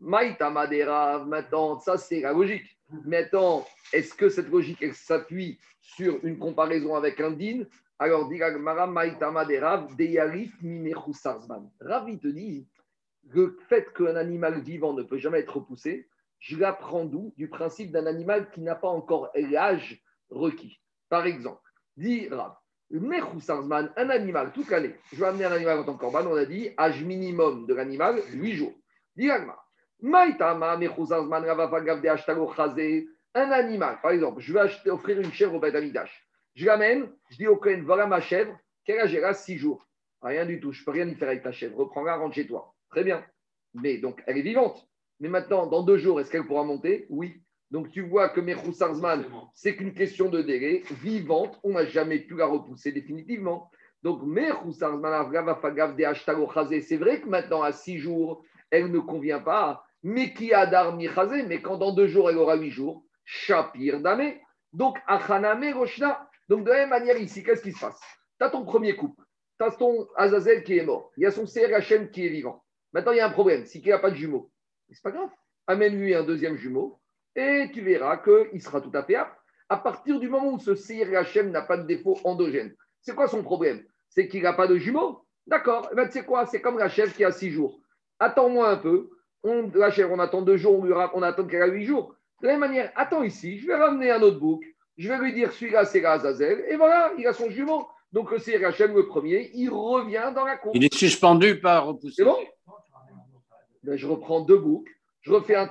Maïta 0.00 0.48
Madera, 0.50 1.24
maintenant, 1.24 1.78
ça 1.78 1.98
c'est 1.98 2.20
la 2.20 2.32
logique. 2.32 2.78
Maintenant, 3.04 3.66
est-ce 3.92 4.14
que 4.14 4.28
cette 4.28 4.48
logique 4.48 4.94
s'appuie 4.94 5.58
sur 5.80 6.18
une 6.24 6.38
comparaison 6.38 6.96
avec 6.96 7.20
un 7.20 7.30
din? 7.30 7.64
Alors, 7.98 8.28
dit 8.28 8.42
Agmara, 8.42 8.86
Maïta 8.86 9.30
Madera, 9.30 9.86
Deyarif. 9.96 10.52
Ravi 11.80 12.18
te 12.18 12.28
dit 12.28 12.66
le 13.32 13.58
fait 13.68 13.92
qu'un 13.92 14.16
animal 14.16 14.60
vivant 14.60 14.92
ne 14.92 15.02
peut 15.02 15.18
jamais 15.18 15.40
être 15.40 15.56
repoussé, 15.56 16.08
je 16.40 16.56
l'apprends 16.56 17.04
d'où 17.04 17.32
Du 17.36 17.48
principe 17.48 17.92
d'un 17.92 18.06
animal 18.06 18.50
qui 18.50 18.60
n'a 18.60 18.74
pas 18.74 18.88
encore 18.88 19.30
l'âge 19.34 20.02
requis. 20.30 20.80
Par 21.08 21.26
exemple, 21.26 21.70
dit 21.96 22.28
Rav, 22.28 22.56
un 22.92 24.10
animal 24.10 24.52
toute 24.52 24.68
l'année, 24.70 24.94
je 25.12 25.20
vais 25.20 25.26
amener 25.26 25.44
un 25.44 25.52
animal 25.52 25.78
en 25.78 25.84
tant 25.84 25.94
que 25.94 26.00
corban, 26.00 26.26
on 26.26 26.34
a 26.34 26.44
dit 26.44 26.70
âge 26.76 27.04
minimum 27.04 27.66
de 27.66 27.74
l'animal, 27.74 28.20
8 28.32 28.52
jours. 28.54 28.74
Dit 29.16 29.30
un 29.30 29.46
animal, 33.52 34.00
par 34.02 34.10
exemple, 34.10 34.40
je 34.40 34.52
vais 34.52 34.60
acheter, 34.60 34.90
offrir 34.90 35.20
une 35.20 35.32
chèvre 35.32 35.54
au 35.54 35.60
Beth 35.60 35.76
Je 36.54 36.66
l'amène, 36.66 37.08
je 37.30 37.36
dis 37.36 37.46
au 37.46 37.56
Kohen, 37.56 37.84
voilà 37.84 38.06
ma 38.06 38.20
chèvre, 38.20 38.58
quel 38.84 38.98
âge 38.98 39.14
elle 39.14 39.24
a? 39.24 39.34
6 39.34 39.56
jours. 39.56 39.86
Rien 40.22 40.44
du 40.44 40.58
tout, 40.60 40.72
je 40.72 40.80
ne 40.80 40.84
peux 40.84 40.90
rien 40.90 41.06
y 41.06 41.14
faire 41.14 41.28
avec 41.28 41.42
ta 41.42 41.52
chèvre. 41.52 41.76
Reprends-la, 41.78 42.16
rentre 42.16 42.34
chez 42.34 42.46
toi. 42.46 42.74
Très 42.90 43.04
bien. 43.04 43.24
Mais 43.74 43.98
donc, 43.98 44.22
elle 44.26 44.36
est 44.36 44.42
vivante. 44.42 44.89
Mais 45.20 45.28
maintenant, 45.28 45.66
dans 45.66 45.82
deux 45.82 45.98
jours, 45.98 46.20
est-ce 46.20 46.30
qu'elle 46.30 46.46
pourra 46.46 46.64
monter? 46.64 47.06
Oui. 47.10 47.40
Donc 47.70 47.90
tu 47.90 48.00
vois 48.00 48.30
que 48.30 48.40
Mechou 48.40 48.72
Sarzman, 48.72 49.24
c'est 49.54 49.76
qu'une 49.76 49.94
question 49.94 50.28
de 50.28 50.42
délai. 50.42 50.82
Vivante, 51.02 51.60
on 51.62 51.74
n'a 51.74 51.86
jamais 51.86 52.18
pu 52.18 52.34
la 52.34 52.46
repousser 52.46 52.90
définitivement. 52.90 53.70
Donc 54.02 54.22
Mechou 54.24 54.72
Sarzman, 54.72 55.30
c'est 56.82 56.96
vrai 56.96 57.20
que 57.20 57.28
maintenant, 57.28 57.62
à 57.62 57.72
six 57.72 57.98
jours, 57.98 58.42
elle 58.70 58.90
ne 58.90 58.98
convient 58.98 59.40
pas. 59.40 59.84
Mais 60.02 60.32
qui 60.32 60.54
a 60.54 60.66
d'armi 60.66 61.08
mais 61.46 61.60
quand 61.60 61.76
dans 61.76 61.92
deux 61.92 62.06
jours, 62.06 62.30
elle 62.30 62.38
aura 62.38 62.56
huit 62.56 62.70
jours, 62.70 63.04
Shapir 63.24 64.00
Dame. 64.00 64.32
Donc, 64.72 64.98
Achaname 65.06 65.74
Roshna. 65.74 66.26
Donc, 66.48 66.64
de 66.64 66.70
la 66.70 66.78
même 66.78 66.90
manière, 66.90 67.18
ici, 67.18 67.42
qu'est-ce 67.42 67.62
qui 67.62 67.72
se 67.72 67.80
passe? 67.80 68.00
Tu 68.38 68.46
as 68.46 68.50
ton 68.50 68.64
premier 68.64 68.96
couple, 68.96 69.22
tu 69.58 69.66
as 69.66 69.70
ton 69.72 70.08
Azazel 70.16 70.64
qui 70.64 70.78
est 70.78 70.84
mort, 70.84 71.10
il 71.16 71.24
y 71.24 71.26
a 71.26 71.30
son 71.30 71.44
CRHM 71.44 72.10
qui 72.10 72.24
est 72.24 72.30
vivant. 72.30 72.64
Maintenant, 72.92 73.12
il 73.12 73.18
y 73.18 73.20
a 73.20 73.26
un 73.26 73.30
problème, 73.30 73.66
c'est 73.66 73.80
qu'il 73.80 73.88
n'y 73.88 73.92
a 73.92 73.98
pas 73.98 74.10
de 74.10 74.16
jumeaux. 74.16 74.50
C'est 74.92 75.02
pas 75.02 75.10
grave. 75.10 75.30
Amène-lui 75.66 76.14
un 76.14 76.24
deuxième 76.24 76.56
jumeau 76.56 76.98
et 77.36 77.70
tu 77.72 77.80
verras 77.80 78.18
qu'il 78.18 78.60
sera 78.60 78.80
tout 78.80 78.90
à 78.94 79.02
fait 79.02 79.16
apte. 79.16 79.36
À 79.68 79.76
partir 79.76 80.18
du 80.18 80.28
moment 80.28 80.54
où 80.54 80.58
ce 80.58 80.72
CRHM 80.72 81.50
n'a 81.50 81.62
pas 81.62 81.76
de 81.76 81.86
défaut 81.86 82.18
endogène, 82.24 82.74
c'est 83.02 83.14
quoi 83.14 83.28
son 83.28 83.42
problème? 83.42 83.82
C'est 84.08 84.26
qu'il 84.26 84.42
n'a 84.42 84.52
pas 84.52 84.66
de 84.66 84.76
jumeaux 84.76 85.24
D'accord. 85.46 85.88
Eh 85.92 85.94
ben, 85.94 86.06
tu 86.06 86.12
sais 86.12 86.24
quoi? 86.24 86.46
C'est 86.46 86.60
comme 86.60 86.78
la 86.78 86.88
chèvre 86.88 87.12
qui 87.12 87.24
a 87.24 87.32
six 87.32 87.50
jours. 87.50 87.80
Attends-moi 88.18 88.68
un 88.68 88.76
peu. 88.76 89.10
On, 89.42 89.70
la 89.74 89.90
chèvre, 89.90 90.12
on 90.12 90.18
attend 90.18 90.42
deux 90.42 90.56
jours, 90.56 90.84
on, 91.14 91.22
attend 91.22 91.46
qu'elle 91.46 91.62
a 91.62 91.66
huit 91.66 91.86
jours. 91.86 92.14
De 92.42 92.46
la 92.46 92.52
même 92.52 92.60
manière, 92.60 92.92
attends 92.94 93.22
ici, 93.22 93.58
je 93.58 93.66
vais 93.66 93.74
ramener 93.74 94.10
un 94.10 94.20
autre 94.20 94.38
bouc, 94.38 94.62
je 94.98 95.08
vais 95.08 95.18
lui 95.18 95.32
dire 95.32 95.50
celui-là, 95.52 95.86
c'est 95.86 96.04
Azazel, 96.04 96.64
et 96.68 96.76
voilà, 96.76 97.12
il 97.16 97.26
a 97.26 97.32
son 97.32 97.48
jumeau. 97.48 97.86
Donc 98.12 98.30
le 98.30 98.38
CRHM, 98.38 98.94
le 98.94 99.06
premier, 99.06 99.50
il 99.54 99.70
revient 99.70 100.32
dans 100.34 100.44
la 100.44 100.56
course. 100.56 100.76
Il 100.76 100.84
est 100.84 100.92
suspendu 100.92 101.58
par. 101.58 101.94
C'est 102.14 102.24
bon? 102.24 102.36
Ben, 103.82 103.96
Je 103.96 104.06
reprends 104.06 104.40
deux 104.40 104.58
boucs, 104.58 104.88
je 105.22 105.32
refais 105.32 105.56
un. 105.56 105.68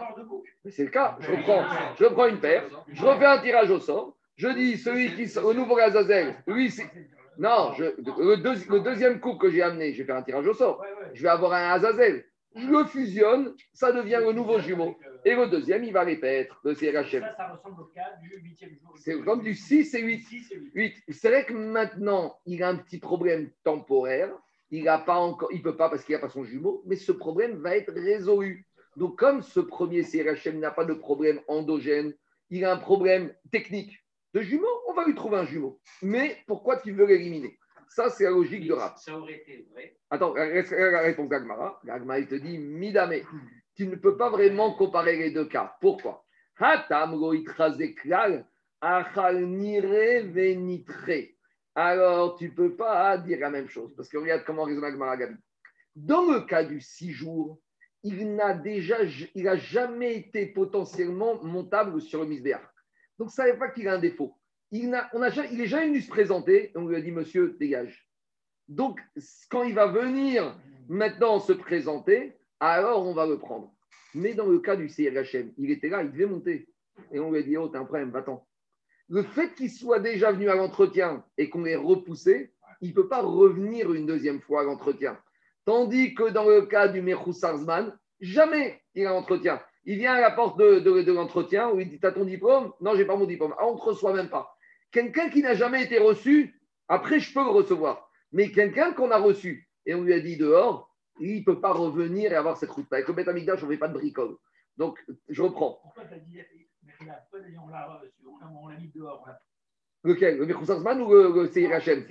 C'est 0.70 0.84
le 0.84 0.90
cas. 0.90 1.18
Je 1.20 1.32
reprends, 1.32 1.64
je 1.98 2.06
reprends 2.06 2.28
une 2.28 2.40
paire, 2.40 2.64
je 2.92 3.04
refais 3.04 3.26
un 3.26 3.40
tirage 3.40 3.72
au 3.72 3.80
sort. 3.80 4.16
Je 4.36 4.48
dis 4.50 4.78
celui 4.78 5.14
qui 5.16 5.38
au 5.38 5.54
nouveau 5.54 5.78
Azazel, 5.78 6.36
lui 6.48 6.72
c'est. 6.72 6.90
Non, 7.38 7.72
le, 7.78 8.82
deuxième 8.82 9.22
coup 9.22 9.36
que 9.36 9.50
j'ai 9.50 9.62
amené, 9.62 9.94
je 9.94 10.00
vais 10.00 10.06
faire 10.06 10.18
un 10.18 10.24
tirage 10.24 10.46
au 10.46 10.54
sort. 10.54 10.84
Je 11.14 11.24
vais 11.24 11.30
avoir 11.30 11.54
un 11.54 11.72
Azazel. 11.72 12.26
Je 12.56 12.68
le 12.68 12.84
fusionne, 12.86 13.54
ça 13.74 13.92
devient 13.92 14.20
le 14.22 14.34
nouveau 14.34 14.60
jumeau. 14.60 14.98
Et 15.24 15.36
le 15.36 15.48
deuxième, 15.48 15.84
il 15.84 15.94
va 15.94 16.04
répéter 16.04 16.50
le 16.64 16.74
CRHM. 16.74 17.22
Ça, 17.22 17.36
ça 17.38 17.48
ressemble 17.48 17.82
au 17.82 17.86
cas 17.86 18.16
du 18.22 18.42
huitième 18.42 18.72
jour. 18.72 18.94
C'est 18.98 19.20
comme 19.22 19.42
du 19.42 19.54
6 19.54 19.94
et 19.96 20.02
8. 20.02 20.26
8. 20.74 21.04
C'est 21.10 21.30
vrai 21.30 21.46
que 21.46 21.54
maintenant, 21.54 22.38
il 22.46 22.64
a 22.64 22.70
un 22.70 22.78
petit 22.78 22.98
problème 22.98 23.52
temporaire. 23.64 24.32
Il 24.72 24.84
ne 24.84 25.06
pas 25.06 25.18
encore, 25.18 25.50
il 25.52 25.62
peut 25.62 25.78
pas 25.78 25.90
parce 25.90 26.04
qu'il 26.04 26.14
n'a 26.14 26.22
pas 26.22 26.30
son 26.30 26.44
jumeau, 26.44 26.84
mais 26.86 26.96
ce 26.96 27.12
problème 27.12 27.58
va 27.62 27.76
être 27.76 27.92
résolu. 27.92 28.68
Donc, 28.96 29.18
comme 29.18 29.42
ce 29.42 29.60
premier 29.60 30.04
CRHM 30.04 30.60
n'a 30.60 30.72
pas 30.72 30.86
de 30.86 30.94
problème 30.94 31.40
endogène, 31.48 32.14
il 32.50 32.66
a 32.66 32.74
un 32.74 32.78
problème 32.78 33.34
technique 33.52 33.98
de 34.34 34.42
jumeau, 34.42 34.68
on 34.88 34.94
va 34.94 35.06
lui 35.06 35.16
trouver 35.16 35.38
un 35.38 35.46
jumeau. 35.46 35.80
Mais 36.02 36.38
pourquoi 36.48 36.78
tu 36.78 36.92
veux 36.92 37.06
l'éliminer? 37.06 37.58
Ça, 37.88 38.10
c'est 38.10 38.26
la 38.26 38.30
logique 38.30 38.68
de 38.68 38.74
rap. 38.74 38.98
Ça 38.98 39.18
aurait 39.18 39.38
été 39.38 39.68
vrai. 39.72 39.98
Attends, 40.10 40.34
réponds 40.34 41.26
Gagmara. 41.26 41.80
Gagmara, 41.84 42.20
il 42.20 42.28
te 42.28 42.36
dit 42.36 42.60
Midame, 42.60 43.16
tu 43.76 43.88
ne 43.88 43.96
peux 43.96 44.18
pas 44.18 44.30
vraiment 44.30 44.74
comparer 44.74 45.18
les 45.18 45.32
deux 45.32 45.46
cas. 45.46 45.76
Pourquoi? 45.82 46.26
Alors, 51.86 52.36
tu 52.36 52.46
ne 52.46 52.52
peux 52.52 52.76
pas 52.76 53.18
dire 53.18 53.40
la 53.40 53.50
même 53.50 53.70
chose. 53.70 53.94
Parce 53.96 54.10
que 54.10 54.18
regarde 54.18 54.44
comment 54.46 54.64
raisonne 54.64 54.82
Gagmara 54.82 55.18
Gabi. 55.18 55.36
Dans 55.96 56.30
le 56.30 56.42
cas 56.42 56.64
du 56.64 56.82
six 56.82 57.12
jours, 57.12 57.60
il 58.04 58.36
n'a 58.36 58.54
déjà, 58.54 58.98
il 59.36 59.48
a 59.48 59.58
jamais 59.58 60.16
été 60.16 60.48
potentiellement 60.48 61.44
montable 61.44 62.02
sur 62.02 62.22
le 62.22 62.28
misbéach. 62.28 62.62
Donc, 63.18 63.32
ça 63.32 63.46
ne 63.46 63.52
veut 63.52 63.60
pas 63.60 63.70
qu'il 63.70 63.88
a 63.88 63.94
un 63.94 64.00
défaut. 64.00 64.36
Il, 64.72 64.94
a, 64.94 65.10
on 65.14 65.22
a, 65.22 65.30
il 65.52 65.62
est 65.62 65.68
jamais 65.68 65.88
venu 65.88 66.02
se 66.02 66.10
présenter, 66.10 66.72
on 66.76 66.86
lui 66.86 66.96
a 66.96 67.02
dit, 67.02 67.12
monsieur, 67.12 67.56
dégage. 67.60 68.10
Donc, 68.68 69.00
quand 69.50 69.64
il 69.64 69.74
va 69.74 69.88
venir 69.88 70.58
maintenant 70.88 71.40
se 71.40 71.54
présenter, 71.54 72.38
alors 72.60 73.06
on 73.06 73.14
va 73.14 73.26
le 73.26 73.40
prendre. 73.40 73.74
Mais 74.14 74.34
dans 74.34 74.46
le 74.46 74.60
cas 74.60 74.76
du 74.76 74.88
CRHM, 74.88 75.54
il 75.58 75.72
était 75.72 75.90
là, 75.90 76.04
il 76.04 76.12
devait 76.12 76.26
monter. 76.26 76.70
Et 77.12 77.20
on 77.20 77.32
lui 77.32 77.40
a 77.40 77.44
dit, 77.44 77.58
oh, 77.58 77.68
t'as 77.68 77.80
un 77.80 77.86
problème, 77.86 78.12
va-t'en. 78.12 78.48
Le 79.10 79.24
fait 79.24 79.56
qu'il 79.56 79.72
soit 79.72 80.00
déjà 80.00 80.32
venu 80.32 80.50
à 80.50 80.56
l'entretien 80.56 81.24
et 81.38 81.50
qu'on 81.50 81.64
l'ait 81.64 81.76
repoussé, 81.76 82.54
il 82.82 82.90
ne 82.90 82.94
peut 82.94 83.08
pas 83.08 83.22
revenir 83.22 83.92
une 83.92 84.06
deuxième 84.06 84.40
fois 84.40 84.62
à 84.62 84.64
l'entretien. 84.64 85.18
Tandis 85.66 86.14
que 86.14 86.30
dans 86.30 86.48
le 86.48 86.62
cas 86.68 86.88
du 86.88 87.02
Mechou 87.02 87.34
Sarzman, 87.34 87.98
jamais 88.22 88.82
il 88.94 89.06
a 89.08 89.10
l'entretien. 89.10 89.62
Il 89.86 89.98
vient 89.98 90.14
à 90.14 90.22
la 90.22 90.32
porte 90.32 90.60
de, 90.60 91.12
l'entretien 91.12 91.72
où 91.72 91.80
il 91.80 91.90
dit 91.90 92.00
T'as 92.00 92.12
ton 92.12 92.26
diplôme? 92.26 92.72
Non, 92.82 92.96
j'ai 92.96 93.06
pas 93.06 93.16
mon 93.16 93.26
diplôme. 93.26 93.56
Ah, 93.58 93.66
on 93.66 93.74
ne 93.74 93.80
te 93.80 93.84
reçoit 93.84 94.14
même 94.14 94.30
pas. 94.30 94.56
Quelqu'un 94.92 95.30
qui 95.30 95.42
n'a 95.42 95.56
jamais 95.56 95.84
été 95.84 95.98
reçu, 95.98 96.60
après, 96.88 97.20
je 97.20 97.34
peux 97.34 97.44
le 97.44 97.50
recevoir. 97.50 98.10
Mais 98.32 98.52
quelqu'un 98.52 98.94
qu'on 98.94 99.10
a 99.10 99.18
reçu 99.18 99.68
et 99.86 99.96
on 99.96 100.04
lui 100.04 100.14
a 100.14 100.20
dit 100.20 100.38
dehors, 100.38 100.96
il 101.20 101.40
ne 101.40 101.44
peut 101.44 101.60
pas 101.60 101.72
revenir 101.72 102.32
et 102.32 102.36
avoir 102.36 102.58
cette 102.58 102.70
route. 102.70 102.92
Avec 102.92 103.08
le 103.08 103.14
Beth 103.14 103.28
Amigdash, 103.28 103.64
on 103.64 103.66
ne 103.66 103.72
fait 103.72 103.78
pas 103.78 103.88
de 103.88 103.94
bricole. 103.94 104.38
Donc, 104.78 105.04
je 105.28 105.42
reprends. 105.42 105.80
Pourquoi 105.82 106.06
tu 106.06 106.14
as 106.14 106.20
dit, 106.20 106.40
on 107.02 108.68
l'a 108.68 108.78
mis 108.78 108.92
dehors 108.94 109.26
Lequel 110.04 110.38
Le 110.38 110.46
Mirkoussansman 110.46 111.02
ou 111.02 111.12
le, 111.12 111.34
le 111.34 111.48
CRHM 111.48 112.06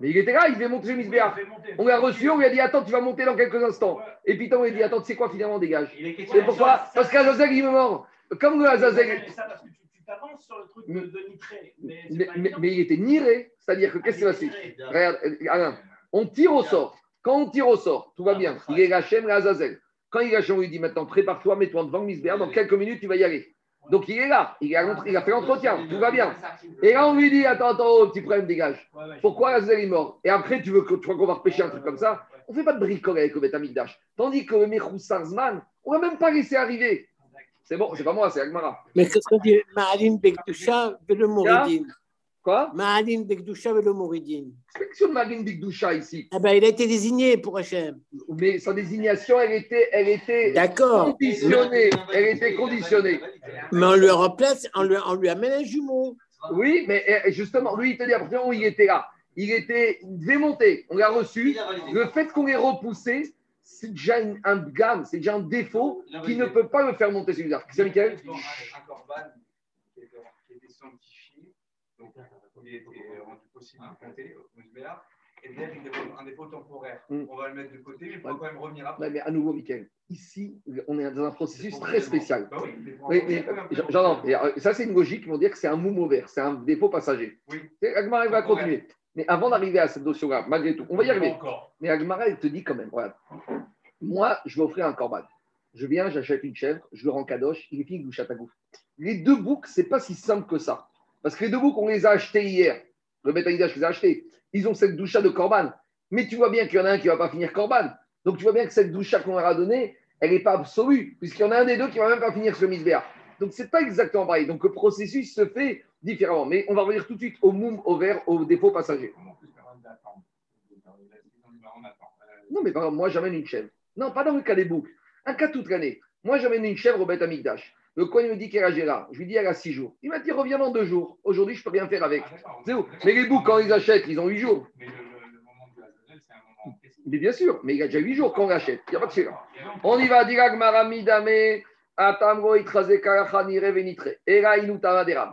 Mais 0.00 0.10
il 0.10 0.16
était 0.16 0.32
là, 0.32 0.48
il 0.48 0.54
devait 0.54 0.68
monter 0.68 0.88
chez 0.88 0.96
Misbéa. 0.96 1.36
On 1.78 1.86
l'a 1.86 2.00
reçu, 2.00 2.28
on 2.28 2.38
lui 2.38 2.44
a 2.44 2.50
dit 2.50 2.60
Attends, 2.60 2.82
tu 2.82 2.90
vas 2.90 3.00
monter 3.00 3.24
dans 3.24 3.36
quelques 3.36 3.62
instants. 3.62 4.00
Et 4.24 4.36
puis, 4.36 4.50
on 4.52 4.62
lui 4.62 4.70
a 4.70 4.74
dit 4.74 4.82
Attends, 4.82 5.00
tu 5.00 5.06
sais 5.06 5.16
quoi, 5.16 5.30
finalement, 5.30 5.58
dégage. 5.60 5.96
C'est 6.32 6.44
pourquoi? 6.44 6.88
Parce 6.94 7.08
qu'Azazel, 7.08 7.52
il 7.52 7.64
me 7.64 7.70
mort. 7.70 8.08
Comme 8.40 8.60
le 8.60 8.68
Azazel. 8.68 9.24
tu 9.26 10.02
t'avances 10.04 10.44
sur 10.44 10.58
le 10.58 10.66
truc 10.66 10.88
de, 10.88 11.28
nitré. 11.30 11.74
Mais, 11.80 12.72
il 12.72 12.80
était 12.80 12.96
niré. 12.96 13.52
C'est-à-dire 13.60 13.92
que 13.92 13.98
qu'est-ce 13.98 14.18
qui 14.18 14.24
va 14.24 14.32
se 14.32 14.44
Regarde, 14.88 15.18
Alain, 15.48 15.78
on 16.12 16.26
tire 16.26 16.52
au 16.52 16.64
sort. 16.64 16.98
Quand 17.22 17.36
on 17.36 17.50
tire 17.50 17.68
au 17.68 17.76
sort, 17.76 18.14
tout 18.16 18.24
va 18.24 18.34
bien. 18.34 18.58
Il 18.68 18.80
est 18.80 18.92
Hachem, 18.92 19.26
le 19.26 19.32
Azazel. 19.32 19.80
Quand 20.10 20.20
il 20.20 20.32
est 20.32 20.36
Hachem, 20.36 20.56
on 20.56 20.60
lui 20.60 20.68
dit 20.68 20.80
Maintenant, 20.80 21.06
prépare-toi, 21.06 21.54
mets-toi 21.54 21.84
devant 21.84 22.02
Misbéa. 22.02 22.36
Dans 22.36 22.50
quelques 22.50 22.72
minutes, 22.72 23.00
tu 23.00 23.06
vas 23.06 23.14
y 23.14 23.22
aller. 23.22 23.54
Donc 23.90 24.08
il 24.08 24.18
est 24.18 24.28
là, 24.28 24.56
il 24.60 24.74
a, 24.76 25.02
il 25.06 25.16
a 25.16 25.22
fait 25.22 25.30
l'entretien, 25.30 25.86
tout 25.88 25.98
va 25.98 26.10
bien. 26.10 26.34
Et 26.82 26.92
là, 26.92 27.08
on 27.08 27.14
lui 27.14 27.30
dit 27.30 27.46
Attends, 27.46 27.68
attends, 27.68 27.88
oh, 27.88 28.08
petit 28.08 28.20
problème, 28.20 28.46
dégage. 28.46 28.90
Pourquoi 29.22 29.50
Azazel 29.50 29.80
est 29.80 29.86
mort 29.86 30.20
Et 30.24 30.30
après, 30.30 30.62
tu 30.62 30.70
veux 30.70 30.82
que, 30.82 30.94
tu 30.94 31.00
crois 31.00 31.16
qu'on 31.16 31.26
va 31.26 31.34
repêcher 31.34 31.62
un 31.62 31.70
truc 31.70 31.82
comme 31.82 31.96
ça? 31.96 32.26
On 32.46 32.52
ne 32.52 32.58
fait 32.58 32.64
pas 32.64 32.74
de 32.74 32.80
bricole 32.80 33.18
avec 33.18 33.34
le 33.34 33.40
Betamikdash. 33.40 33.98
Tandis 34.16 34.46
que 34.46 34.56
le 34.56 34.66
Mechou 34.66 34.98
Sarzman, 34.98 35.62
on 35.84 35.94
ne 35.94 35.98
va 35.98 36.08
même 36.08 36.18
pas 36.18 36.30
laisser 36.30 36.56
arriver. 36.56 37.08
C'est 37.64 37.76
bon, 37.76 37.94
c'est 37.94 38.04
pas 38.04 38.14
moi, 38.14 38.30
c'est 38.30 38.40
Agmara. 38.40 38.82
Mais 38.94 39.04
qu'est-ce 39.06 39.28
qu'on 39.28 39.38
dit 39.38 39.60
Ma'alim 39.76 40.18
Bekdusha, 40.18 40.98
le 41.08 41.26
Mouridin. 41.26 41.84
Quoi? 42.48 42.70
Ma'alim 42.72 43.24
Bekdusha 43.24 43.74
le 43.74 43.92
Mouridin. 43.92 44.46
Ma'alim 45.12 45.44
Bekdusha 45.44 45.92
ici. 45.92 46.28
Ah 46.30 46.38
ben, 46.38 46.52
il 46.52 46.64
a 46.64 46.68
été 46.68 46.86
désigné 46.86 47.36
pour 47.36 47.58
Hachem. 47.58 48.00
Mais 48.38 48.58
sa 48.58 48.72
désignation, 48.72 49.38
elle 49.38 49.52
était, 49.52 49.90
elle 49.92 50.08
était 50.08 50.54
conditionnée. 50.74 51.90
Elle 52.14 52.24
était 52.24 52.54
conditionnée. 52.54 53.20
Mais 53.70 53.84
on 53.84 53.96
lui 53.96 54.08
remplace, 54.08 54.66
on 54.74 54.82
lui, 54.84 54.96
on 55.06 55.16
lui 55.16 55.28
amène 55.28 55.52
un 55.60 55.62
jumeau. 55.62 56.16
Oui, 56.52 56.86
mais 56.88 57.04
eh, 57.26 57.32
justement, 57.32 57.76
lui, 57.76 57.90
il 57.90 57.98
te 57.98 58.04
dit 58.04 58.14
à 58.14 58.20
partir 58.20 58.46
où 58.46 58.54
il 58.54 58.64
était 58.64 58.86
là? 58.86 59.06
Il 59.36 59.52
était 59.52 59.98
démonté, 60.02 60.86
on 60.88 60.96
l'a 60.96 61.10
reçu. 61.10 61.54
Le 61.92 62.06
fait 62.06 62.32
qu'on 62.32 62.46
l'ait 62.46 62.56
repoussé, 62.56 63.34
c'est 63.62 63.90
déjà 63.90 64.14
un 64.44 64.56
gamme, 64.56 65.04
c'est 65.04 65.18
déjà 65.18 65.34
un 65.34 65.40
défaut 65.40 66.02
qui 66.24 66.34
ne 66.34 66.46
peut 66.46 66.68
pas 66.68 66.90
le 66.90 66.96
faire 66.96 67.12
monter 67.12 67.34
sur 67.34 67.46
l'arc. 67.46 67.68
C'est 67.74 67.84
lequel 67.84 68.16
Un 68.24 68.86
corban 68.86 69.16
qui 69.94 70.54
était 70.54 70.72
sanctifié, 70.72 71.52
donc 71.98 72.14
il 72.64 72.74
était 72.74 73.20
rendu 73.24 73.40
possible 73.52 73.84
de 73.84 74.06
compter 74.06 74.36
au 74.36 74.48
et 75.44 75.48
bien 75.50 75.68
un 76.18 76.24
défaut 76.24 76.46
temporaire. 76.46 77.00
Mm. 77.08 77.24
On 77.28 77.36
va 77.36 77.48
le 77.48 77.54
mettre 77.54 77.72
de 77.72 77.78
côté, 77.78 78.06
mais 78.06 78.14
il 78.14 78.20
faut 78.20 78.34
quand 78.34 78.44
même 78.44 78.58
revenir 78.58 78.86
après. 78.86 79.10
mais 79.10 79.20
à 79.20 79.30
nouveau, 79.30 79.52
Michael, 79.52 79.88
ici, 80.10 80.60
on 80.86 80.98
est 80.98 81.10
dans 81.10 81.24
un 81.24 81.30
processus 81.30 81.78
très 81.80 82.00
spécial. 82.00 82.48
Bah 82.50 82.58
oui, 82.62 82.70
mais, 83.08 83.24
mais, 83.28 83.44
j'entends. 83.88 84.22
Ça, 84.56 84.74
c'est 84.74 84.84
une 84.84 84.94
logique 84.94 85.22
qui 85.22 85.28
vont 85.28 85.38
dire 85.38 85.50
que 85.50 85.58
c'est 85.58 85.68
un 85.68 85.76
mouvement 85.76 86.06
vert, 86.06 86.28
c'est 86.28 86.40
un 86.40 86.54
défaut 86.54 86.88
passager. 86.88 87.38
Oui. 87.48 87.60
Agmara, 87.94 88.28
va 88.28 88.42
continuer. 88.42 88.86
Mais 89.14 89.24
avant 89.28 89.50
d'arriver 89.50 89.78
à 89.78 89.88
cette 89.88 90.04
notion-là, 90.04 90.44
malgré 90.48 90.76
tout, 90.76 90.86
on 90.88 90.96
va 90.96 91.04
y 91.04 91.10
arriver. 91.10 91.34
Mais 91.80 91.88
Agmara, 91.88 92.26
elle 92.26 92.38
te 92.38 92.46
dit 92.46 92.62
quand 92.62 92.74
même, 92.74 92.90
voilà, 92.90 93.16
moi, 94.00 94.38
je 94.44 94.56
vais 94.56 94.62
offrir 94.62 94.86
un 94.86 94.92
corban. 94.92 95.22
Je 95.74 95.86
viens, 95.86 96.08
j'achète 96.08 96.42
une 96.44 96.56
chèvre, 96.56 96.86
je 96.92 97.04
le 97.04 97.10
rends 97.10 97.24
kadosh, 97.24 97.68
il 97.70 97.80
est 97.80 97.84
fini 97.84 98.10
chatagouf. 98.12 98.50
Les 98.96 99.18
deux 99.18 99.36
boucs, 99.36 99.66
c'est 99.66 99.88
pas 99.88 100.00
si 100.00 100.14
simple 100.14 100.48
que 100.48 100.58
ça. 100.58 100.88
Parce 101.28 101.36
que 101.36 101.44
les 101.44 101.50
deux 101.50 101.60
boucs, 101.60 101.76
on 101.76 101.88
les 101.88 102.06
a 102.06 102.12
achetés 102.12 102.42
hier. 102.42 102.80
Le 103.22 103.34
je 103.36 103.48
les 103.50 103.60
ai 103.60 103.84
achetés. 103.84 104.24
Ils 104.54 104.66
ont 104.66 104.72
cette 104.72 104.96
doucha 104.96 105.20
de 105.20 105.28
corban. 105.28 105.70
Mais 106.10 106.26
tu 106.26 106.36
vois 106.36 106.48
bien 106.48 106.66
qu'il 106.66 106.78
y 106.78 106.80
en 106.80 106.86
a 106.86 106.92
un 106.92 106.98
qui 106.98 107.06
ne 107.06 107.12
va 107.12 107.18
pas 107.18 107.28
finir 107.28 107.52
corban. 107.52 107.90
Donc 108.24 108.38
tu 108.38 108.44
vois 108.44 108.54
bien 108.54 108.64
que 108.64 108.72
cette 108.72 108.90
doucha 108.90 109.20
qu'on 109.20 109.32
leur 109.32 109.44
a 109.44 109.54
donnée, 109.54 109.98
elle 110.20 110.30
n'est 110.30 110.40
pas 110.40 110.52
absolue, 110.52 111.18
puisqu'il 111.20 111.42
y 111.42 111.44
en 111.44 111.50
a 111.50 111.58
un 111.58 111.64
des 111.66 111.76
deux 111.76 111.88
qui 111.88 111.98
ne 111.98 112.02
va 112.02 112.08
même 112.08 112.20
pas 112.20 112.32
finir 112.32 112.56
ce 112.56 112.64
misbéa. 112.64 113.04
Donc 113.40 113.52
ce 113.52 113.62
n'est 113.62 113.68
pas 113.68 113.82
exactement 113.82 114.24
pareil. 114.24 114.46
Donc 114.46 114.64
le 114.64 114.72
processus 114.72 115.34
se 115.34 115.44
fait 115.44 115.84
différemment. 116.02 116.46
Mais 116.46 116.64
on 116.66 116.74
va 116.74 116.80
revenir 116.80 117.06
tout 117.06 117.12
de 117.12 117.20
suite 117.20 117.36
au 117.42 117.52
moum, 117.52 117.82
au 117.84 117.98
vert, 117.98 118.26
au 118.26 118.46
défaut 118.46 118.70
passager. 118.70 119.12
Non, 122.50 122.62
mais 122.64 122.72
par 122.72 122.84
exemple, 122.84 122.96
moi 122.96 123.10
j'amène 123.10 123.34
une 123.34 123.46
chèvre. 123.46 123.68
Non, 123.98 124.12
pas 124.12 124.24
dans 124.24 124.34
le 124.34 124.40
cas 124.40 124.54
des 124.54 124.64
boucs. 124.64 124.88
Un 125.26 125.34
cas 125.34 125.48
toute 125.48 125.68
l'année. 125.68 126.00
Moi 126.24 126.38
j'amène 126.38 126.64
une 126.64 126.78
chèvre 126.78 127.02
au 127.02 127.04
Beth 127.04 127.20
Amikdash. 127.20 127.74
Le 127.98 128.06
coin 128.06 128.22
me 128.28 128.36
dit 128.36 128.48
qu'elle 128.48 128.62
a 128.62 128.70
là. 128.70 129.08
Je 129.10 129.18
lui 129.18 129.26
dis 129.26 129.34
elle 129.34 129.48
a 129.48 129.54
six 129.54 129.72
jours. 129.72 129.96
Il 130.04 130.10
m'a 130.10 130.20
dit 130.20 130.30
reviens 130.30 130.56
dans 130.56 130.70
deux 130.70 130.84
jours. 130.84 131.18
Aujourd'hui, 131.24 131.56
je 131.56 131.62
ne 131.62 131.64
peux 131.64 131.70
rien 131.70 131.88
faire 131.88 132.04
avec. 132.04 132.22
Ah, 132.46 132.50
c'est 132.64 132.72
où? 132.72 132.86
Mais 133.04 133.12
les 133.12 133.26
boucs, 133.26 133.44
quand 133.44 133.58
ils 133.58 133.72
achètent, 133.72 134.04
ils 134.06 134.20
ont 134.20 134.28
huit 134.28 134.38
jours. 134.38 134.68
Mais 134.78 134.86
le, 134.86 134.92
moment 134.92 135.66
de 135.74 135.80
la 135.82 135.88
c'est 136.06 136.32
un 136.32 136.36
moment 136.64 136.78
Mais 137.06 137.18
bien 137.18 137.32
sûr, 137.32 137.58
mais 137.64 137.74
il 137.74 137.78
y 137.78 137.82
a 137.82 137.86
déjà 137.86 137.98
huit 137.98 138.14
jours 138.14 138.32
quand 138.34 138.44
on 138.44 138.48
l'achète. 138.50 138.82
Il 138.86 138.92
n'y 138.92 138.96
a 138.98 139.00
pas 139.00 139.06
de 139.06 139.12
sujet. 139.12 139.30
On 139.82 139.98
y 139.98 140.06
va, 140.06 140.24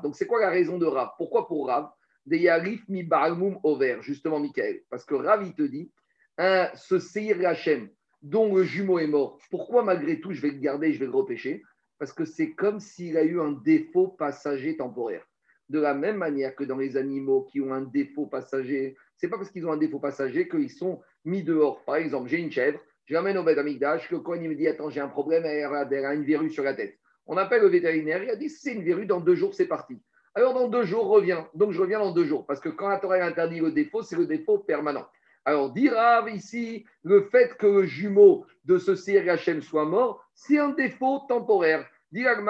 donc, 0.01 0.15
c'est 0.15 0.25
quoi 0.25 0.41
la 0.41 0.49
raison 0.49 0.79
de 0.79 0.87
Rav? 0.87 1.09
Pourquoi 1.19 1.47
pour 1.47 1.67
Rav? 1.67 1.91
Des 2.25 2.39
Yarif 2.39 2.81
mi 2.89 3.03
Baalmum 3.03 3.59
over, 3.61 3.97
justement, 4.01 4.39
Michael. 4.39 4.81
Parce 4.89 5.05
que 5.05 5.13
Rav, 5.13 5.43
il 5.45 5.53
te 5.53 5.61
dit, 5.61 5.91
un, 6.39 6.67
ce 6.73 6.97
Seir 6.97 7.47
Hachem, 7.47 7.89
dont 8.23 8.55
le 8.55 8.63
jumeau 8.63 8.97
est 8.97 9.05
mort, 9.05 9.37
pourquoi 9.51 9.83
malgré 9.83 10.19
tout 10.19 10.33
je 10.33 10.41
vais 10.41 10.49
le 10.49 10.57
garder, 10.57 10.93
je 10.93 10.99
vais 10.99 11.05
le 11.05 11.11
repêcher? 11.11 11.61
Parce 11.99 12.13
que 12.13 12.25
c'est 12.25 12.51
comme 12.51 12.79
s'il 12.79 13.17
a 13.17 13.23
eu 13.23 13.39
un 13.39 13.51
défaut 13.51 14.07
passager 14.07 14.77
temporaire. 14.77 15.25
De 15.69 15.79
la 15.79 15.93
même 15.93 16.17
manière 16.17 16.55
que 16.55 16.63
dans 16.63 16.77
les 16.77 16.97
animaux 16.97 17.47
qui 17.51 17.59
ont 17.61 17.73
un 17.73 17.81
défaut 17.81 18.27
passager, 18.27 18.95
c'est 19.17 19.29
pas 19.29 19.37
parce 19.37 19.49
qu'ils 19.49 19.65
ont 19.65 19.71
un 19.71 19.77
défaut 19.77 19.99
passager 19.99 20.47
qu'ils 20.47 20.69
sont 20.69 21.01
mis 21.23 21.43
dehors. 21.43 21.83
Par 21.85 21.95
exemple, 21.95 22.29
j'ai 22.29 22.37
une 22.37 22.51
chèvre, 22.51 22.79
je 23.05 23.13
l'amène 23.13 23.37
au 23.37 23.43
bête 23.43 23.57
amigdash, 23.57 24.09
le 24.11 24.19
coin 24.19 24.37
il 24.37 24.49
me 24.49 24.55
dit 24.55 24.67
Attends, 24.67 24.89
j'ai 24.89 24.99
un 25.01 25.07
problème, 25.07 25.45
elle 25.45 25.65
a 25.65 26.13
une 26.13 26.25
verrue 26.25 26.49
sur 26.49 26.63
la 26.63 26.73
tête. 26.73 26.97
On 27.27 27.37
appelle 27.37 27.61
le 27.61 27.69
vétérinaire, 27.69 28.23
il 28.23 28.29
a 28.29 28.35
dit 28.35 28.49
C'est 28.49 28.73
une 28.73 28.83
verrue, 28.83 29.05
dans 29.05 29.19
deux 29.19 29.35
jours, 29.35 29.53
c'est 29.53 29.67
parti. 29.67 29.99
Alors, 30.35 30.53
dans 30.53 30.67
deux 30.67 30.83
jours, 30.83 31.07
reviens. 31.07 31.47
Donc, 31.53 31.71
je 31.71 31.79
reviens 31.79 31.99
dans 31.99 32.11
deux 32.11 32.25
jours. 32.25 32.45
Parce 32.45 32.59
que 32.59 32.67
quand 32.67 32.89
la 32.89 32.99
Torah 32.99 33.15
interdit 33.23 33.61
le 33.61 33.71
défaut, 33.71 34.01
c'est 34.01 34.17
le 34.17 34.25
défaut 34.25 34.59
permanent. 34.59 35.07
Alors, 35.45 35.71
dira 35.71 36.27
ici, 36.29 36.85
le 37.03 37.21
fait 37.31 37.55
que 37.57 37.67
le 37.67 37.85
jumeau 37.85 38.45
de 38.65 38.79
ce 38.79 38.93
CRHM 38.93 39.61
soit 39.61 39.85
mort, 39.85 40.25
c'est 40.33 40.57
un 40.57 40.69
défaut 40.69 41.21
temporaire. 41.29 41.85
Dit 42.11 42.25
un 42.27 42.41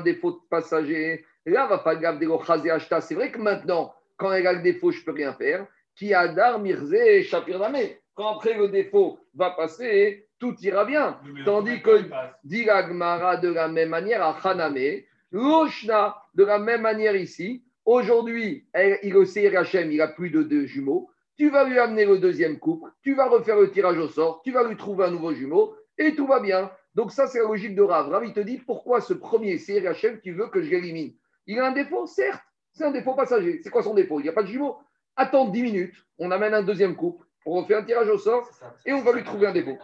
défaut 0.00 0.30
de 0.32 0.38
passager. 0.48 1.24
Là, 1.46 1.66
va 1.66 1.78
pas 1.78 1.96
grave 1.96 2.18
C'est 3.00 3.14
vrai 3.14 3.30
que 3.30 3.38
maintenant, 3.38 3.94
quand 4.16 4.32
elle 4.32 4.46
a 4.46 4.54
le 4.54 4.62
défaut, 4.62 4.90
je 4.90 5.00
ne 5.00 5.04
peux 5.04 5.12
rien 5.12 5.34
faire. 5.34 5.66
Qui 5.96 6.14
adar 6.14 6.58
mirze 6.58 6.94
Quand 8.14 8.36
après 8.36 8.54
le 8.54 8.68
défaut 8.68 9.18
va 9.34 9.50
passer, 9.50 10.28
tout 10.38 10.54
ira 10.60 10.84
bien. 10.84 11.18
Tandis 11.44 11.82
que 11.82 12.04
dit 12.44 12.64
de 12.64 13.52
la 13.52 13.68
même 13.68 13.90
manière 13.90 14.22
à 14.22 14.36
Haname, 14.42 15.02
Loshna 15.30 16.16
de 16.34 16.44
la 16.44 16.58
même 16.58 16.82
manière 16.82 17.16
ici. 17.16 17.64
Aujourd'hui, 17.84 18.66
il 19.02 19.16
au 19.16 19.24
CRHM, 19.24 19.92
il 19.92 20.00
a 20.00 20.08
plus 20.08 20.30
de 20.30 20.42
deux 20.42 20.66
jumeaux. 20.66 21.10
Tu 21.36 21.50
vas 21.50 21.64
lui 21.68 21.78
amener 21.78 22.04
le 22.04 22.18
deuxième 22.18 22.58
couple, 22.58 22.90
tu 23.02 23.14
vas 23.14 23.26
refaire 23.28 23.58
le 23.58 23.70
tirage 23.70 23.98
au 23.98 24.08
sort, 24.08 24.40
tu 24.42 24.52
vas 24.52 24.62
lui 24.62 24.76
trouver 24.76 25.06
un 25.06 25.10
nouveau 25.10 25.34
jumeau 25.34 25.74
et 25.98 26.14
tout 26.14 26.26
va 26.26 26.38
bien. 26.38 26.70
Donc 26.94 27.10
ça, 27.10 27.26
c'est 27.26 27.40
la 27.40 27.48
logique 27.48 27.74
de 27.74 27.82
Rav. 27.82 28.08
Rav, 28.08 28.24
il 28.24 28.32
te 28.32 28.38
dit 28.38 28.58
pourquoi 28.58 29.00
ce 29.00 29.14
premier 29.14 29.58
CRHM, 29.58 30.20
tu 30.20 30.32
veux 30.32 30.46
que 30.46 30.62
je 30.62 30.70
l'élimine? 30.70 31.12
Il 31.46 31.58
a 31.58 31.66
un 31.66 31.72
défaut, 31.72 32.06
certes, 32.06 32.42
c'est 32.72 32.84
un 32.84 32.92
défaut 32.92 33.14
passager. 33.14 33.60
C'est 33.64 33.70
quoi 33.70 33.82
son 33.82 33.94
défaut? 33.94 34.20
Il 34.20 34.22
n'y 34.22 34.28
a 34.28 34.32
pas 34.32 34.44
de 34.44 34.48
jumeau. 34.48 34.76
Attends 35.16 35.48
10 35.48 35.62
minutes, 35.62 35.94
on 36.18 36.30
amène 36.30 36.54
un 36.54 36.62
deuxième 36.62 36.94
couple, 36.94 37.26
on 37.44 37.60
refait 37.60 37.74
un 37.74 37.82
tirage 37.82 38.08
au 38.08 38.18
sort 38.18 38.48
et 38.86 38.92
on 38.92 39.02
va 39.02 39.12
lui 39.12 39.24
trouver 39.24 39.48
un 39.48 39.52
défaut. 39.52 39.76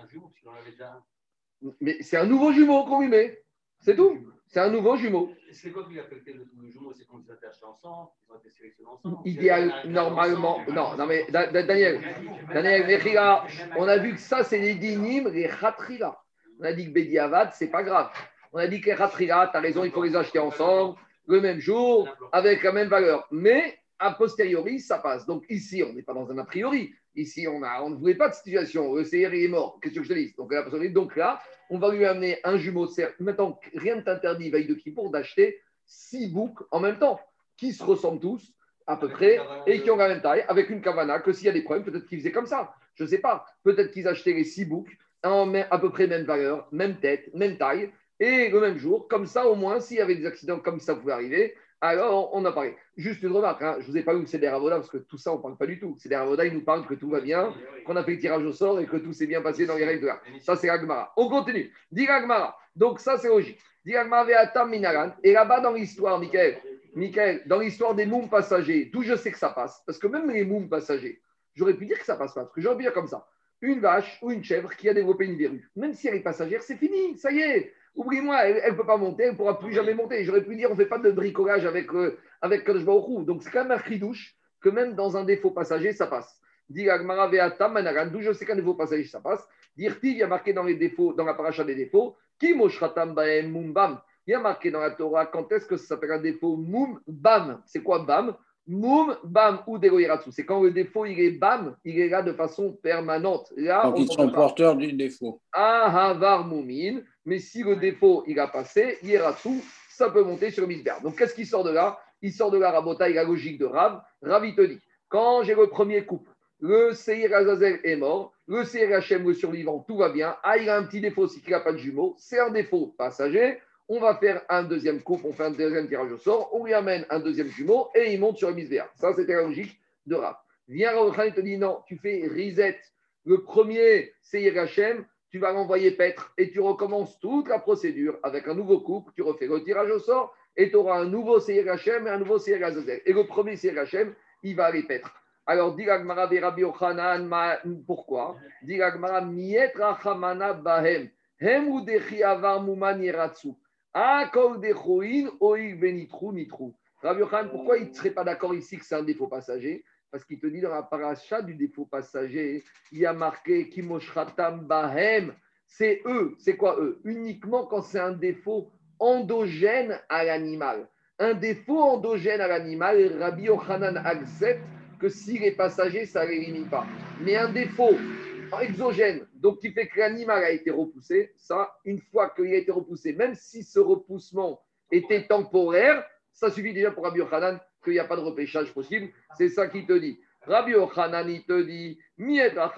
Mais 1.81 2.01
c'est 2.01 2.17
un 2.17 2.27
nouveau 2.27 2.53
jumeau 2.53 2.85
qu'on 2.85 3.01
lui 3.01 3.09
met. 3.09 3.43
C'est 3.81 3.97
tout. 3.97 4.19
C'est 4.53 4.59
un 4.59 4.71
nouveau 4.71 4.97
jumeau. 4.97 5.31
C'est 5.53 5.71
quoi 5.71 5.87
qui 5.89 5.97
a 6.01 6.03
fait 6.03 6.21
le 6.27 6.71
jumeau 6.73 6.93
C'est 6.93 7.07
quand 7.07 7.21
ils 7.25 7.33
achetés 7.33 7.65
ensemble, 7.65 8.11
ils 8.29 8.33
ont 8.33 8.39
été 8.39 8.51
sélectionnés 8.51 8.91
ensemble. 8.91 9.19
Idéal, 9.25 9.73
normalement. 9.87 10.59
Non, 10.69 10.97
non, 10.97 11.07
mais 11.07 11.25
Daniel, 11.31 12.01
Daniel, 12.53 13.01
on 13.77 13.87
a 13.87 13.99
vu 13.99 14.15
que 14.15 14.21
ça, 14.21 14.43
c'est 14.43 14.59
les 14.59 14.75
dinim, 14.75 15.29
les 15.29 15.49
khatrila. 15.49 16.21
On 16.59 16.65
a 16.65 16.73
dit 16.73 16.87
que 16.87 16.91
Bediavad, 16.91 17.51
c'est 17.53 17.71
pas 17.71 17.85
grave. 17.85 18.11
On 18.53 18.59
a 18.59 18.67
dit 18.67 18.81
que 18.81 18.91
les 18.91 18.97
khatrila, 18.97 19.51
tu 19.53 19.57
as 19.57 19.61
raison, 19.61 19.85
il 19.85 19.93
faut 19.93 20.03
les 20.03 20.17
acheter 20.17 20.41
ensemble, 20.41 20.99
le 21.29 21.41
même 21.41 21.61
jour, 21.61 22.09
avec 22.33 22.65
la 22.65 22.73
même 22.73 22.89
valeur. 22.89 23.29
Mais 23.31 23.79
a 24.01 24.11
posteriori, 24.15 24.81
ça 24.81 24.99
passe. 24.99 25.27
Donc 25.27 25.45
ici, 25.49 25.85
on 25.89 25.93
n'est 25.93 26.03
pas 26.03 26.15
dans 26.15 26.29
un 26.29 26.39
a 26.39 26.45
priori. 26.45 26.93
Ici, 27.17 27.47
on, 27.49 27.63
a, 27.63 27.83
on 27.83 27.91
ne 27.91 27.97
voulait 27.97 28.15
pas 28.15 28.29
de 28.29 28.35
situation. 28.35 28.95
Le 28.95 29.05
CR 29.05 29.35
est 29.35 29.49
mort. 29.49 29.79
Qu'est-ce 29.83 29.95
que 29.95 30.03
je 30.03 30.09
te 30.09 30.15
dis 30.15 30.35
donc, 30.37 30.53
donc 30.93 31.17
là, 31.17 31.41
on 31.69 31.79
va 31.79 31.93
lui 31.93 32.05
amener 32.05 32.39
un 32.45 32.57
jumeau. 32.57 32.89
Maintenant, 33.19 33.59
rien 33.75 33.97
ne 33.97 34.01
t'interdit, 34.03 34.51
veille 34.51 34.67
de 34.67 34.75
Kippour, 34.75 35.11
d'acheter 35.11 35.61
six 35.87 36.29
boucs 36.29 36.61
en 36.71 36.81
même 36.81 36.99
temps, 36.99 37.21
qui 37.57 37.73
se 37.73 37.83
ressemblent 37.83 38.21
tous 38.21 38.53
à 38.87 38.97
peu 38.97 39.09
près 39.09 39.39
et 39.67 39.83
qui 39.83 39.91
ont 39.91 39.97
la 39.97 40.09
même 40.09 40.23
taille, 40.23 40.45
avec 40.49 40.71
une 40.71 40.81
cavana, 40.81 41.21
que 41.21 41.33
s'il 41.33 41.47
y 41.47 41.49
a 41.49 41.53
des 41.53 41.63
problèmes, 41.63 41.85
peut-être 41.85 42.07
qu'ils 42.07 42.19
faisaient 42.19 42.33
comme 42.33 42.47
ça. 42.47 42.75
Je 42.95 43.05
ne 43.05 43.09
sais 43.09 43.19
pas. 43.19 43.45
Peut-être 43.63 43.91
qu'ils 43.91 44.09
achetaient 44.09 44.33
les 44.33 44.45
six 44.45 44.65
boucs 44.65 44.97
en 45.23 45.53
à 45.55 45.79
peu 45.79 45.91
près 45.91 46.07
même 46.07 46.25
valeur, 46.25 46.69
même 46.73 46.99
tête, 46.99 47.33
même 47.35 47.59
taille, 47.59 47.93
et 48.19 48.49
le 48.49 48.61
même 48.61 48.79
jour. 48.79 49.09
Comme 49.09 49.27
ça, 49.27 49.47
au 49.49 49.55
moins, 49.55 49.81
s'il 49.81 49.99
y 49.99 50.01
avait 50.01 50.17
des 50.17 50.27
accidents 50.27 50.59
comme 50.59 50.81
ça 50.81 50.95
pouvait 50.95 51.13
arriver, 51.13 51.55
alors 51.81 52.35
on 52.35 52.45
a 52.45 52.53
parlé. 52.53 52.77
Juste 52.97 53.23
une 53.23 53.33
remarque, 53.33 53.63
hein, 53.63 53.77
je 53.81 53.87
ne 53.87 53.91
vous 53.91 53.97
ai 53.97 54.03
pas 54.03 54.15
eu 54.15 54.27
c'est 54.27 54.39
des 54.39 54.49
Ravoda, 54.49 54.77
parce 54.77 54.91
que 54.91 54.99
tout 54.99 55.17
ça, 55.17 55.33
on 55.33 55.39
ne 55.39 55.43
parle 55.43 55.57
pas 55.57 55.67
du 55.67 55.79
tout. 55.79 55.97
C'est 55.99 56.09
des 56.09 56.17
Ravoda, 56.17 56.45
ils 56.45 56.53
nous 56.53 56.65
parlent 56.65 56.87
que 56.87 56.95
tout 56.95 57.09
va 57.09 57.21
bien, 57.21 57.55
qu'on 57.87 57.97
a 57.97 58.05
fait 58.05 58.13
le 58.13 58.19
tirage 58.19 58.45
au 58.45 58.53
sort 58.53 58.81
et 58.81 58.87
que 58.87 58.97
tout 58.97 59.13
s'est 59.13 59.27
bien 59.27 59.41
passé 59.41 59.67
dans 59.67 59.77
les 59.77 59.85
règles 59.85 60.03
de 60.03 60.07
l'art. 60.09 60.21
Ça, 60.41 60.57
c'est 60.57 60.69
Agmara. 60.69 61.13
On 61.17 61.29
continue. 61.29 61.73
Dit 61.91 62.07
Agmara. 62.07 62.59
Donc, 62.77 63.01
ça, 63.01 63.17
c'est 63.17 63.29
logique. 63.29 63.59
Dit 63.85 63.97
Agmara 63.97 64.27
Minaran. 64.67 65.13
Et 65.23 65.33
là-bas, 65.33 65.61
dans 65.61 65.73
l'histoire, 65.73 66.19
Michael, 66.19 66.59
Michael, 66.95 67.43
dans 67.47 67.61
l'histoire 67.61 67.95
des 67.95 68.07
moums 68.07 68.29
passagers, 68.29 68.91
d'où 68.93 69.03
je 69.03 69.15
sais 69.15 69.31
que 69.31 69.39
ça 69.39 69.51
passe, 69.51 69.83
parce 69.87 69.99
que 69.99 70.07
même 70.07 70.31
les 70.31 70.45
moums 70.45 70.69
passagers, 70.69 71.23
j'aurais 71.55 71.75
pu 71.75 71.87
dire 71.87 71.99
que 71.99 72.05
ça 72.05 72.17
passe 72.17 72.35
pas, 72.35 72.43
parce 72.43 72.55
que 72.55 72.61
j'aurais 72.61 72.77
pu 72.77 72.83
dire 72.83 72.93
comme 72.93 73.07
ça 73.07 73.27
une 73.63 73.81
vache 73.81 74.19
ou 74.23 74.31
une 74.31 74.43
chèvre 74.43 74.75
qui 74.75 74.89
a 74.89 74.95
développé 74.95 75.27
une 75.27 75.37
verrue. 75.37 75.71
Même 75.77 75.95
si 75.95 76.09
elle 76.09 76.15
est 76.15 76.21
passagère, 76.21 76.63
c'est 76.63 76.77
fini, 76.77 77.19
ça 77.19 77.31
y 77.31 77.41
est. 77.41 77.75
Oublie-moi, 77.95 78.45
elle 78.45 78.73
ne 78.73 78.77
peut 78.77 78.87
pas 78.87 78.97
monter, 78.97 79.25
elle 79.25 79.33
ne 79.33 79.37
pourra 79.37 79.59
plus 79.59 79.73
jamais 79.73 79.95
monter. 79.95 80.25
J'aurais 80.25 80.45
pu 80.45 80.57
dire, 80.57 80.69
on 80.71 80.75
ne 80.75 80.79
fait 80.79 80.87
pas 80.87 80.99
de 80.99 81.11
bricolage 81.11 81.67
avec, 81.67 81.93
euh, 81.93 82.19
avec 82.41 82.65
Donc 82.67 83.43
c'est 83.43 83.51
quand 83.51 83.65
même 83.65 83.73
un 83.73 83.79
cri 83.79 83.99
douche 83.99 84.37
que 84.61 84.69
même 84.69 84.95
dans 84.95 85.17
un 85.17 85.25
défaut 85.25 85.51
passager, 85.51 85.93
ça 85.93 86.07
passe. 86.07 86.41
D'où 86.69 88.21
je 88.21 88.33
sais 88.33 88.47
qu'un 88.47 88.57
défaut 88.57 88.75
passager, 88.75 89.05
ça 89.05 89.21
passe. 89.21 89.47
Dire 89.77 89.97
il 90.03 90.17
y 90.19 90.23
a 90.23 90.29
marqué 90.29 90.53
dans 90.53 90.63
les 90.63 90.77
défauts, 90.77 91.13
dans 91.15 91.25
la 91.25 91.35
paracha 91.35 91.65
des 91.65 91.75
défauts, 91.75 92.17
mumbam. 92.43 94.01
Il 94.27 94.33
y 94.33 94.35
a 94.35 94.41
marqué 94.41 94.71
dans 94.71 94.81
la 94.81 94.91
Torah 94.91 95.27
quand 95.27 95.51
est-ce 95.51 95.67
que 95.67 95.77
ça 95.77 95.87
s'appelle 95.87 96.13
un 96.13 96.21
défaut 96.21 96.57
mum 96.57 97.01
bam? 97.07 97.61
C'est 97.67 97.83
quoi 97.83 98.05
bam? 98.05 98.37
Moum, 98.67 99.17
bam 99.25 99.61
ou 99.67 99.79
dégoïratsu. 99.79 100.31
C'est 100.31 100.45
quand 100.45 100.63
le 100.63 100.71
défaut, 100.71 101.05
il 101.05 101.19
est 101.19 101.33
bam, 101.33 101.75
il 101.85 101.99
est 101.99 102.09
là 102.09 102.23
de 102.23 102.33
façon 102.33 102.79
permanente. 102.81 103.53
Là, 103.57 103.83
Donc, 103.85 103.99
ils 103.99 104.13
sont 104.13 104.31
porteurs 104.31 104.77
du 104.77 104.93
défaut. 104.93 105.41
Ah, 105.53 106.15
var 106.17 106.47
moumin. 106.47 107.01
Mais 107.31 107.39
si 107.39 107.63
le 107.63 107.77
défaut, 107.77 108.25
il 108.27 108.41
a 108.41 108.49
passé, 108.49 108.99
yeratsu, 109.05 109.63
ça 109.89 110.11
peut 110.11 110.25
monter 110.25 110.51
sur 110.51 110.67
le 110.67 111.01
Donc, 111.01 111.17
qu'est-ce 111.17 111.33
qui 111.33 111.47
sort 111.47 111.63
de 111.63 111.71
là? 111.71 111.97
Il 112.23 112.33
sort 112.33 112.51
de 112.51 112.59
là, 112.59 112.73
Rabota, 112.73 113.09
il 113.09 113.17
a 113.17 113.23
la 113.23 113.29
logique 113.29 113.57
de 113.57 113.67
Rav. 113.67 114.03
Rav, 114.21 114.45
il 114.45 114.57
te 114.57 114.63
dit 114.63 114.81
quand 115.09 115.45
j'ai 115.45 115.55
le 115.55 115.69
premier 115.69 116.05
couple, 116.05 116.29
le 116.59 116.93
Seir 116.93 117.33
Azazel 117.33 117.79
est 117.85 117.95
mort, 117.95 118.33
le 118.49 118.65
Seir 118.65 118.93
Hachem, 118.97 119.25
le 119.29 119.35
survivant, 119.35 119.79
tout 119.87 119.97
va 119.97 120.09
bien. 120.09 120.37
Ah, 120.43 120.59
il 120.59 120.69
a 120.69 120.77
un 120.77 120.83
petit 120.83 121.01
défaut, 121.01 121.29
c'est 121.29 121.39
qu'il 121.39 121.53
n'a 121.53 121.61
pas 121.61 121.71
de 121.71 121.79
jumeaux. 121.79 122.17
C'est 122.19 122.41
un 122.41 122.51
défaut 122.51 122.97
passager 122.99 123.61
on 123.93 124.01
va 124.01 124.17
faire 124.17 124.43
un 124.49 124.65
deuxième 124.65 125.01
couple, 125.01 125.27
on 125.27 125.33
fait 125.33 125.45
un 125.45 125.51
deuxième 125.51 125.89
tirage 125.89 126.13
au 126.13 126.17
sort, 126.17 126.51
on 126.53 126.65
lui 126.65 126.73
amène 126.75 127.05
un 127.11 127.19
deuxième 127.19 127.49
jumeau 127.49 127.91
et 127.95 128.13
il 128.13 128.21
monte 128.21 128.39
sur 128.39 128.49
le 128.49 128.55
misbéa. 128.55 128.89
Ça, 128.95 129.13
c'était 129.15 129.35
la 129.35 129.43
logique 129.43 129.81
de 130.07 130.15
Rav. 130.17 130.37
Viens 130.69 130.93
Rav 130.93 131.27
et 131.27 131.33
te 131.33 131.41
dit 131.41 131.59
non, 131.59 131.81
tu 131.87 131.97
fais 131.97 132.29
reset. 132.29 132.79
Le 133.25 133.43
premier, 133.43 134.13
c'est 134.21 134.43
Yerachem, 134.43 135.05
tu 135.31 135.39
vas 135.39 135.53
l'envoyer 135.53 135.93
paître 135.93 136.33
et 136.37 136.51
tu 136.51 136.61
recommences 136.61 137.19
toute 137.21 137.49
la 137.49 137.59
procédure 137.59 138.19
avec 138.23 138.49
un 138.49 138.55
nouveau 138.55 138.81
couple, 138.81 139.13
tu 139.15 139.23
refais 139.23 139.47
le 139.47 139.63
tirage 139.63 139.91
au 139.91 139.99
sort 139.99 140.35
et 140.57 140.71
tu 140.71 140.77
auras 140.77 140.99
un 140.99 141.07
nouveau 141.07 141.41
Seir 141.41 141.71
Hachem 141.71 142.07
et 142.07 142.11
un 142.11 142.19
nouveau 142.19 142.39
Seir 142.39 142.65
Azazel. 142.65 143.01
Et 143.07 143.13
le 143.13 143.25
premier 143.27 143.57
Seir 143.57 143.79
Hachem, 143.79 144.15
il 144.43 144.57
va 144.57 144.67
aller 144.67 144.83
paître. 144.83 145.15
Alors, 145.47 145.77
pourquoi? 147.87 148.37
Bahem. 150.63 151.09
Ah, 153.93 154.31
Rabbi 154.33 154.73
pourquoi 157.51 157.79
il 157.79 157.89
ne 157.89 157.93
serait 157.93 158.11
pas 158.11 158.25
d'accord 158.25 158.55
ici 158.55 158.79
que 158.79 158.85
c'est 158.85 158.95
un 158.95 159.03
défaut 159.03 159.27
passager? 159.27 159.83
Parce 160.11 160.25
qu'il 160.25 160.41
te 160.41 160.47
dit 160.47 160.61
dans 160.61 160.75
la 160.75 160.83
paracha 160.83 161.41
du 161.41 161.55
défaut 161.55 161.85
passager, 161.85 162.65
il 162.91 162.99
y 162.99 163.07
a 163.07 163.13
marqué 163.13 163.69
Kimoshratam 163.69 164.67
Bahem. 164.67 165.35
C'est 165.67 166.03
eux. 166.07 166.35
C'est 166.39 166.57
quoi 166.57 166.77
eux? 166.81 167.01
Uniquement 167.05 167.67
quand 167.67 167.83
c'est 167.83 168.01
un 168.01 168.13
défaut 168.13 168.73
endogène 168.99 170.01
à 170.09 170.25
l'animal. 170.25 170.89
Un 171.19 171.35
défaut 171.35 171.81
endogène 171.81 172.41
à 172.41 172.49
l'animal, 172.49 173.19
Rabbi 173.21 173.45
Yochanan 173.45 173.97
accepte 173.99 174.65
que 174.99 175.09
s'il 175.09 175.45
est 175.45 175.53
passager, 175.53 176.07
ça 176.07 176.25
ne 176.25 176.31
l'élimine 176.31 176.69
pas. 176.69 176.87
Mais 177.21 177.37
un 177.37 177.53
défaut 177.53 177.95
exogène, 178.61 179.27
donc 179.35 179.61
qui 179.61 179.71
fait 179.71 179.87
que 179.87 179.99
l'animal 179.99 180.43
a 180.43 180.51
été 180.51 180.71
repoussé, 180.71 181.33
ça, 181.37 181.73
une 181.85 182.01
fois 182.01 182.31
qu'il 182.31 182.53
a 182.53 182.57
été 182.57 182.73
repoussé, 182.73 183.13
même 183.13 183.35
si 183.35 183.63
ce 183.63 183.79
repoussement 183.79 184.61
était 184.91 185.27
temporaire, 185.27 186.05
ça 186.33 186.51
suffit 186.51 186.73
déjà 186.73 186.91
pour 186.91 187.05
Rabbi 187.05 187.21
Yochanan 187.21 187.61
qu'il 187.83 187.95
n'y 187.95 187.99
a 187.99 188.05
pas 188.05 188.17
de 188.17 188.23
repêchage 188.23 188.73
possible. 188.73 189.09
C'est 189.37 189.49
ça 189.49 189.67
qu'il 189.69 189.87
te 189.87 189.99
dit. 189.99 190.21
Rabbi 190.43 190.73
Yochanan, 190.73 191.29
il 191.29 191.45
te 191.45 191.63
dit 191.63 191.99
uniquement 192.19 192.69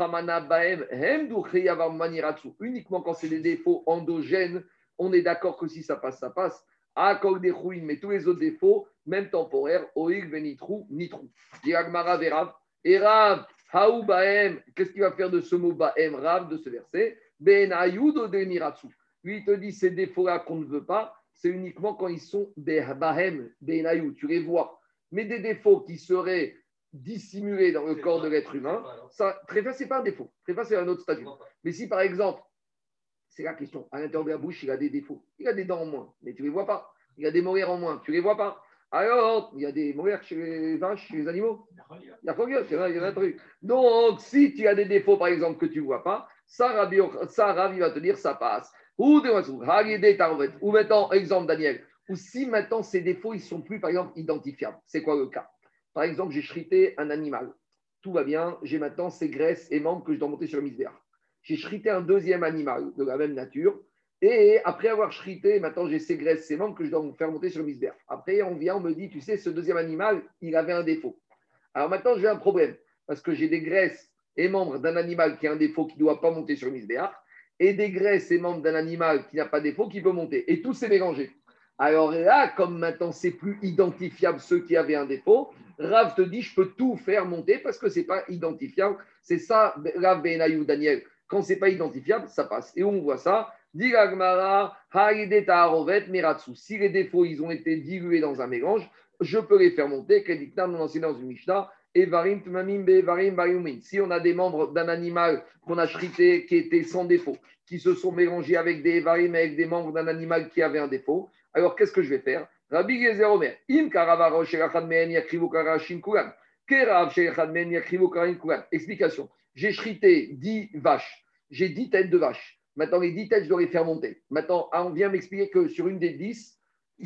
quand 3.03 3.15
c'est 3.15 3.29
des 3.29 3.41
défauts 3.41 3.83
endogènes, 3.87 4.65
on 4.99 5.13
est 5.13 5.23
d'accord 5.23 5.57
que 5.57 5.69
si 5.69 5.83
ça 5.83 5.97
passe, 5.97 6.19
ça 6.19 6.31
passe. 6.31 6.65
À 6.95 7.19
des 7.41 7.55
mais 7.83 7.99
tous 7.99 8.11
les 8.11 8.29
autres 8.29 8.41
défauts, 8.41 8.87
même 9.07 9.31
temporaires, 9.31 9.87
oig 9.95 10.29
venitrou, 10.29 10.87
nitrou. 10.91 11.31
Bahem, 14.05 14.61
qu'est-ce 14.75 14.93
qu'il 14.93 15.01
va 15.01 15.13
faire 15.13 15.31
de 15.31 15.41
ce 15.41 15.57
mot 15.57 15.73
Bahem, 15.73 16.17
Rav, 16.17 16.49
de 16.49 16.59
ce 16.59 16.69
verset? 16.69 17.17
Ben. 17.41 17.73
Lui, 19.25 19.37
il 19.37 19.45
te 19.45 19.53
dit 19.53 19.73
ces 19.73 19.91
défauts-là 19.91 20.41
qu'on 20.41 20.57
ne 20.57 20.67
veut 20.67 20.85
pas, 20.85 21.15
c'est 21.33 21.49
uniquement 21.49 21.95
quand 21.95 22.09
ils 22.09 22.21
sont 22.21 22.53
Bahem, 22.57 23.51
Ben 23.61 24.15
tu 24.15 24.27
les 24.27 24.41
vois. 24.41 24.82
Mais 25.13 25.25
des 25.25 25.39
défauts 25.39 25.81
qui 25.81 25.99
seraient 25.99 26.57
dissimulés 26.93 27.73
dans 27.73 27.87
le 27.87 27.95
corps 27.95 28.21
de 28.21 28.29
l'être 28.29 28.55
humain, 28.55 28.85
ça, 29.11 29.41
très 29.47 29.63
ce 29.73 29.83
n'est 29.83 29.89
pas 29.89 30.01
un 30.01 30.03
défaut. 30.03 30.33
Très 30.47 30.65
c'est 30.65 30.77
un 30.77 30.89
autre 30.89 31.03
statut. 31.03 31.27
Mais 31.65 31.73
si 31.73 31.89
par 31.89 32.01
exemple, 32.01 32.43
c'est 33.29 33.45
la 33.45 33.55
question, 33.55 33.89
à 33.93 34.01
l'intérieur 34.01 34.25
de 34.25 34.31
la 34.31 34.39
bouche, 34.39 34.63
il 34.63 34.71
a 34.71 34.77
des 34.77 34.91
défauts, 34.91 35.25
il 35.39 35.49
a 35.49 35.55
des 35.55 35.65
dents 35.65 35.81
en 35.81 35.87
moins, 35.87 36.15
mais 36.23 36.35
tu 36.35 36.43
ne 36.43 36.49
les 36.49 36.53
vois 36.53 36.67
pas. 36.67 36.93
Il 37.17 37.27
a 37.27 37.31
des 37.31 37.43
molaires 37.43 37.71
en 37.71 37.79
moins, 37.79 38.01
tu 38.05 38.11
ne 38.11 38.17
les 38.17 38.23
vois 38.23 38.37
pas. 38.37 38.63
Alors, 38.91 39.53
il 39.57 39.63
y 39.63 39.67
a 39.67 39.73
des 39.73 39.95
molaires 39.95 40.23
chez 40.23 40.37
les 40.37 40.77
vaches, 40.77 41.09
chez 41.09 41.17
les 41.17 41.29
animaux 41.29 41.67
Il 41.99 42.07
y 42.27 42.29
a 42.29 42.35
il 42.89 42.95
y 42.95 42.99
a 42.99 43.05
un 43.05 43.13
truc. 43.13 43.41
Donc, 43.63 44.21
si 44.21 44.55
tu 44.55 44.67
as 44.67 44.75
des 44.75 44.85
défauts, 44.85 45.17
par 45.17 45.29
exemple, 45.29 45.59
que 45.59 45.73
tu 45.73 45.81
ne 45.81 45.85
vois 45.87 46.05
pas, 46.05 46.29
ça, 46.47 46.73
Ravi, 46.73 46.99
va 47.79 47.91
te 47.91 47.99
dire, 47.99 48.19
ça 48.19 48.35
passe. 48.35 48.71
Ou 48.99 49.23
ou 50.61 50.73
maintenant, 50.73 51.11
exemple, 51.13 51.47
Daniel, 51.47 51.83
ou 52.09 52.17
si 52.17 52.47
maintenant 52.47 52.83
ces 52.83 53.01
défauts, 53.01 53.35
ils 53.35 53.41
sont 53.41 53.63
plus, 53.63 53.81
par 53.81 53.91
exemple, 53.91 54.13
identifiables. 54.17 54.79
C'est 54.87 55.03
quoi 55.03 55.17
le 55.17 55.27
cas? 55.27 55.49
Par 55.95 56.05
exemple, 56.05 56.33
j'ai 56.33 56.43
chrité 56.43 56.95
un 56.99 57.11
animal. 57.11 57.53
Tout 58.01 58.13
va 58.13 58.25
bien, 58.25 58.59
j'ai 58.63 58.79
maintenant 58.79 59.11
ces 59.11 59.29
graisses 59.29 59.69
et 59.71 59.81
membres 59.81 60.05
que 60.05 60.13
je 60.13 60.19
dois 60.19 60.29
monter 60.29 60.47
sur 60.47 60.59
le 60.59 60.65
misère. 60.65 60.93
J'ai 61.43 61.57
chrité 61.57 61.91
un 61.91 62.01
deuxième 62.01 62.43
animal 62.43 62.93
de 62.97 63.05
la 63.05 63.17
même 63.17 63.35
nature 63.35 63.79
et 64.21 64.61
après 64.65 64.89
avoir 64.89 65.11
chrité, 65.11 65.59
maintenant 65.61 65.89
j'ai 65.89 65.99
ces 65.99 66.17
graisses, 66.17 66.47
ces 66.47 66.57
membres 66.57 66.77
que 66.77 66.85
je 66.85 66.91
dois 66.91 67.03
faire 67.19 67.31
monter 67.31 67.51
sur 67.51 67.61
le 67.61 67.67
misbère. 67.67 67.95
Après, 68.09 68.43
on 68.43 68.55
vient, 68.55 68.77
on 68.77 68.81
me 68.81 68.93
dit, 68.93 69.11
tu 69.11 69.21
sais, 69.21 69.37
ce 69.37 69.51
deuxième 69.51 69.77
animal, 69.77 70.23
il 70.41 70.55
avait 70.57 70.73
un 70.73 70.85
défaut. 70.85 71.19
Alors 71.75 71.89
maintenant, 71.89 72.17
j'ai 72.17 72.29
un 72.29 72.37
problème, 72.37 72.77
parce 73.07 73.21
que 73.21 73.35
j'ai 73.35 73.49
des 73.49 73.61
graisses 73.61 74.13
et 74.37 74.49
membres 74.49 74.79
d'un 74.79 74.97
animal 74.97 75.39
qui 75.39 75.47
a 75.47 75.53
un 75.53 75.57
défaut 75.57 75.87
qui 75.87 75.95
ne 75.95 76.01
doit 76.01 76.21
pas 76.21 76.31
monter 76.31 76.57
sur 76.57 76.69
le 76.69 76.75
misbère, 76.75 77.13
et 77.59 77.75
des 77.75 77.91
graisses 77.91 78.31
et 78.31 78.39
membres 78.39 78.63
d'un 78.63 78.75
animal 78.75 79.27
qui 79.29 79.37
n'a 79.37 79.47
pas 79.47 79.61
de 79.61 79.65
défaut 79.65 79.89
qui 79.89 80.01
peut 80.01 80.13
monter. 80.13 80.51
Et 80.53 80.63
tout 80.63 80.73
s'est 80.73 80.89
mélangé. 80.89 81.31
Alors 81.79 82.13
là, 82.13 82.49
comme 82.49 82.79
maintenant 82.79 83.13
c'est 83.13 83.33
plus 83.33 83.59
identifiable 83.63 84.41
ceux 84.41 84.61
qui 84.61 84.77
avaient 84.77 84.95
un 84.95 85.07
défaut, 85.07 85.51
Rav 85.79 86.15
te 86.15 86.23
dit, 86.23 86.43
je 86.43 86.55
peux 86.55 86.71
tout 86.77 86.97
faire 86.97 87.27
monter 87.27 87.59
parce 87.59 87.79
que 87.79 87.89
ce 87.89 88.01
n'est 88.01 88.05
pas 88.05 88.23
identifiable. 88.29 88.99
C'est 89.23 89.39
ça, 89.39 89.75
Rav 89.97 90.23
Benayou, 90.23 90.65
Daniel. 90.65 91.03
Quand 91.27 91.43
ce 91.43 91.53
n'est 91.53 91.59
pas 91.59 91.71
identifiable, 91.71 92.29
ça 92.29 92.45
passe. 92.45 92.73
Et 92.77 92.85
on 92.85 93.01
voit 93.01 93.17
ça 93.17 93.53
si 96.55 96.79
les 96.79 96.91
défauts 96.91 97.25
ils 97.25 97.43
ont 97.43 97.51
été 97.51 97.77
dilués 97.77 98.21
dans 98.21 98.43
un 98.43 98.47
mélange, 98.47 98.91
je 99.21 99.39
peux 99.39 99.59
les 99.59 99.71
faire 99.71 99.89
monter. 99.89 100.25
Dans 100.57 100.87
une 100.87 101.25
Mishnah. 101.25 101.71
Si 101.95 104.01
on 104.01 104.11
a 104.11 104.21
des 104.21 104.35
membres 104.35 104.73
d'un 104.73 104.89
animal 104.89 105.45
qu'on 105.67 105.79
a 105.79 105.87
chrité 105.87 106.47
qui 106.47 106.57
étaient 106.57 106.83
sans 106.83 107.05
défaut, 107.05 107.37
qui 107.67 107.79
se 107.79 107.95
sont 107.95 108.13
mélangés 108.13 108.57
avec 108.57 108.83
des 108.83 109.01
varim, 109.01 109.35
avec 109.35 109.57
des 109.57 109.67
membres 109.67 109.93
d'un 109.93 110.07
animal 110.07 110.49
qui 110.51 110.63
avait 110.63 110.79
un 110.79 110.89
défaut, 110.89 111.31
alors 111.55 111.77
qu'est-ce 111.77 111.93
que 111.93 112.03
je 112.03 112.11
vais 112.11 112.21
faire? 112.21 112.47
Rabbi 112.71 113.03
Gezer 113.03 113.31
Omer, 113.31 113.57
Explication. 118.73 119.29
J'ai 119.55 119.73
chrité 119.73 120.31
10 120.33 120.71
vaches, 120.75 121.25
j'ai 121.51 121.69
10 121.69 121.91
têtes 121.91 122.11
de 122.11 122.19
vaches. 122.19 122.59
Maintenant, 122.77 123.01
les 123.01 123.13
10 123.13 123.29
têtes, 123.29 123.45
je 123.45 123.49
dois 123.49 123.61
les 123.61 123.67
faire 123.67 123.85
monter. 123.85 124.23
Maintenant, 124.31 124.71
on 124.73 124.91
vient 124.91 125.11
m'expliquer 125.11 125.51
que 125.51 125.69
sur 125.69 125.89
une 125.89 125.99
des 125.99 126.11
10, 126.11 126.59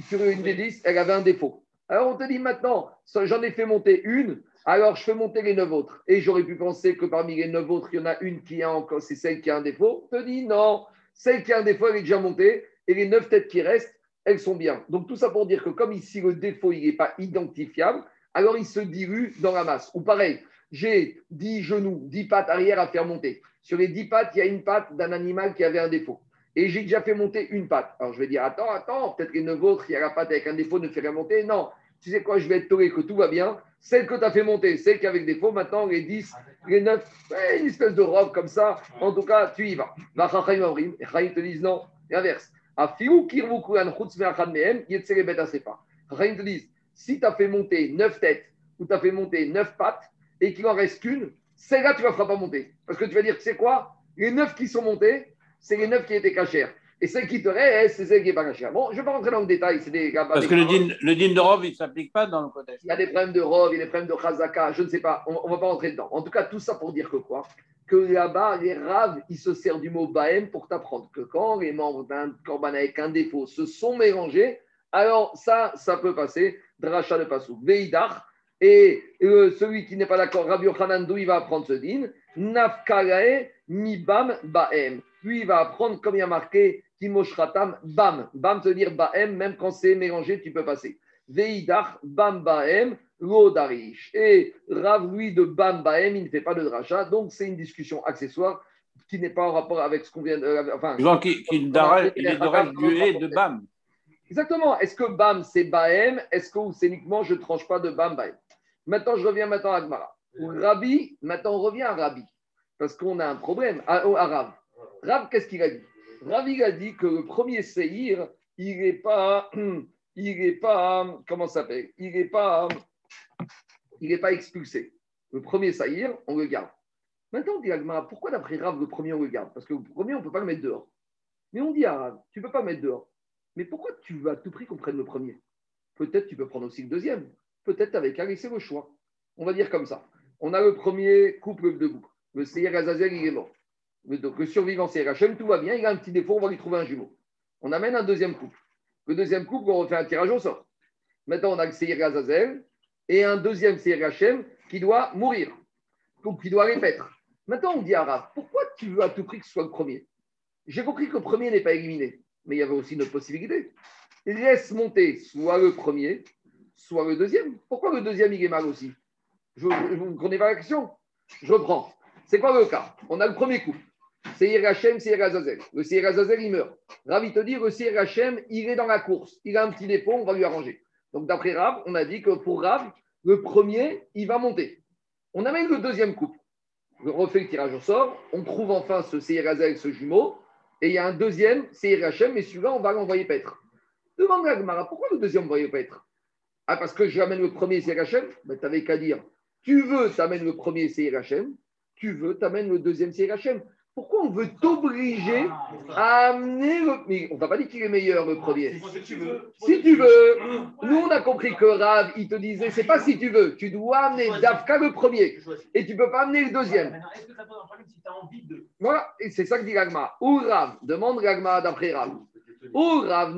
sur 0.09 0.23
une 0.25 0.43
des 0.43 0.55
10, 0.55 0.83
elle 0.85 0.99
avait 0.99 1.15
un 1.15 1.23
défaut. 1.23 1.65
Alors 1.89 2.09
on 2.09 2.17
te 2.17 2.27
dit 2.29 2.39
maintenant, 2.39 2.91
j'en 3.15 3.43
ai 3.43 3.53
fait 3.53 3.67
monter 3.67 4.03
une, 4.05 4.43
alors 4.65 4.97
je 4.97 5.05
fais 5.05 5.15
monter 5.15 5.43
les 5.43 5.55
neuf 5.55 5.71
autres. 5.73 6.03
Et 6.07 6.21
j'aurais 6.21 6.45
pu 6.45 6.57
penser 6.57 6.97
que 6.97 7.07
parmi 7.07 7.37
les 7.37 7.49
neuf 7.49 7.69
autres, 7.71 7.89
il 7.93 7.97
y 7.97 8.03
en 8.03 8.07
a 8.07 8.19
une 8.21 8.43
qui 8.43 8.63
a 8.63 8.71
encore, 8.71 9.03
c'est 9.03 9.15
celle 9.15 9.41
qui 9.41 9.51
a 9.51 9.57
un 9.57 9.63
défaut. 9.63 10.09
On 10.11 10.17
te 10.19 10.23
dit 10.23 10.45
non, 10.45 10.85
celle 11.15 11.43
qui 11.43 11.53
a 11.53 11.59
un 11.59 11.63
défaut, 11.63 11.89
elle 11.89 11.97
est 11.97 12.01
déjà 12.03 12.21
montée, 12.21 12.65
et 12.87 12.95
les 12.95 13.09
neuf 13.09 13.29
têtes 13.29 13.49
qui 13.49 13.63
restent, 13.63 13.96
elles 14.27 14.41
sont 14.41 14.57
bien. 14.57 14.85
Donc 14.91 15.09
tout 15.09 15.17
ça 15.17 15.31
pour 15.31 15.47
dire 15.47 15.63
que 15.63 15.71
comme 15.71 15.93
ici 15.93 16.21
le 16.21 16.35
défaut, 16.35 16.73
il 16.73 16.85
n'est 16.85 16.93
pas 16.93 17.15
identifiable, 17.19 18.03
alors 18.35 18.59
il 18.59 18.67
se 18.67 18.81
dilue 18.81 19.31
dans 19.41 19.53
la 19.53 19.65
masse. 19.65 19.91
Ou 19.95 20.03
pareil, 20.03 20.41
j'ai 20.71 21.23
10 21.31 21.63
genoux, 21.63 22.03
10 22.03 22.25
pattes 22.25 22.51
arrière 22.51 22.81
à 22.81 22.89
faire 22.89 23.07
monter. 23.07 23.41
Sur 23.63 23.79
les 23.79 23.89
10 23.89 24.05
pattes, 24.07 24.33
il 24.35 24.39
y 24.39 24.43
a 24.43 24.47
une 24.47 24.63
patte 24.63 24.95
d'un 24.95 25.13
animal 25.13 25.55
qui 25.55 25.65
avait 25.65 25.79
un 25.79 25.89
défaut. 25.89 26.21
Et 26.57 26.69
j'ai 26.69 26.83
déjà 26.83 27.03
fait 27.03 27.15
monter 27.15 27.49
une 27.51 27.69
patte. 27.69 27.95
Alors 28.01 28.13
je 28.15 28.19
vais 28.19 28.27
dire, 28.27 28.43
attends, 28.43 28.71
attends, 28.71 29.11
peut-être 29.11 29.33
les 29.33 29.43
neuf 29.43 29.63
autres, 29.63 29.87
il 29.89 29.93
y 29.93 29.97
a 29.97 30.01
la 30.01 30.11
patte 30.11 30.31
avec 30.31 30.47
un 30.47 30.55
défaut, 30.55 30.79
ne 30.81 30.89
fait 30.89 31.01
rien 31.01 31.13
monter. 31.13 31.45
Non, 31.45 31.71
tu 32.01 32.11
sais 32.11 32.23
quoi, 32.23 32.39
je 32.39 32.49
vais 32.49 32.59
être 32.59 32.69
tolé 32.69 32.91
que 32.91 33.03
tout 33.03 33.17
va 33.17 33.29
bien. 33.29 33.59
Celle 33.79 34.07
que 34.07 34.17
tu 34.17 34.25
as 34.25 34.33
fait 34.33 34.43
monter, 34.43 34.77
celle 34.77 34.99
qui 34.99 35.07
avec 35.07 35.25
défaut, 35.25 35.53
maintenant 35.53 35.87
les 35.87 36.03
10, 36.03 36.35
les 36.67 36.81
9, 36.81 37.09
une 37.61 37.67
espèce 37.67 37.95
de 37.95 38.03
robe 38.03 38.33
comme 38.33 38.49
ça. 38.49 38.81
En 39.01 39.13
tout 39.13 39.23
cas, 39.23 39.53
tu 39.55 39.69
y 39.69 39.77
vas. 39.77 39.95
Et 40.19 41.05
Chaim 41.05 41.29
te 41.29 41.41
disent 41.41 41.63
non, 41.63 41.83
l'inverse. 42.11 42.51
Te 46.37 46.43
disent, 46.43 46.69
si 46.95 47.19
tu 47.19 47.27
as 47.27 47.33
fait 47.33 47.49
monter 47.49 47.91
9 47.91 48.21
têtes 48.21 48.45
ou 48.79 48.87
tu 48.87 48.93
as 48.93 49.01
fait 49.01 49.13
monter 49.13 49.47
9 49.47 49.77
pattes 49.77 50.11
et 50.41 50.53
qu'il 50.53 50.67
en 50.67 50.75
reste 50.75 51.01
qu'une, 51.01 51.33
celle-là, 51.55 51.95
tu 51.95 52.03
ne 52.03 52.07
la 52.07 52.13
feras 52.13 52.27
pas 52.27 52.37
monter. 52.37 52.75
Parce 52.87 52.99
que 52.99 53.07
tu 53.07 53.15
vas 53.15 53.23
dire, 53.23 53.37
tu 53.37 53.43
sais 53.43 53.57
quoi? 53.57 53.97
Les 54.17 54.31
9 54.31 54.55
qui 54.55 54.69
sont 54.69 54.83
montés, 54.83 55.35
c'est 55.59 55.77
les 55.77 55.87
9 55.87 56.07
qui 56.07 56.15
étaient 56.15 56.35
cachères. 56.35 56.73
Et 57.01 57.07
celle 57.07 57.27
qui 57.27 57.43
te 57.43 57.49
reste, 57.49 57.97
c'est 57.97 58.07
celle 58.07 58.23
qui 58.23 58.29
n'est 58.29 58.35
pas 58.35 58.45
cachère. 58.45 58.73
Bon, 58.73 58.89
je 58.91 58.97
ne 58.97 59.01
vais 59.01 59.05
pas 59.05 59.13
rentrer 59.13 59.31
dans 59.31 59.41
le 59.41 59.47
détail. 59.47 59.81
C'est 59.83 59.91
des, 59.91 60.13
Parce 60.13 60.47
que 60.47 60.55
le 60.55 60.65
din, 60.65 60.95
le 61.03 61.15
din 61.15 61.35
de 61.35 61.41
Rov, 61.41 61.65
il 61.65 61.71
ne 61.71 61.75
s'applique 61.75 62.11
pas 62.11 62.27
dans 62.27 62.41
le 62.41 62.49
contexte. 62.49 62.85
Il 62.85 62.89
y 62.89 62.91
a 62.91 62.97
des 62.97 63.09
problèmes 63.09 63.33
de 63.33 63.43
Rov, 63.43 63.71
il 63.73 63.79
y 63.79 63.83
a 63.83 63.85
des 63.85 63.91
problèmes 63.91 64.09
de 64.09 64.15
Khazaka, 64.15 64.73
je 64.73 64.83
ne 64.83 64.89
sais 64.89 65.01
pas. 65.01 65.23
On 65.27 65.47
ne 65.47 65.55
va 65.55 65.59
pas 65.59 65.67
rentrer 65.67 65.93
dedans. 65.93 66.09
En 66.11 66.23
tout 66.23 66.31
cas, 66.31 66.45
tout 66.45 66.59
ça 66.59 66.75
pour 66.75 66.93
dire 66.95 67.11
que 67.11 67.17
quoi? 67.17 67.47
Que 67.89 67.97
là-bas, 67.97 68.59
les 68.59 68.75
Rav, 68.75 69.23
ils 69.29 69.39
se 69.39 69.55
servent 69.55 69.81
du 69.81 69.91
mot 69.91 70.09
Bahem 70.09 70.51
pour 70.51 70.67
t'apprendre 70.67 71.09
que 71.13 71.21
quand 71.21 71.61
les 71.61 71.73
membres 71.73 72.05
d'un 72.05 72.35
Korban 72.45 72.69
avec 72.69 72.99
un 72.99 73.11
défaut 73.11 73.47
se 73.47 73.65
sont 73.65 73.97
mélangés, 73.97 74.59
alors 74.93 75.37
ça, 75.37 75.73
ça 75.77 75.97
peut 75.97 76.15
passer. 76.15 76.59
Dracha 76.79 77.19
de 77.19 77.25
Passou. 77.25 77.59
Veidach. 77.63 78.23
Et 78.61 79.03
euh, 79.23 79.51
celui 79.53 79.87
qui 79.87 79.97
n'est 79.97 80.07
pas 80.07 80.17
d'accord, 80.17 80.47
Rabbi 80.47 80.65
Yochanan, 80.65 81.07
il 81.17 81.27
va 81.27 81.37
apprendre 81.37 81.67
ce 81.67 81.75
din. 81.75 82.09
Nafkarae 82.37 83.51
mibam 83.69 84.37
bahem. 84.45 85.03
Lui, 85.23 85.41
il 85.41 85.47
va 85.47 85.59
apprendre, 85.59 86.01
comme 86.01 86.17
il 86.17 86.21
y 86.21 86.23
a 86.23 86.27
marqué, 86.27 86.83
Kimoshratam, 86.99 87.79
bam. 87.85 88.31
Bam, 88.33 88.61
veut 88.61 88.75
dire 88.75 88.93
bahem, 88.93 89.37
même 89.37 89.57
quand 89.57 89.71
c'est 89.71 89.95
mélangé, 89.95 90.41
tu 90.41 90.53
peux 90.53 90.65
passer. 90.65 90.99
Veidach, 91.29 91.99
bam 92.03 92.43
bahem, 92.43 92.97
lodarish. 93.21 94.11
Et 94.15 94.55
Rav, 94.71 95.13
lui, 95.15 95.35
de 95.35 95.45
bam 95.45 95.83
bahem, 95.83 96.17
il 96.17 96.25
ne 96.25 96.29
fait 96.29 96.41
pas 96.41 96.55
de 96.55 96.63
dracha. 96.63 97.05
Donc, 97.05 97.33
c'est 97.33 97.47
une 97.47 97.57
discussion 97.57 98.05
accessoire 98.05 98.63
qui 99.09 99.19
n'est 99.19 99.31
pas 99.31 99.43
en 99.43 99.53
rapport 99.53 99.81
avec 99.81 100.05
ce 100.05 100.11
qu'on 100.11 100.23
vient 100.23 100.39
de. 100.39 100.45
Euh, 100.45 100.75
enfin, 100.75 100.97
Donc, 100.97 101.25
il, 101.25 101.45
il, 101.53 101.73
il 102.17 102.27
est 102.27 102.37
de 102.37 103.19
de 103.19 103.35
bam. 103.35 103.67
Exactement. 104.29 104.79
Est-ce 104.81 104.97
que 104.97 105.11
bam, 105.11 105.45
c'est 105.45 105.65
bahem 105.65 106.21
Est-ce 106.33 106.51
que 106.51 106.59
c'est 106.73 106.87
uniquement 106.89 107.23
je 107.23 107.35
ne 107.35 107.39
tranche 107.41 107.67
pas 107.69 107.79
de 107.79 107.91
bam 107.91 108.17
bahem 108.17 108.35
Maintenant, 108.87 109.17
je 109.17 109.27
reviens 109.27 109.47
maintenant 109.47 109.73
à 109.73 109.77
Agmara. 109.79 110.17
Rabbi, 110.39 111.17
maintenant, 111.23 111.55
on 111.55 111.61
revient 111.61 111.83
à 111.83 111.95
Rabbi. 111.95 112.23
Parce 112.79 112.95
qu'on 112.95 113.19
a 113.21 113.27
un 113.27 113.37
problème. 113.37 113.83
À, 113.87 113.99
à 113.99 114.27
Rav. 114.27 114.53
Rav, 115.03 115.29
qu'est-ce 115.31 115.49
qu'il 115.49 115.63
a 115.63 115.71
dit? 115.71 115.83
Ravi 116.25 116.63
a 116.63 116.73
dit 116.73 116.95
que 116.97 117.07
le 117.07 117.25
premier 117.25 117.63
Seir, 117.63 118.29
il 118.59 118.79
n'est 118.79 118.93
pas, 118.93 119.51
il 120.17 120.41
est 120.41 120.57
pas, 120.57 121.19
comment 121.29 121.47
s'appelle? 121.47 121.93
Il 121.99 122.13
n'est 122.13 122.25
pas, 122.25 122.69
il 124.01 124.11
est 124.11 124.19
pas 124.19 124.33
expulsé. 124.33 124.95
Le 125.33 125.43
premier 125.43 125.73
Seir, 125.73 126.17
on 126.27 126.37
le 126.37 126.47
garde. 126.47 126.71
Maintenant, 127.33 127.55
on 127.59 127.61
dit 127.61 127.71
à 127.73 128.03
pourquoi 128.03 128.31
d'après 128.31 128.57
Rav, 128.57 128.81
le 128.81 128.89
premier, 128.89 129.13
on 129.13 129.23
le 129.23 129.29
garde? 129.29 129.53
Parce 129.53 129.67
que 129.67 129.75
le 129.75 129.83
premier, 129.83 130.15
on 130.15 130.19
ne 130.19 130.25
peut 130.25 130.33
pas 130.33 130.41
le 130.41 130.47
mettre 130.47 130.63
dehors. 130.63 130.89
Mais 131.53 131.61
on 131.61 131.73
dit 131.73 131.85
à 131.85 131.97
Rav, 131.97 132.19
tu 132.33 132.41
ne 132.41 132.45
peux 132.45 132.53
pas 132.53 132.63
mettre 132.63 132.81
dehors. 132.81 133.09
Mais 133.57 133.65
pourquoi 133.65 133.91
tu 134.03 134.15
veux 134.15 134.31
à 134.31 134.37
tout 134.37 134.51
prix 134.51 134.67
qu'on 134.67 134.77
prenne 134.77 134.97
le 134.97 135.05
premier? 135.05 135.39
Peut-être 135.97 136.29
tu 136.29 136.37
peux 136.37 136.47
prendre 136.47 136.67
aussi 136.67 136.83
le 136.83 136.89
deuxième. 136.89 137.31
Peut-être 137.65 137.95
avec 137.95 138.17
qu'à 138.17 138.25
laisser 138.25 138.49
le 138.49 138.59
choix. 138.59 138.91
On 139.37 139.45
va 139.45 139.53
dire 139.53 139.71
comme 139.71 139.87
ça. 139.87 140.07
On 140.41 140.55
a 140.55 140.61
le 140.61 140.75
premier 140.75 141.39
couple 141.39 141.79
de 141.79 141.87
goût. 141.87 142.07
Le 142.35 142.45
Seir 142.45 142.75
Azazel, 142.75 143.13
il 143.13 143.27
est 143.27 143.31
mort. 143.31 143.51
Donc 144.05 144.39
le 144.39 144.47
survivant, 144.47 144.87
c'est 144.87 145.03
Rachem, 145.03 145.37
tout 145.37 145.47
va 145.47 145.59
bien, 145.59 145.75
il 145.75 145.85
a 145.85 145.91
un 145.91 145.97
petit 145.97 146.13
défaut, 146.13 146.37
on 146.37 146.41
va 146.41 146.49
lui 146.49 146.59
trouver 146.59 146.79
un 146.79 146.85
jumeau. 146.85 147.17
On 147.61 147.73
amène 147.73 147.97
un 147.97 148.05
deuxième 148.05 148.37
couple. 148.37 148.57
Le 149.07 149.15
deuxième 149.15 149.47
couple, 149.47 149.71
on 149.71 149.79
refait 149.79 149.97
un 149.97 150.05
tirage 150.05 150.31
au 150.31 150.39
sort. 150.39 150.67
Maintenant, 151.27 151.53
on 151.53 151.59
a 151.59 151.67
le 151.67 151.73
Seir 151.73 152.05
Azazel 152.05 152.65
et 153.09 153.25
un 153.25 153.37
deuxième 153.37 153.79
Seir 153.79 154.05
Hachem 154.05 154.45
qui 154.69 154.81
doit 154.81 155.13
mourir, 155.15 155.57
donc 156.25 156.43
qui 156.43 156.51
doit 156.51 156.65
répéter. 156.65 157.03
Maintenant, 157.47 157.75
on 157.77 157.83
dit 157.83 157.95
à 157.95 158.05
Rav, 158.05 158.29
pourquoi 158.35 158.63
tu 158.77 158.89
veux 158.89 159.03
à 159.03 159.09
tout 159.09 159.25
prix 159.25 159.39
que 159.39 159.47
ce 159.47 159.53
soit 159.53 159.63
le 159.63 159.71
premier? 159.71 160.07
J'ai 160.67 160.85
compris 160.85 161.09
que 161.09 161.15
le 161.15 161.23
premier 161.23 161.51
n'est 161.51 161.61
pas 161.61 161.75
éliminé, 161.75 162.21
mais 162.45 162.57
il 162.57 162.59
y 162.59 162.63
avait 162.63 162.75
aussi 162.75 162.95
une 162.95 163.03
autre 163.03 163.13
possibilité. 163.13 163.73
Laisse 164.25 164.73
monter 164.73 165.21
soit 165.21 165.59
le 165.59 165.75
premier, 165.75 166.25
soit 166.75 167.07
le 167.07 167.17
deuxième. 167.17 167.57
Pourquoi 167.69 167.95
le 167.95 168.01
deuxième, 168.01 168.33
il 168.33 168.43
est 168.43 168.49
mal 168.49 168.67
aussi? 168.67 168.93
Je, 169.57 169.69
ne 169.69 170.17
connaissez 170.17 170.39
pas 170.39 170.51
la 170.51 170.57
question 170.57 170.91
Je 171.43 171.53
reprends. 171.53 171.93
C'est 172.27 172.41
quoi 172.41 172.59
le 172.59 172.67
cas? 172.67 172.97
On 173.09 173.21
a 173.21 173.27
le 173.29 173.35
premier 173.35 173.63
couple. 173.63 173.79
C'est 174.35 174.65
Hachem, 174.65 174.99
c'est 174.99 175.21
Azazel. 175.21 175.61
Le 175.73 175.83
Seir 175.83 176.05
il 176.39 176.51
meurt. 176.51 176.77
Ravi 177.07 177.33
te 177.33 177.41
dit, 177.41 177.55
le 177.55 177.71
Seir 177.71 177.93
il 178.51 178.69
est 178.69 178.77
dans 178.77 178.87
la 178.87 179.01
course. 179.01 179.41
Il 179.45 179.57
a 179.57 179.65
un 179.65 179.71
petit 179.71 179.87
défaut, 179.87 180.13
on 180.13 180.25
va 180.25 180.33
lui 180.33 180.45
arranger. 180.45 180.83
Donc, 181.13 181.27
d'après 181.27 181.55
Rav, 181.55 181.83
on 181.87 181.95
a 181.95 182.05
dit 182.05 182.21
que 182.21 182.31
pour 182.31 182.63
Rav, 182.63 182.91
le 183.25 183.41
premier, 183.41 184.03
il 184.15 184.27
va 184.27 184.39
monter. 184.39 184.83
On 185.33 185.45
amène 185.47 185.69
le 185.69 185.79
deuxième 185.79 186.15
couple. 186.15 186.39
On 187.05 187.13
refait 187.13 187.41
le 187.41 187.49
tirage 187.49 187.75
au 187.75 187.81
sort. 187.81 188.21
On 188.33 188.43
trouve 188.43 188.71
enfin 188.71 189.03
ce 189.03 189.21
Seir 189.21 189.49
Azazel, 189.49 189.79
ce 189.79 189.91
jumeau. 189.91 190.37
Et 190.83 190.89
il 190.89 190.93
y 190.93 190.99
a 190.99 191.07
un 191.07 191.15
deuxième, 191.15 191.67
Seir 191.73 192.05
Hachem, 192.05 192.35
mais 192.35 192.43
celui-là, 192.43 192.73
on 192.73 192.81
va 192.81 192.93
l'envoyer 192.93 193.25
paître. 193.25 193.63
Demande 194.19 194.47
à 194.47 194.57
Gmara, 194.57 194.89
pourquoi 194.89 195.09
le 195.11 195.19
deuxième, 195.19 195.45
on 195.45 195.55
va 195.55 195.69
paître? 195.69 196.07
Ah, 196.67 196.77
parce 196.77 196.93
que 196.93 197.07
j'amène 197.07 197.41
le 197.41 197.53
premier 197.53 197.81
Seir 197.81 197.99
Hachem 198.01 198.25
ben, 198.45 198.59
Tu 198.59 198.63
n'avais 198.65 198.85
qu'à 198.85 198.99
dire, 198.99 199.23
tu 199.63 199.83
veux, 199.83 200.11
tu 200.11 200.21
amènes 200.21 200.45
le 200.45 200.57
premier 200.57 200.89
Seir. 200.89 201.23
Tu 201.95 202.13
veux, 202.13 202.39
tu 202.39 202.45
amènes 202.45 202.69
le 202.69 202.79
deuxième 202.79 203.13
Seir. 203.13 203.37
Pourquoi 203.97 204.25
on 204.25 204.29
veut 204.29 204.51
t'obliger 204.61 205.49
à 205.89 206.29
amener 206.29 206.81
le. 206.81 206.99
Mais 207.09 207.29
on 207.33 207.39
t'a 207.39 207.49
pas 207.49 207.57
dit 207.57 207.67
qu'il 207.67 207.83
est 207.83 207.89
meilleur 207.89 208.27
le 208.27 208.37
premier. 208.37 208.79
Si 208.93 209.01
tu 209.01 209.15
veux. 209.15 209.55
Si 209.59 209.81
tu 209.81 209.97
veux. 209.97 210.37
Nous, 210.83 210.97
on 210.99 211.09
a 211.09 211.23
compris 211.23 211.57
que 211.57 211.65
Rav, 211.65 212.13
il 212.19 212.29
te 212.29 212.35
disait 212.35 212.71
c'est 212.71 212.85
pas 212.85 213.01
si 213.01 213.19
tu 213.19 213.31
veux. 213.31 213.57
Tu 213.57 213.71
dois 213.71 213.97
amener 214.01 214.29
Davka 214.43 214.77
le 214.77 214.93
premier. 214.93 215.39
Et 215.73 215.87
tu 215.87 215.95
ne 215.95 215.97
peux 215.97 216.11
pas 216.11 216.25
amener 216.25 216.45
le 216.45 216.51
deuxième. 216.51 217.03
Est-ce 217.15 217.25
que 217.25 217.35
ça 217.35 217.45
pose 217.45 217.57
un 217.63 217.67
problème 217.67 217.87
si 217.89 217.95
tu 217.95 218.07
as 218.07 218.23
envie 218.23 218.43
de. 218.43 218.67
Voilà, 218.79 219.15
et 219.19 219.31
c'est 219.31 219.47
ça 219.47 219.59
que 219.59 219.65
dit 219.65 219.75
Ragma. 219.75 220.15
Ou 220.21 220.43
Rav, 220.47 220.77
demande 220.83 221.17
Ragma 221.17 221.63
d'après 221.63 221.95
Rav. 221.95 222.13
Ou 222.75 223.01
Rav 223.01 223.35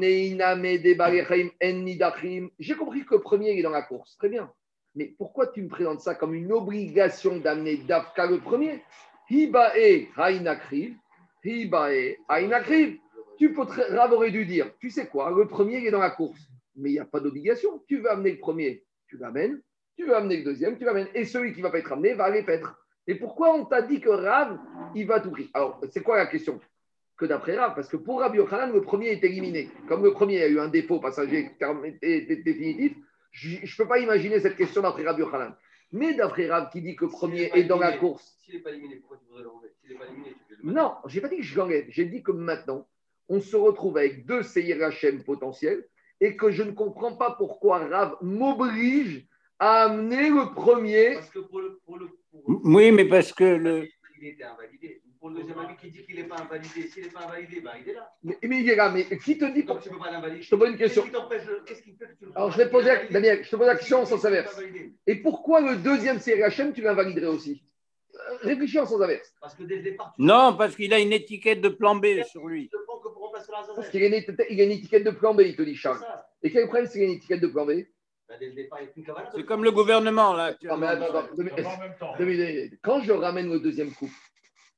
J'ai 2.58 2.74
compris 2.74 3.04
que 3.04 3.14
le 3.14 3.20
premier 3.20 3.52
il 3.52 3.60
est 3.60 3.62
dans 3.62 3.70
la 3.70 3.82
course. 3.82 4.16
Très 4.18 4.28
bien. 4.28 4.50
Mais 4.96 5.14
pourquoi 5.16 5.46
tu 5.46 5.62
me 5.62 5.68
présentes 5.68 6.00
ça 6.00 6.16
comme 6.16 6.34
une 6.34 6.50
obligation 6.50 7.36
d'amener 7.36 7.76
Davka 7.76 8.26
le 8.26 8.38
premier? 8.38 8.82
Hibae 9.30 10.08
hainakriv, 10.16 10.94
hibae 11.44 12.18
hainakriv. 12.28 12.98
Tu 13.38 13.52
peux 13.52 13.62
aurait 13.62 14.30
dû 14.32 14.44
dire, 14.44 14.70
tu 14.80 14.90
sais 14.90 15.06
quoi, 15.06 15.30
le 15.30 15.46
premier 15.46 15.86
est 15.86 15.90
dans 15.92 16.00
la 16.00 16.10
course, 16.10 16.40
mais 16.74 16.90
il 16.90 16.94
n'y 16.94 16.98
a 16.98 17.04
pas 17.04 17.20
d'obligation. 17.20 17.82
Tu 17.86 17.98
veux 17.98 18.10
amener 18.10 18.32
le 18.32 18.38
premier, 18.38 18.84
tu 19.06 19.16
l'amènes. 19.16 19.60
Tu 19.96 20.04
veux 20.04 20.14
amener 20.14 20.38
le 20.38 20.44
deuxième, 20.44 20.78
tu 20.78 20.84
l'amènes. 20.84 21.08
Et 21.14 21.24
celui 21.24 21.52
qui 21.52 21.58
ne 21.58 21.64
va 21.64 21.70
pas 21.70 21.78
être 21.78 21.92
amené 21.92 22.14
va 22.14 22.24
aller 22.24 22.44
paître. 22.44 22.80
Et 23.06 23.14
pourquoi 23.16 23.54
on 23.54 23.64
t'a 23.64 23.82
dit 23.82 24.00
que 24.00 24.10
Rav, 24.10 24.58
il 24.94 25.06
va 25.06 25.18
tout 25.20 25.30
prix? 25.30 25.50
Alors, 25.54 25.80
c'est 25.90 26.02
quoi 26.02 26.16
la 26.16 26.26
question? 26.26 26.60
Que 27.16 27.26
d'après 27.26 27.56
Rav, 27.56 27.74
parce 27.74 27.88
que 27.88 27.96
pour 27.96 28.20
Rabbi 28.20 28.38
Yochanan, 28.38 28.72
le 28.72 28.80
premier 28.80 29.08
est 29.08 29.24
éliminé. 29.24 29.70
Comme 29.88 30.04
le 30.04 30.12
premier 30.12 30.42
a 30.42 30.46
eu 30.46 30.60
un 30.60 30.68
défaut 30.68 31.00
passager 31.00 31.50
définitif, 32.44 32.96
je 33.32 33.56
ne 33.56 33.76
peux 33.76 33.88
pas 33.88 33.98
imaginer 33.98 34.38
cette 34.40 34.56
question 34.56 34.82
d'après 34.82 35.04
Rabbi 35.04 35.22
Yochanan. 35.22 35.54
Mais 35.92 36.14
d'après 36.14 36.48
Rav 36.48 36.70
qui 36.70 36.82
dit 36.82 36.96
que 36.96 37.06
le 37.06 37.10
premier 37.10 37.50
est, 37.54 37.64
dans 37.64 37.78
la 37.78 37.96
course. 37.96 38.36
S'il 38.42 38.56
n'est 38.56 38.60
pas 38.60 38.70
éliminé, 38.70 38.96
pourquoi 38.96 39.18
tu 39.18 39.24
voudrais 39.26 39.44
l'enlever 39.44 39.72
S'il 39.80 39.92
n'est 39.92 39.98
pas 39.98 40.06
éliminé, 40.06 40.34
tu 40.46 40.56
le 40.62 40.72
Non, 40.72 40.94
je 41.06 41.14
n'ai 41.14 41.20
pas 41.22 41.28
dit 41.28 41.36
que 41.36 41.42
je 41.42 41.56
l'enlève. 41.56 41.86
J'ai 41.88 42.04
dit 42.04 42.22
que 42.22 42.32
maintenant, 42.32 42.86
on 43.28 43.40
se 43.40 43.56
retrouve 43.56 43.96
avec 43.96 44.26
deux 44.26 44.42
Seir 44.42 44.82
Hachem 44.82 45.22
potentiels 45.22 45.86
et 46.20 46.36
que 46.36 46.50
je 46.50 46.62
ne 46.62 46.72
comprends 46.72 47.16
pas 47.16 47.32
pourquoi 47.32 47.86
Rav 47.86 48.16
m'oblige 48.20 49.26
à 49.58 49.84
amener 49.84 50.28
le 50.28 50.54
premier. 50.54 51.14
Parce 51.14 51.30
que 51.30 51.38
pour 51.40 51.60
le, 51.60 51.80
pour 51.84 51.98
le, 51.98 52.08
Oui, 52.46 52.92
mais 52.92 53.06
parce 53.06 53.32
que 53.32 53.44
le. 53.44 53.88
Il 54.20 54.28
était 54.28 54.44
invalidé 54.44 55.02
pour 55.18 55.30
le 55.30 55.40
deuxième 55.40 55.58
avis 55.58 55.76
qui 55.76 55.90
dit 55.90 56.04
qu'il 56.04 56.16
n'est 56.16 56.24
pas 56.24 56.36
invalidé. 56.36 56.88
S'il 56.88 57.04
n'est 57.04 57.10
pas 57.10 57.24
invalidé, 57.24 57.60
ben, 57.60 57.72
il 57.80 57.90
est 57.90 57.94
là. 57.94 58.12
Mais, 58.22 58.38
mais, 58.42 58.60
il 58.60 58.70
est 58.70 58.76
là. 58.76 58.90
Mais 58.90 59.04
qui 59.04 59.38
te 59.38 59.44
dit 59.52 59.64
Donc, 59.64 59.82
tu 59.82 59.90
peux 59.90 59.98
pas 59.98 60.10
l'invalider. 60.10 60.42
Je 60.42 60.50
te 60.50 60.54
pose 60.54 60.70
une 60.70 60.76
question. 60.76 61.04
Qu'est-ce 61.66 61.82
qui, 61.82 61.92
fait 61.92 62.06
que 62.06 62.18
tu 62.18 62.24
le 62.26 62.32
Alors, 62.36 62.50
je 62.50 62.56
vais 62.58 62.70
poser, 62.70 62.90
Daniel, 63.10 63.44
je 63.44 63.50
te 63.50 63.56
pose 63.56 63.66
la 63.66 63.76
question 63.76 64.02
en 64.02 64.06
sens 64.06 64.24
inverse. 64.24 64.60
Et 65.06 65.16
pourquoi 65.16 65.60
le 65.60 65.76
deuxième 65.76 66.18
CRHM, 66.18 66.72
tu 66.72 66.82
l'invaliderais 66.82 67.26
aussi 67.26 67.62
euh, 68.14 68.36
Réfléchis 68.42 68.78
en 68.78 68.86
sens 68.86 69.00
inverse. 69.00 69.34
Parce 69.40 69.54
que 69.54 69.64
dès 69.64 69.76
le 69.76 69.82
départ. 69.82 70.14
Non, 70.18 70.56
parce 70.56 70.76
qu'il 70.76 70.92
a 70.94 70.98
une 70.98 71.12
étiquette 71.12 71.60
de 71.60 71.68
plan 71.68 71.96
B 71.96 72.22
sur 72.30 72.46
lui. 72.46 72.70
Parce 73.74 73.88
qu'il 73.90 74.02
a, 74.02 74.06
a, 74.06 74.52
une 74.52 74.70
étiquette 74.70 75.04
de 75.04 75.10
plan 75.10 75.34
B, 75.34 75.42
il 75.46 75.56
te 75.56 75.62
dit 75.62 75.74
Charles. 75.74 76.00
Et 76.42 76.50
quel 76.50 76.64
problème 76.64 76.86
c'est 76.86 77.00
une 77.00 77.10
étiquette 77.10 77.40
de 77.40 77.48
plan 77.48 77.66
B? 77.66 77.84
C'est 79.34 79.44
comme 79.44 79.64
le 79.64 79.70
gouvernement, 79.70 80.34
là. 80.34 80.54
Non, 80.62 80.76
mais 80.76 80.86
attends, 80.86 81.18
attends, 81.18 81.34
minutes. 82.18 82.78
Quand 82.82 83.00
je 83.00 83.12
ramène 83.12 83.50
le 83.50 83.58
deuxième 83.58 83.92
couple, 83.92 84.12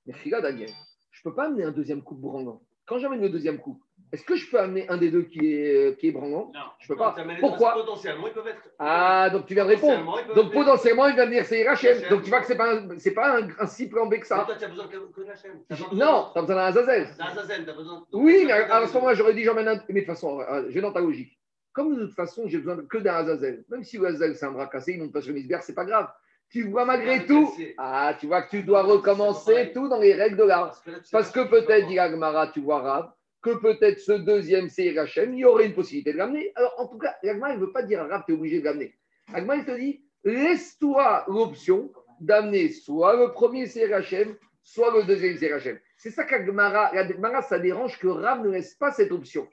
mais 0.06 0.14
regarde, 0.24 0.44
Daniel, 0.44 0.70
je 1.10 1.20
ne 1.24 1.30
peux 1.30 1.34
pas 1.36 1.46
amener 1.46 1.64
un 1.64 1.72
deuxième 1.72 2.02
couple 2.02 2.22
branlant. 2.22 2.62
Quand 2.86 2.98
j'amène 2.98 3.20
le 3.20 3.28
deuxième 3.28 3.58
couple, 3.58 3.84
est-ce 4.12 4.24
que 4.24 4.34
je 4.34 4.50
peux 4.50 4.58
amener 4.58 4.88
un 4.88 4.96
des 4.96 5.12
deux 5.12 5.22
qui 5.22 5.38
est, 5.54 5.96
qui 6.00 6.08
est 6.08 6.12
branlant 6.12 6.50
Non. 6.52 6.60
Je 6.80 6.88
peux 6.88 6.96
pas. 6.96 7.14
Pourquoi 7.38 7.74
deux, 7.74 7.80
Potentiellement, 7.82 8.26
ils 8.26 8.32
peuvent 8.32 8.48
être. 8.48 8.62
Ah, 8.80 9.30
donc 9.30 9.46
tu 9.46 9.54
viens 9.54 9.64
de 9.64 9.68
répondre. 9.70 10.34
Donc 10.34 10.52
potentiellement, 10.52 11.06
il 11.06 11.14
va 11.14 11.26
venir 11.26 11.44
c'est. 11.44 11.68
Rachem. 11.68 11.96
Donc 12.10 12.22
tu 12.24 12.30
vois 12.30 12.40
que 12.40 12.46
c'est 12.46 12.56
pas 12.56 12.74
un- 12.74 12.88
pas 13.14 13.38
un, 13.40 13.48
un 13.60 13.66
si 13.68 13.88
plan 13.88 14.06
B 14.06 14.16
que 14.18 14.26
ça. 14.26 14.44
toi, 14.44 14.56
tu 14.56 14.64
as 14.64 14.68
besoin 14.68 14.88
que, 14.88 14.96
Non, 15.94 16.30
tu 16.32 16.38
as 16.38 16.42
besoin 16.42 16.56
d'un 16.56 16.56
Azazel. 16.64 17.08
D'Azazel, 17.16 17.64
t'as 17.64 17.72
besoin. 17.74 18.04
Oui, 18.12 18.42
mais 18.46 18.52
à 18.52 18.86
ce 18.86 18.94
moment-là, 18.94 19.14
j'aurais 19.14 19.34
dit 19.34 19.44
j'emmène 19.44 19.68
un. 19.68 19.80
Mais 19.88 20.00
de 20.00 20.06
toute 20.06 20.06
façon, 20.06 20.40
euh, 20.40 20.64
je 20.68 20.74
vais 20.74 20.80
dans 20.80 20.92
ta 20.92 21.00
logique. 21.00 21.38
Comme 21.72 21.94
de 21.96 22.06
toute 22.06 22.16
façon, 22.16 22.48
j'ai 22.48 22.58
besoin 22.58 22.76
que 22.84 22.98
d'un 22.98 23.14
Azazel. 23.14 23.64
Même 23.68 23.84
si 23.84 23.96
le 23.98 24.06
Azazel, 24.06 24.34
c'est 24.34 24.46
un 24.46 24.50
bras 24.50 24.66
cassé, 24.66 24.94
il 24.94 24.98
monte 25.00 25.12
pas 25.12 25.20
sur 25.20 25.32
Misber, 25.32 25.58
c'est 25.60 25.74
pas 25.74 25.84
grave. 25.84 26.08
Tu 26.50 26.64
vois 26.64 26.84
malgré 26.84 27.20
Bras 27.20 27.26
tout. 27.26 27.54
Ah, 27.78 28.16
tu 28.18 28.26
vois 28.26 28.42
que 28.42 28.50
tu 28.50 28.62
dois 28.64 28.82
recommencer 28.82 29.70
tout 29.72 29.88
dans 29.88 30.00
les 30.00 30.14
règles 30.14 30.36
de 30.36 30.42
l'art. 30.42 30.82
Parce 31.12 31.30
que, 31.30 31.48
peut-être, 31.48 31.86
dit 31.86 31.98
Agmara, 31.98 32.48
tu 32.48 32.60
vois 32.60 32.80
Rav, 32.80 33.12
que 33.40 33.50
peut-être 33.50 34.00
ce 34.00 34.12
deuxième 34.12 34.68
c'est 34.68 34.96
Hachem, 34.98 35.32
il 35.32 35.40
y 35.40 35.44
aurait 35.44 35.66
une 35.66 35.74
possibilité 35.74 36.12
de 36.12 36.18
l'amener. 36.18 36.52
Alors, 36.56 36.74
en 36.78 36.88
tout 36.88 36.98
cas, 36.98 37.14
Agmara, 37.22 37.52
il 37.52 37.60
ne 37.60 37.64
veut 37.64 37.72
pas 37.72 37.84
dire 37.84 38.02
à 38.02 38.06
Rav, 38.06 38.24
tu 38.26 38.32
es 38.32 38.34
obligé 38.36 38.58
de 38.58 38.64
l'amener. 38.64 38.94
Agmara, 39.32 39.60
il 39.60 39.64
te 39.64 39.78
dit, 39.78 40.02
laisse-toi 40.24 41.24
l'option 41.28 41.92
d'amener 42.20 42.68
soit 42.68 43.16
le 43.16 43.30
premier 43.30 43.64
Hachem, 43.92 44.36
soit 44.64 44.92
le 44.92 45.04
deuxième 45.04 45.54
Hachem. 45.54 45.78
C'est 45.96 46.10
ça 46.10 46.24
qu'Agmara, 46.24 46.86
Agmara, 46.88 47.42
ça 47.42 47.60
dérange 47.60 47.96
que 48.00 48.08
Rav 48.08 48.44
ne 48.44 48.50
laisse 48.50 48.74
pas 48.74 48.90
cette 48.90 49.12
option. 49.12 49.46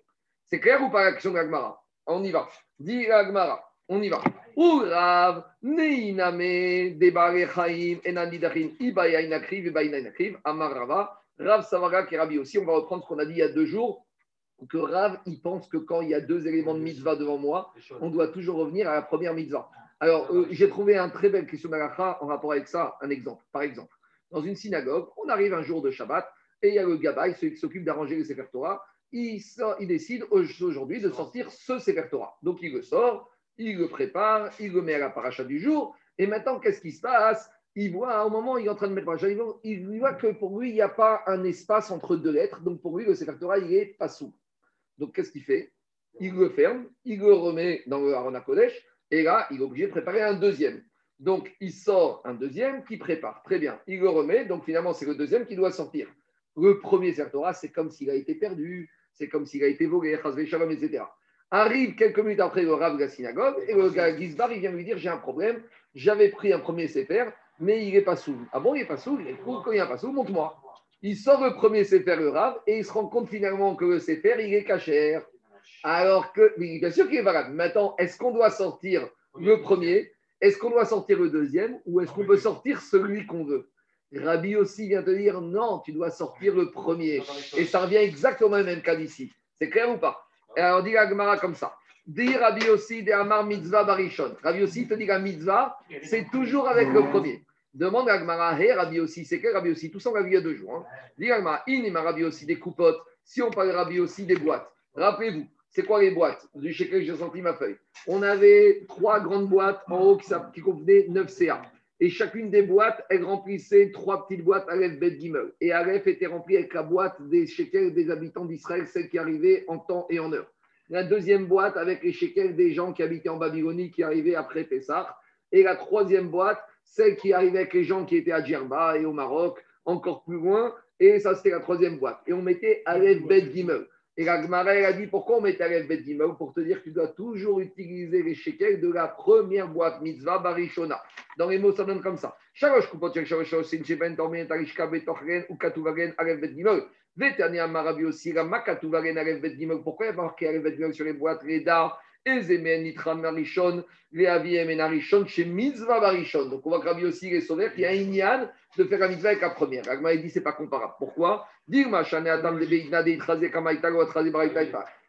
C'est 0.47 0.59
clair 0.59 0.81
ou 0.81 0.89
pas 0.89 1.03
la 1.03 1.11
question 1.11 1.31
d'Agmara? 1.31 1.79
On 2.07 2.23
y 2.23 2.31
va. 2.31 2.47
Dis 2.79 3.05
Agmara, 3.05 3.63
on 3.87 4.01
y 4.01 4.09
va. 4.09 4.19
Ou 4.57 4.79
Rav, 4.79 5.43
Neiname, 5.61 6.97
Debare 6.97 7.47
Chaim, 7.53 7.99
Enanidachim, 8.03 8.71
Ibaya 8.79 9.21
Inakriv, 9.21 9.67
Ibaya 9.67 9.99
Inakriv, 9.99 10.35
Amar 10.43 10.73
Rava, 10.73 11.23
Rav 11.37 11.63
Savara 11.63 12.07
qui 12.07 12.17
aussi. 12.39 12.57
On 12.57 12.65
va 12.65 12.73
reprendre 12.73 13.03
ce 13.03 13.07
qu'on 13.07 13.19
a 13.19 13.25
dit 13.25 13.33
il 13.33 13.37
y 13.37 13.43
a 13.43 13.49
deux 13.49 13.67
jours, 13.67 14.07
que 14.67 14.79
Rav, 14.79 15.19
il 15.27 15.39
pense 15.43 15.67
que 15.67 15.77
quand 15.77 16.01
il 16.01 16.09
y 16.09 16.15
a 16.15 16.21
deux 16.21 16.47
éléments 16.47 16.73
de 16.73 16.79
mitzvah 16.79 17.15
devant 17.15 17.37
moi, 17.37 17.71
on 18.01 18.09
doit 18.09 18.29
toujours 18.29 18.57
revenir 18.57 18.89
à 18.89 18.95
la 18.95 19.03
première 19.03 19.35
mitzvah. 19.35 19.69
Alors, 19.99 20.33
euh, 20.33 20.47
j'ai 20.49 20.69
trouvé 20.69 20.97
un 20.97 21.09
très 21.09 21.29
belle 21.29 21.45
question 21.45 21.69
d'Alacha 21.69 22.17
en 22.21 22.25
rapport 22.25 22.51
avec 22.51 22.67
ça, 22.67 22.97
un 23.01 23.11
exemple. 23.11 23.43
Par 23.51 23.61
exemple, 23.61 23.93
dans 24.31 24.41
une 24.41 24.55
synagogue, 24.55 25.07
on 25.23 25.29
arrive 25.29 25.53
un 25.53 25.61
jour 25.61 25.83
de 25.83 25.91
Shabbat 25.91 26.27
et 26.63 26.69
il 26.69 26.73
y 26.73 26.79
a 26.79 26.83
le 26.83 26.97
Gabay, 26.97 27.35
celui 27.35 27.53
qui 27.53 27.59
s'occupe 27.59 27.85
d'arranger 27.85 28.15
les 28.15 28.23
Sefer 28.23 28.45
Torah, 28.51 28.83
il, 29.11 29.39
il 29.79 29.87
décide 29.87 30.25
aujourd'hui 30.31 30.99
de 30.99 31.11
sortir 31.11 31.51
ce 31.51 31.77
Sefer 31.77 32.09
Torah. 32.09 32.35
Donc, 32.41 32.57
il 32.63 32.73
le 32.73 32.81
sort, 32.81 33.29
il 33.57 33.77
le 33.77 33.87
prépare, 33.87 34.49
il 34.59 34.73
le 34.73 34.81
met 34.81 34.93
à 34.93 34.99
la 34.99 35.09
paracha 35.09 35.43
du 35.43 35.59
jour. 35.59 35.95
Et 36.17 36.27
maintenant, 36.27 36.59
qu'est-ce 36.59 36.81
qui 36.81 36.91
se 36.91 37.01
passe? 37.01 37.49
Il 37.75 37.91
voit, 37.91 38.25
au 38.25 38.29
moment 38.29 38.53
où 38.53 38.57
il 38.57 38.65
est 38.65 38.69
en 38.69 38.75
train 38.75 38.87
de 38.87 38.93
mettre 38.93 39.05
paracha, 39.05 39.27
il 39.29 39.99
voit, 39.99 40.13
que 40.13 40.27
pour 40.33 40.59
lui, 40.59 40.69
il 40.69 40.73
n'y 40.73 40.81
a 40.81 40.89
pas 40.89 41.21
un 41.27 41.43
espace 41.43 41.91
entre 41.91 42.15
deux 42.15 42.31
lettres. 42.31 42.61
Donc, 42.61 42.81
pour 42.81 42.97
lui, 42.97 43.05
le 43.05 43.13
Sefer 43.13 43.33
il 43.63 43.73
est 43.73 43.97
pas 43.97 44.09
sous. 44.09 44.33
Donc, 44.97 45.15
qu'est-ce 45.15 45.31
qu'il 45.31 45.43
fait? 45.43 45.71
Il 46.19 46.33
le 46.33 46.49
ferme, 46.49 46.87
il 47.05 47.19
le 47.19 47.33
remet 47.33 47.83
dans 47.85 48.01
le 48.01 48.13
Arona 48.13 48.41
Kodesh, 48.41 48.73
et 49.11 49.21
là, 49.21 49.47
il 49.51 49.61
est 49.61 49.63
obligé 49.63 49.85
de 49.85 49.91
préparer 49.91 50.23
un 50.23 50.33
deuxième. 50.33 50.81
Donc, 51.19 51.55
il 51.59 51.71
sort 51.71 52.21
un 52.25 52.33
deuxième 52.33 52.83
qui 52.83 52.97
prépare. 52.97 53.43
Très 53.43 53.59
bien. 53.59 53.79
Il 53.87 53.99
le 53.99 54.09
remet, 54.09 54.45
donc 54.45 54.65
finalement, 54.65 54.93
c'est 54.93 55.05
le 55.05 55.15
deuxième 55.15 55.45
qui 55.45 55.55
doit 55.55 55.71
sortir. 55.71 56.07
Le 56.55 56.79
premier 56.79 57.13
Sefer 57.13 57.51
c'est 57.53 57.69
comme 57.69 57.91
s'il 57.91 58.09
a 58.09 58.15
été 58.15 58.33
perdu, 58.33 58.89
c'est 59.13 59.29
comme 59.29 59.45
s'il 59.45 59.63
a 59.63 59.67
été 59.67 59.87
Shalom, 60.47 60.71
etc. 60.71 61.03
Arrive 61.49 61.95
quelques 61.95 62.19
minutes 62.19 62.41
après 62.41 62.63
le 62.63 62.73
rave 62.73 62.95
de 62.97 63.01
la 63.01 63.09
synagogue, 63.09 63.55
et 63.67 63.73
le 63.73 63.89
gars 63.89 64.15
Gizbar, 64.17 64.51
il 64.51 64.59
vient 64.59 64.71
lui 64.71 64.83
dire 64.83 64.97
J'ai 64.97 65.09
un 65.09 65.17
problème, 65.17 65.61
j'avais 65.95 66.29
pris 66.29 66.51
un 66.51 66.59
premier 66.59 66.87
Sefer, 66.87 67.25
mais 67.59 67.85
il 67.87 67.93
n'est 67.93 68.01
pas 68.01 68.17
sous. 68.17 68.37
Ah 68.51 68.59
bon, 68.59 68.75
il 68.75 68.79
n'est 68.79 68.87
pas 68.87 68.97
sous 68.97 69.17
Il 69.21 69.27
est 69.27 69.37
cool, 69.43 69.61
quand 69.63 69.71
il 69.71 69.79
n'est 69.79 69.87
pas 69.87 69.97
sous, 69.97 70.11
montre-moi. 70.11 70.61
Il 71.01 71.15
sort 71.15 71.41
le 71.43 71.53
premier 71.53 71.85
Sefer, 71.85 72.17
le 72.17 72.29
rave, 72.29 72.59
et 72.67 72.79
il 72.79 72.85
se 72.85 72.91
rend 72.91 73.07
compte 73.07 73.29
finalement 73.29 73.75
que 73.75 73.85
le 73.85 73.99
Sefer, 73.99 74.35
il 74.39 74.53
est 74.53 74.65
cachère. 74.65 75.23
Alors 75.83 76.33
que, 76.33 76.53
bien 76.59 76.91
sûr 76.91 77.07
qu'il 77.07 77.19
est 77.19 77.23
valable. 77.23 77.53
Maintenant, 77.53 77.95
est-ce 77.97 78.17
qu'on 78.17 78.31
doit 78.31 78.49
sortir 78.49 79.07
le 79.39 79.61
premier? 79.61 80.11
Est-ce 80.41 80.57
qu'on 80.57 80.69
doit 80.69 80.85
sortir 80.85 81.19
le 81.19 81.29
deuxième 81.29 81.79
Ou 81.85 82.01
est-ce 82.01 82.11
qu'on 82.11 82.25
peut 82.25 82.37
sortir 82.37 82.81
celui 82.81 83.25
qu'on 83.25 83.45
veut? 83.45 83.69
Rabbi 84.13 84.55
aussi 84.55 84.87
vient 84.87 85.03
te 85.03 85.11
dire 85.11 85.41
non, 85.41 85.79
tu 85.79 85.91
dois 85.91 86.11
sortir 86.11 86.55
le 86.55 86.71
premier. 86.71 87.21
Et 87.55 87.65
ça 87.65 87.81
revient 87.81 87.97
exactement 87.97 88.57
au 88.57 88.63
même 88.63 88.81
cas 88.81 88.95
d'ici. 88.95 89.31
C'est 89.55 89.69
clair 89.69 89.89
ou 89.89 89.97
pas? 89.97 90.26
Alors, 90.55 90.83
dit 90.83 90.93
la 90.93 91.09
Gemara 91.09 91.37
comme 91.37 91.55
ça. 91.55 91.75
Dit 92.05 92.35
Rabbi 92.35 92.69
aussi 92.69 93.03
de 93.03 93.11
Amar 93.11 93.45
Mitzvah 93.45 93.83
Barishon. 93.83 94.35
Rabbi 94.41 94.63
aussi 94.63 94.87
te 94.87 94.93
dit 94.93 95.05
la 95.05 95.19
Mitzvah, 95.19 95.77
c'est 96.03 96.27
toujours 96.31 96.69
avec 96.69 96.87
le 96.89 97.01
premier. 97.09 97.43
Demande 97.73 98.09
à 98.09 98.17
Gemara, 98.17 98.59
hé 98.59 98.73
Rabbi 98.73 98.99
aussi, 98.99 99.25
c'est 99.25 99.41
quel 99.41 99.53
Rabbi 99.53 99.71
aussi 99.71 99.91
Tout 99.91 99.99
ça, 99.99 100.09
on 100.09 100.15
l'a 100.15 100.21
vu 100.21 100.29
il 100.29 100.33
y 100.33 100.37
a 100.37 100.41
deux 100.41 100.55
jours. 100.55 100.73
Hein. 100.73 100.85
Dit 101.17 101.27
la 101.27 101.37
Gemara, 101.37 101.63
inima 101.67 102.01
Rabbi 102.01 102.23
aussi 102.23 102.45
des 102.45 102.57
coupottes. 102.57 102.99
Si 103.23 103.41
on 103.41 103.51
parle 103.51 103.71
Rabbi 103.71 103.99
aussi 103.99 104.25
des 104.25 104.37
boîtes, 104.37 104.71
rappelez-vous, 104.95 105.45
c'est 105.69 105.83
quoi 105.83 106.01
les 106.01 106.11
boîtes? 106.11 106.47
Du 106.55 106.73
shekel, 106.73 107.03
j'ai 107.03 107.15
senti 107.15 107.41
ma 107.41 107.53
feuille. 107.53 107.77
On 108.07 108.23
avait 108.23 108.85
trois 108.87 109.19
grandes 109.19 109.49
boîtes 109.49 109.83
en 109.89 109.99
haut 109.99 110.17
qui, 110.17 110.31
qui 110.53 110.61
contenaient 110.61 111.05
9 111.09 111.29
CA. 111.29 111.61
Et 111.99 112.09
chacune 112.09 112.51
des 112.51 112.61
boîtes, 112.61 113.03
elle 113.09 113.23
remplissait 113.23 113.91
trois 113.91 114.27
petites 114.27 114.43
boîtes 114.43 114.69
Aleph 114.69 114.99
Bet 114.99 115.19
Gimel. 115.19 115.51
Et 115.61 115.71
Aleph 115.71 116.05
était 116.05 116.27
remplie 116.27 116.57
avec 116.57 116.73
la 116.75 116.83
boîte 116.83 117.15
des 117.27 117.47
shekels 117.47 117.93
des 117.93 118.11
habitants 118.11 118.45
d'Israël, 118.45 118.85
celle 118.85 119.09
qui 119.09 119.17
arrivait 119.17 119.65
en 119.67 119.79
temps 119.79 120.05
et 120.09 120.19
en 120.19 120.31
heure. 120.31 120.51
La 120.89 121.03
deuxième 121.03 121.47
boîte 121.47 121.75
avec 121.75 122.03
les 122.03 122.13
shekels 122.13 122.55
des 122.55 122.71
gens 122.71 122.93
qui 122.93 123.01
habitaient 123.01 123.29
en 123.29 123.37
Babylonie, 123.37 123.89
qui 123.89 124.03
arrivaient 124.03 124.35
après 124.35 124.63
Pessah. 124.63 125.17
Et 125.51 125.63
la 125.63 125.75
troisième 125.75 126.29
boîte, 126.29 126.59
celle 126.83 127.15
qui 127.15 127.33
arrivait 127.33 127.59
avec 127.59 127.73
les 127.73 127.83
gens 127.83 128.05
qui 128.05 128.15
étaient 128.17 128.31
à 128.31 128.43
Djerba 128.43 128.97
et 128.97 129.05
au 129.05 129.11
Maroc, 129.13 129.63
encore 129.85 130.23
plus 130.23 130.37
loin. 130.37 130.75
Et 130.99 131.19
ça, 131.19 131.35
c'était 131.35 131.49
la 131.49 131.59
troisième 131.59 131.97
boîte. 131.97 132.19
Et 132.27 132.33
on 132.33 132.41
mettait 132.41 132.83
Aleph 132.85 133.25
Bet 133.27 133.51
Gimel. 133.51 133.87
Et 134.19 134.25
la 134.25 134.41
Gemara, 134.41 134.73
elle 134.73 134.85
a 134.85 134.93
dit 134.93 135.05
pourquoi 135.05 135.37
on 135.37 135.41
met 135.41 135.61
Aleph 135.61 135.87
Bet 135.87 136.03
Gimel 136.03 136.29
Pour 136.39 136.51
te 136.51 136.59
dire 136.59 136.79
que 136.79 136.85
tu 136.85 136.91
dois 136.91 137.09
toujours 137.09 137.59
utiliser 137.59 138.23
les 138.23 138.33
shekels 138.33 138.81
de 138.81 138.91
la 138.91 139.07
première 139.07 139.67
boîte 139.67 140.01
mitzvah 140.01 140.39
barishona. 140.39 140.99
Dans 141.37 141.47
les 141.47 141.59
mots, 141.59 141.71
ça 141.71 141.83
donne 141.83 142.01
comme 142.01 142.17
ça. 142.17 142.35
Shalosh 142.55 142.89
kupot 142.89 143.13
shel 143.13 143.27
shalosh 143.27 143.47
shalosh 143.47 143.67
sin 143.67 143.83
sheben 143.83 144.15
tormen 144.15 144.47
tarishka 144.47 144.87
betochen 144.87 145.45
ou 145.49 145.55
katuvagen 145.55 146.15
Aleph 146.17 146.41
Bet 146.41 146.55
Gimel. 146.55 146.81
Vetani 147.15 147.59
amarabi 147.59 148.05
aussi 148.05 148.33
la 148.33 148.43
makatuvagen 148.43 149.17
Aleph 149.17 149.39
Bet 149.39 149.55
Gimel. 149.55 149.83
Pourquoi 149.83 150.07
il 150.07 150.09
y 150.09 150.13
a 150.13 150.15
marqué 150.15 150.47
Aleph 150.47 150.63
Bet 150.63 150.75
Gimel 150.77 150.95
sur 150.95 151.05
les 151.05 151.13
boîtes 151.13 151.43
Les 151.43 151.61
dar 151.61 152.01
Donc 156.49 156.65
on 156.65 156.69
voit 156.69 156.79
que 156.79 156.87
Rabbi 156.87 157.05
aussi 157.05 157.27
est 157.29 157.41
sauvé 157.41 157.69
qu'il 157.71 157.81
y 157.81 157.85
a 157.85 157.89
un 157.89 157.93
inyan 157.93 158.49
de 158.77 158.83
faire 158.83 158.99
la 158.99 159.07
mitzvah 159.09 159.29
avec 159.29 159.41
la 159.41 159.49
première. 159.49 159.89
Agma 159.89 160.13
il 160.13 160.21
dit 160.21 160.29
c'est 160.29 160.41
pas 160.41 160.53
comparable. 160.53 160.93
Pourquoi? 160.97 161.47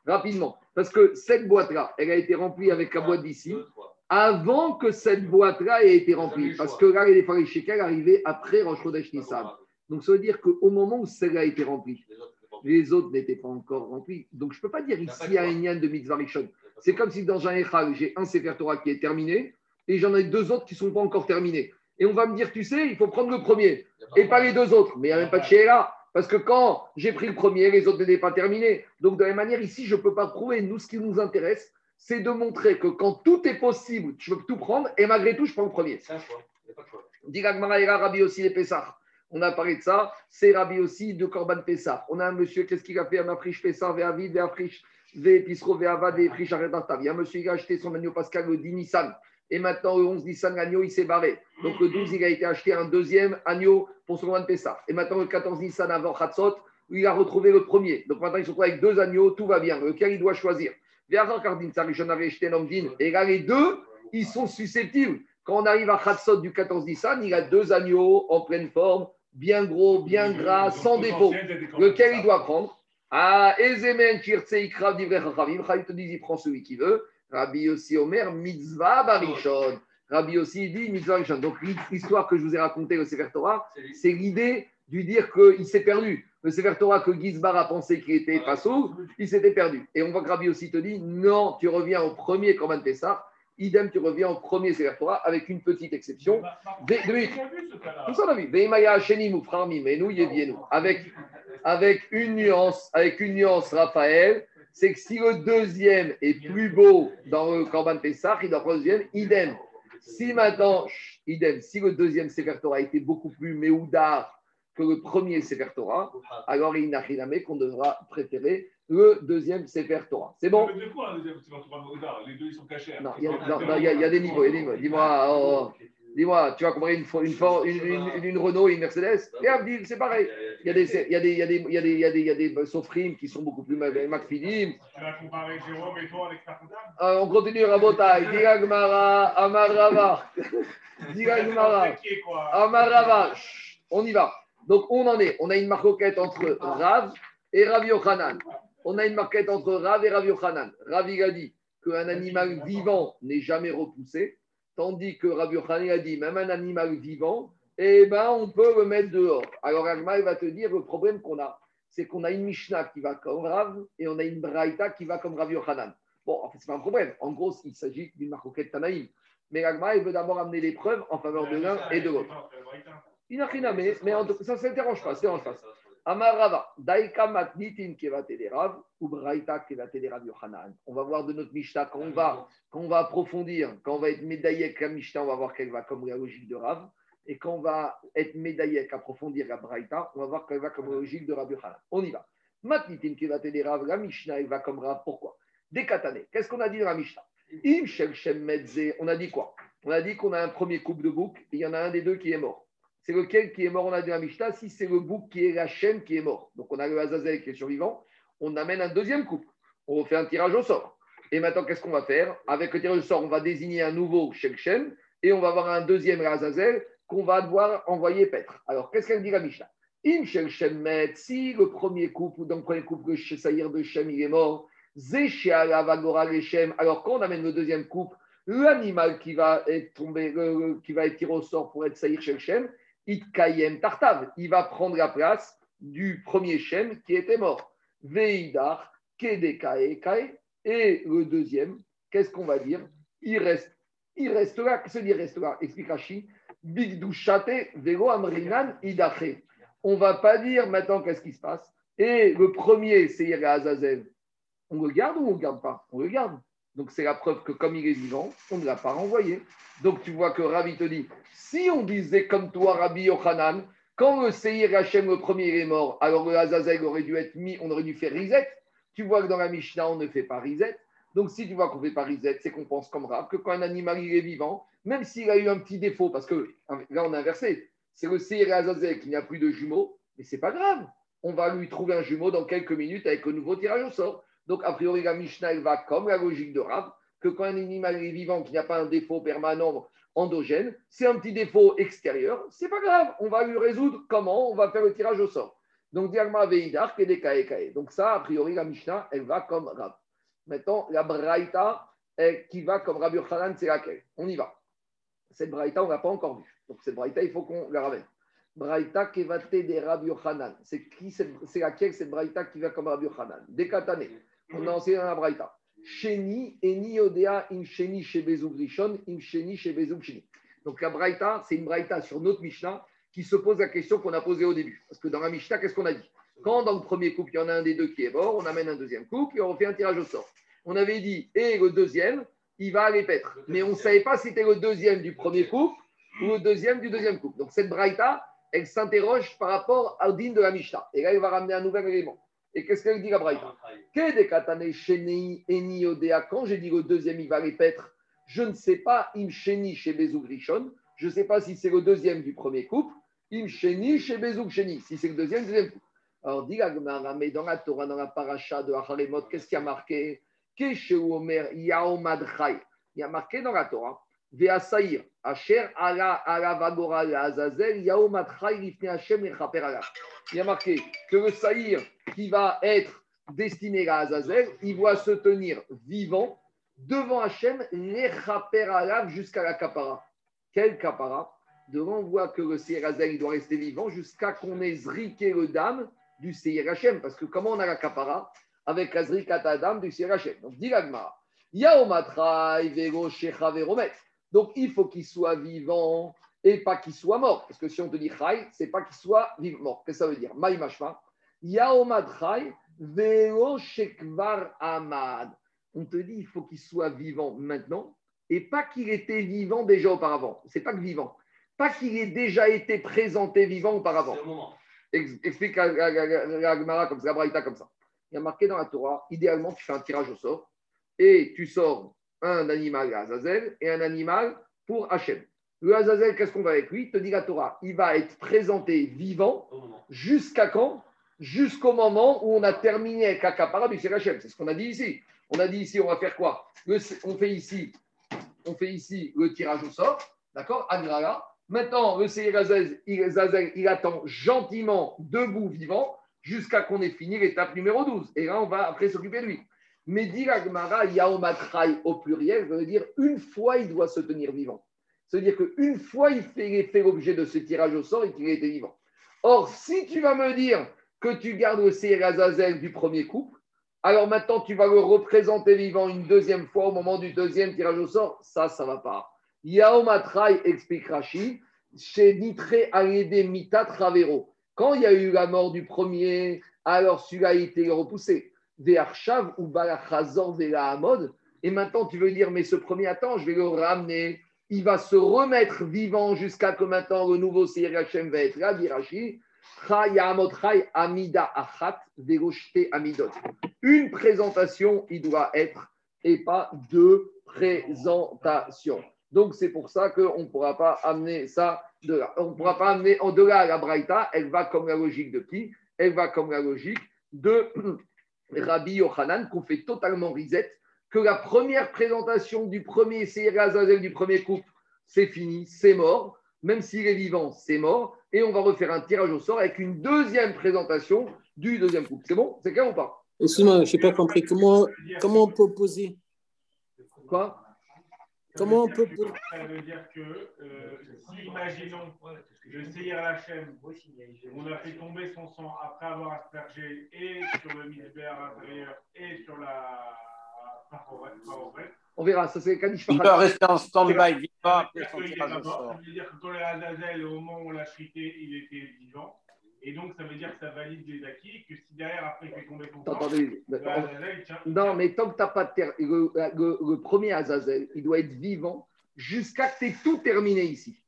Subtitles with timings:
[0.07, 3.55] Rapidement, parce que cette boîte-là, elle a été remplie avec la boîte d'ici
[4.09, 6.55] avant que cette boîte-là ait été remplie.
[6.57, 9.47] Parce que là, les shekels arrivaient après Rosh Chodesh Nissan.
[9.89, 12.05] Donc ça veut dire qu'au moment où celle-là a été remplie,
[12.65, 14.27] les autres n'étaient pas encore remplis.
[14.33, 16.49] Donc je ne peux pas dire ici un Inyan de mitzvah rishon.
[16.81, 19.55] C'est comme si dans un Echal, j'ai un Sefer Torah qui est terminé
[19.89, 21.73] et j'en ai deux autres qui ne sont pas encore terminés.
[21.99, 23.87] Et on va me dire, tu sais, il faut prendre le premier
[24.17, 24.97] et pas les deux autres.
[24.99, 25.93] Mais il n'y a même pas de Sheila.
[26.13, 28.85] Parce que quand j'ai pris le premier, les autres n'étaient pas terminés.
[29.01, 30.63] Donc de la même manière, ici, je ne peux pas prouver.
[30.63, 34.43] Nous, ce qui nous intéresse, c'est de montrer que quand tout est possible, je peux
[34.47, 35.99] tout prendre et malgré tout, je prends le premier.
[36.01, 36.41] C'est un choix.
[36.65, 37.05] Il n'y a pas de choix.
[37.27, 38.98] Dit Rabbi aussi les Pessah.
[39.31, 40.13] On a parlé de ça.
[40.31, 42.07] C'est Rabbi aussi de Corban Pessah.
[42.09, 43.19] On a un monsieur, qu'est-ce qu'il a fait?
[43.19, 44.83] Un friche Pessah, Véavid, Véafriche,
[45.15, 47.01] Vépisro, Véavad, et Friche Aretartav.
[47.03, 49.15] Il y a un monsieur qui a acheté son agneau pascal le 10 Nissan.
[49.51, 51.39] Et maintenant, le 11 Nissan, l'agneau, il s'est barré.
[51.63, 54.79] Donc le 12, il a été acheté un deuxième agneau pour son Corban Pessah.
[54.89, 56.57] Et maintenant, le 14 Nissan avant Khatsot,
[56.91, 58.05] il a retrouvé le premier.
[58.09, 59.79] Donc maintenant, ils se retrouvent avec deux agneaux, tout va bien.
[59.79, 60.73] Lequel il doit choisir?
[61.11, 62.91] Véazan Kardin, Sarishon avait acheté Nomdin.
[62.99, 63.79] Et là, les deux,
[64.13, 65.21] ils sont susceptibles.
[65.45, 69.07] Quand on arrive à Khatsot du 14 Nissan, il a deux agneaux en pleine forme,
[69.39, 71.33] bien gros, bien gras, sans défaut.
[71.79, 72.79] Lequel il doit prendre
[73.11, 75.63] Ah, Ezemen, Kirtse, Ikrav, Divrei Chachamim.
[75.63, 77.07] Khalid te dit, il prend celui qu'il veut.
[77.31, 79.79] Rabbi aussi Omer, mitzvah barishon.
[80.11, 81.39] Rabbi aussi dit mitzvah barishon.
[81.39, 81.55] Donc
[81.91, 85.85] l'histoire que je vous ai racontée au Sefer Torah, c'est l'idée du dire qu'il s'est
[85.85, 86.27] perdu.
[86.43, 88.57] Le Sefer Torah que Gizbar a pensé qu'il était pas
[89.19, 89.87] il s'était perdu.
[89.95, 93.25] Et on voit que Rabbi aussi te dit non, tu reviens au premier Korban Pessah.
[93.59, 96.43] Idem, tu reviens au premier Sefer Torah avec une petite exception.
[96.87, 97.33] Deux minutes.
[98.07, 98.51] Tout ça, on a vu.
[100.71, 101.01] Avec,
[101.65, 107.11] avec une nuance, avec une nuance, Raphaël, c'est que si le deuxième est plus beau
[107.27, 109.57] dans le Korban Pessah, il doit prendre le deuxième, idem.
[110.01, 110.87] Si maintenant,
[111.27, 114.41] idem, si le deuxième Sefer Torah était beaucoup plus méoudar
[114.77, 116.13] que le premier Sefer Torah,
[116.47, 120.35] alors il n'a rien à qu'on devra préférer le deuxième Sefer Torah.
[120.39, 122.95] C'est bon Mais de quoi un deuxième Sefer Torah Les deux, ils sont cachés.
[123.03, 124.47] Non, il y, a- des niveaux.
[124.77, 125.73] Dis-moi, oh,
[126.17, 127.35] dis-moi, tu vas comparer une, une,
[127.65, 130.29] une, une- une Renault et une Mercedes Et Abdil, c'est pareil.
[130.65, 134.73] Il y a des, Sofrim qui sont beaucoup plus McFidim.
[134.95, 138.27] Tu vas comparer Jérôme et toi, l'expert comptable Euh, on continue, Rabotai.
[138.31, 140.25] Diga Gmara, Amarava.
[141.15, 141.93] Diga Gmara.
[141.93, 143.33] Qui est quoi Amarava.
[143.91, 144.33] On y va.
[144.67, 145.37] Donc, on en est.
[145.41, 147.13] On a une marcoquette entre Rav
[147.53, 148.39] et Rav Yochanan.
[148.85, 150.73] On a une marquette entre Rav et Rav Yochanan.
[150.87, 151.55] Rav, il a dit
[151.85, 154.39] qu'un animal vivant n'est jamais repoussé,
[154.77, 158.85] tandis que Rav Yochanan a dit même un animal vivant, eh ben, on peut le
[158.85, 159.45] mettre dehors.
[159.63, 162.85] Alors, Agma, il va te dire le problème qu'on a, c'est qu'on a une Mishnah
[162.85, 165.95] qui va comme Rav et on a une Braïta qui va comme Rav Yochanan.
[166.27, 167.15] Bon, en fait, ce pas un problème.
[167.21, 169.09] En gros, il s'agit d'une marcoquette Tanaïm.
[169.51, 172.51] Mais Agma, il veut d'abord amener les preuves en faveur de l'un et de l'autre.
[173.31, 175.15] Il n'a rien à mettre, mais en tout cas, ça ne s'interroge pas.
[175.15, 175.55] ça dérange pas.
[176.09, 178.77] Amarava, Daika Matnitin Rav
[180.27, 180.75] Yochanan.
[180.87, 183.99] On va voir de notre Mishnah, quand on va, quand on va approfondir, quand on
[183.99, 186.89] va être médaillé la Mishnah, on va voir qu'elle va comme la logique de Rav.
[187.27, 190.87] Et quand on va être médaillé approfondir la Braïta, on va voir qu'elle va comme
[190.87, 191.55] la logique de Rav.
[191.91, 192.27] On y va.
[192.63, 195.03] Matnitin Kevate de Rav, la Mishnah, elle va comme Rav.
[195.05, 195.37] Pourquoi?
[195.71, 196.25] Dékatané.
[196.33, 197.23] Qu'est-ce qu'on a dit dans la Mishnah?
[197.67, 198.95] Im Shem Medze.
[198.99, 199.55] On a dit quoi?
[199.85, 201.81] On a dit qu'on a un premier couple de bouc et il y en a
[201.81, 202.67] un des deux qui est mort.
[203.09, 205.47] C'est lequel qui est mort On a dit la Mishnah, si c'est le bouc qui
[205.47, 206.53] est la chaîne qui est mort.
[206.57, 208.05] Donc on a le Azazel qui est survivant,
[208.39, 209.49] on amène un deuxième couple.
[209.87, 210.99] On refait un tirage au sort.
[211.33, 212.37] Et maintenant, qu'est-ce qu'on va faire?
[212.47, 215.71] Avec le tirage au sort, on va désigner un nouveau Shem et on va avoir
[215.71, 218.63] un deuxième Azazel qu'on va devoir envoyer paître.
[218.69, 219.71] Alors, qu'est-ce qu'elle dit la Mishnah?
[220.05, 220.25] Im
[220.75, 224.29] Met, si le premier couple, dans le premier couple, le Saïr de Shem, il est
[224.29, 224.69] mort,
[226.79, 230.35] alors quand on amène le deuxième couple, l'animal qui va être tombé,
[230.85, 232.69] qui va être tiré au sort pour être Saïr Shel Shem,
[233.09, 237.75] Itkayem Tartav, il va prendre la place du premier Shem qui était mort.
[238.03, 241.81] Veidar, Kedekae, Kae, et le deuxième,
[242.11, 242.87] qu'est-ce qu'on va dire?
[243.23, 243.75] Il reste,
[244.15, 246.29] il reste là, qu'est-ce qu'il reste là Explique Rashi,
[246.63, 249.43] Bigdushate, Vego Amrinan, Idache.
[249.83, 251.73] On va pas dire maintenant qu'est-ce qui se passe.
[251.97, 254.07] Et le premier, c'est Azazel.
[254.71, 255.87] On le garde ou on ne le garde pas?
[255.91, 256.39] On le garde.
[256.79, 259.43] Donc c'est la preuve que comme il est vivant, on ne l'a pas renvoyé.
[259.83, 263.65] Donc tu vois que Rabbi te dit, si on disait comme toi, Rabbi Yochanan,
[263.97, 267.59] quand le Seir Hachem, le premier, est mort, alors le Azazel aurait dû être mis,
[267.61, 268.49] on aurait dû faire Rizet.
[268.95, 270.79] Tu vois que dans la Mishnah, on ne fait pas Rizet.
[271.17, 273.37] Donc si tu vois qu'on ne fait pas Rizet, c'est qu'on pense comme Rab, que
[273.37, 276.55] quand un animal est vivant, même s'il a eu un petit défaut, parce que
[276.91, 280.39] là on a inversé, c'est le Seir Azazel qui n'a plus de jumeaux, mais c'est
[280.39, 280.87] pas grave.
[281.25, 284.25] On va lui trouver un jumeau dans quelques minutes avec un nouveau tirage au sort.
[284.49, 286.91] Donc, a priori, la Mishnah, elle va comme la logique de Rav,
[287.21, 291.17] que quand un animal est vivant qui n'a pas un défaut permanent endogène, c'est un
[291.19, 293.15] petit défaut extérieur, c'est pas grave.
[293.21, 294.51] On va lui résoudre comment?
[294.51, 295.61] On va faire le tirage au sort.
[295.93, 297.73] Donc, Diagma Veidar, Kae.
[297.75, 299.95] Donc, ça, a priori, la Mishnah, elle va comme Rav.
[300.47, 301.85] Maintenant, la Braïta
[302.51, 304.03] qui va comme Rabbi Yochanan, c'est laquelle?
[304.17, 304.55] On y va.
[305.31, 306.63] Cette Braïta, on ne l'a pas encore vue.
[306.69, 308.05] Donc, cette Braïta, il faut qu'on la ramène.
[308.57, 310.57] Braïta Kevate de Rabbi Yochanan.
[310.63, 310.89] C'est
[311.57, 313.45] laquelle cette Braïta qui va comme Rabbi Yochanan?
[313.49, 314.09] Dékatane.
[314.53, 315.55] On a enseigné dans la Braïta.
[315.85, 320.25] Sheni eni odea im sheni chez Bezouk Rishon, im sheni chez Bezouk Sheni.
[320.65, 324.13] Donc la Braïta, c'est une Braïta sur notre Mishnah qui se pose la question qu'on
[324.13, 324.85] a posée au début.
[324.89, 326.11] Parce que dans la Mishnah, qu'est-ce qu'on a dit?
[326.43, 328.37] Quand dans le premier couple, il y en a un des deux qui est mort,
[328.37, 330.29] on amène un deuxième couple et on refait un tirage au sort.
[330.65, 332.25] On avait dit, et le deuxième,
[332.59, 333.39] il va aller paître.
[333.49, 335.81] Mais on ne savait pas si c'était le deuxième du premier couple
[336.23, 337.39] ou le deuxième du deuxième couple.
[337.39, 340.89] Donc cette Braïta, elle s'interroge par rapport au din de la Mishnah.
[340.95, 342.19] Et là, il va ramener un nouvel élément.
[342.55, 343.55] Et qu'est-ce qu'elle dit la Braïta.
[346.31, 347.95] Quand j'ai dit le deuxième, il va paître,
[348.27, 351.71] je ne sais pas, im sheni chez Bezouk Rishon, je ne sais pas si c'est
[351.71, 352.93] le deuxième du premier couple,
[353.33, 355.85] im sheni chez Bezouk Sheni, si c'est le deuxième, deuxième couple.
[356.25, 359.61] Alors, dit la mais dans la Torah, dans la paracha de Acharemot, qu'est-ce qu'il y
[359.61, 360.23] a marqué?
[360.61, 360.75] Il
[361.55, 361.73] y
[363.03, 364.01] a marqué dans la Torah,
[364.33, 368.27] Veasaïr, Asher ala ala vagora Azazel, Yaomad
[368.61, 369.81] lifne Hashem lechaper ala.
[370.33, 371.81] Il y a marqué que le Saïr
[372.15, 373.03] qui va être
[373.33, 376.39] destiné à Azazel, il doit se tenir vivant
[376.77, 380.05] devant Hachem, les alav jusqu'à la kapara.
[380.53, 381.35] Quel kapara?
[381.69, 385.49] Devant, on voit que le Seir il doit rester vivant jusqu'à qu'on ait zriqué le
[385.49, 387.01] dame du Seir Hachem.
[387.01, 388.31] Parce que comment on a la kapara?
[388.67, 390.41] Avec la zrikata dame du Seir Hachem.
[390.41, 391.19] Donc, dit l'agmara.
[394.33, 396.15] Donc, il faut qu'il soit vivant
[396.49, 397.47] et pas qu'il soit mort.
[397.47, 399.59] Parce que si on te dit chai, c'est pas qu'il soit vivant.
[399.61, 399.85] Mort.
[399.85, 400.35] Qu'est-ce que ça veut dire?
[400.35, 401.01] Maï mashma.
[401.43, 405.31] Yaomad chai vero shekvar amad.
[405.75, 407.97] On te dit il faut qu'il soit vivant maintenant
[408.31, 410.43] et pas qu'il était vivant déjà auparavant.
[410.47, 411.17] C'est pas que vivant.
[411.57, 414.17] Pas qu'il ait déjà été présenté vivant auparavant.
[414.93, 417.69] Explique la, Gemara comme ça, Braïta comme ça.
[418.11, 420.51] Il y a marqué dans la Torah, idéalement, tu fais un tirage au sort
[420.99, 424.37] et tu sors un animal à Azazel et un animal
[424.67, 425.23] pour Hachem.
[425.61, 426.91] Le Azazel, qu'est-ce qu'on va avec lui?
[426.91, 429.49] Te dit la Torah, il va être présenté vivant
[429.91, 430.85] jusqu'à quand?
[431.19, 434.21] Jusqu'au moment où on a terminé avec Akapara du Hachem.
[434.21, 435.01] C'est ce qu'on a dit ici.
[435.31, 436.47] On a dit ici, on va faire quoi?
[437.05, 437.73] On fait ici
[438.49, 439.99] on fait ici le tirage au sort,
[440.35, 440.67] d'accord?
[440.71, 441.25] Agrala.
[441.49, 447.85] Maintenant, le Seir Azazel, il attend gentiment debout, vivant, jusqu'à qu'on ait fini l'étape numéro
[447.85, 448.13] 12.
[448.17, 449.41] Et là, on va après s'occuper de lui.
[449.87, 454.63] Mais dit Agmara, Yaomatrai au pluriel, veut dire une fois il doit se tenir vivant.
[455.09, 458.77] C'est-à-dire qu'une fois il fait, fait l'objet de ce tirage au sort et qu'il vivant.
[459.23, 460.67] Or, si tu vas me dire
[461.01, 463.41] que tu gardes le Seir Azazel du premier couple,
[463.83, 467.79] alors maintenant tu vas le représenter vivant une deuxième fois au moment du deuxième tirage
[467.79, 469.11] au sort, ça, ça ne va pas.
[469.45, 471.41] Yaomatrai explique Rashi,
[471.77, 474.35] chez Nitre Alédé Mita Travero.
[474.55, 478.33] Quand il y a eu la mort du premier, alors celui-là a été repoussé.
[478.59, 481.15] Ve'arshav ou Balachazor Amod.
[481.43, 484.21] Et maintenant, tu veux dire, mais ce premier, attends, je vais le ramener.
[484.51, 488.55] Il va se remettre vivant jusqu'à que maintenant le nouveau Seir Hashem va être là,
[488.55, 488.69] dit
[490.75, 491.81] Amida Achat
[492.73, 493.11] Amidot.
[493.63, 495.71] Une présentation, il doit être,
[496.05, 498.83] et pas deux présentations.
[499.11, 502.03] Donc, c'est pour ça qu'on ne pourra pas amener ça de.
[502.17, 504.11] On ne pourra pas amener en delà la Braïta.
[504.13, 505.53] Elle va comme la logique de qui?
[505.79, 506.79] Elle va comme la logique
[507.13, 507.53] de
[508.37, 510.53] Rabbi Yochanan, qu'on fait totalement risette,
[510.91, 514.49] que la première présentation du premier Seir Azazel du premier couple,
[514.87, 516.19] c'est fini, c'est mort.
[516.43, 517.97] Même s'il est vivant, c'est mort.
[518.13, 522.05] Et on va refaire un tirage au sort avec une deuxième présentation du deuxième couple.
[522.07, 522.39] C'est bon?
[522.43, 523.05] C'est clair ou pas?
[523.21, 524.23] Excuse-moi, je n'ai pas compris.
[524.23, 524.67] Comment,
[525.01, 525.99] comment on peut poser?
[527.07, 527.43] Quoi?
[528.37, 530.79] Comment on peut poser Ça veut dire que euh,
[531.11, 531.93] si, imaginons,
[532.47, 533.59] le Seir Hachem,
[534.35, 539.23] on a fait tomber son sang après avoir aspergé et sur le misbère intérieur et
[539.25, 539.93] sur la
[541.97, 545.43] on verra, ça c'est Kadish Il peut rester en stand-by, pas après son tirage au
[545.43, 545.73] sort.
[545.73, 549.19] Ça veut dire que quand Azazel, au moment où on l'a chrité, il était vivant.
[549.61, 552.33] Et donc, ça veut dire que ça valide les acquis, que si derrière, après, il
[552.33, 554.39] fait tomber Azazel, tient.
[554.47, 557.83] Non, mais tant que tu n'as pas de terre, le, le, le, premier Azazel, il
[557.83, 560.81] doit être vivant jusqu'à que tu aies tout terminé ici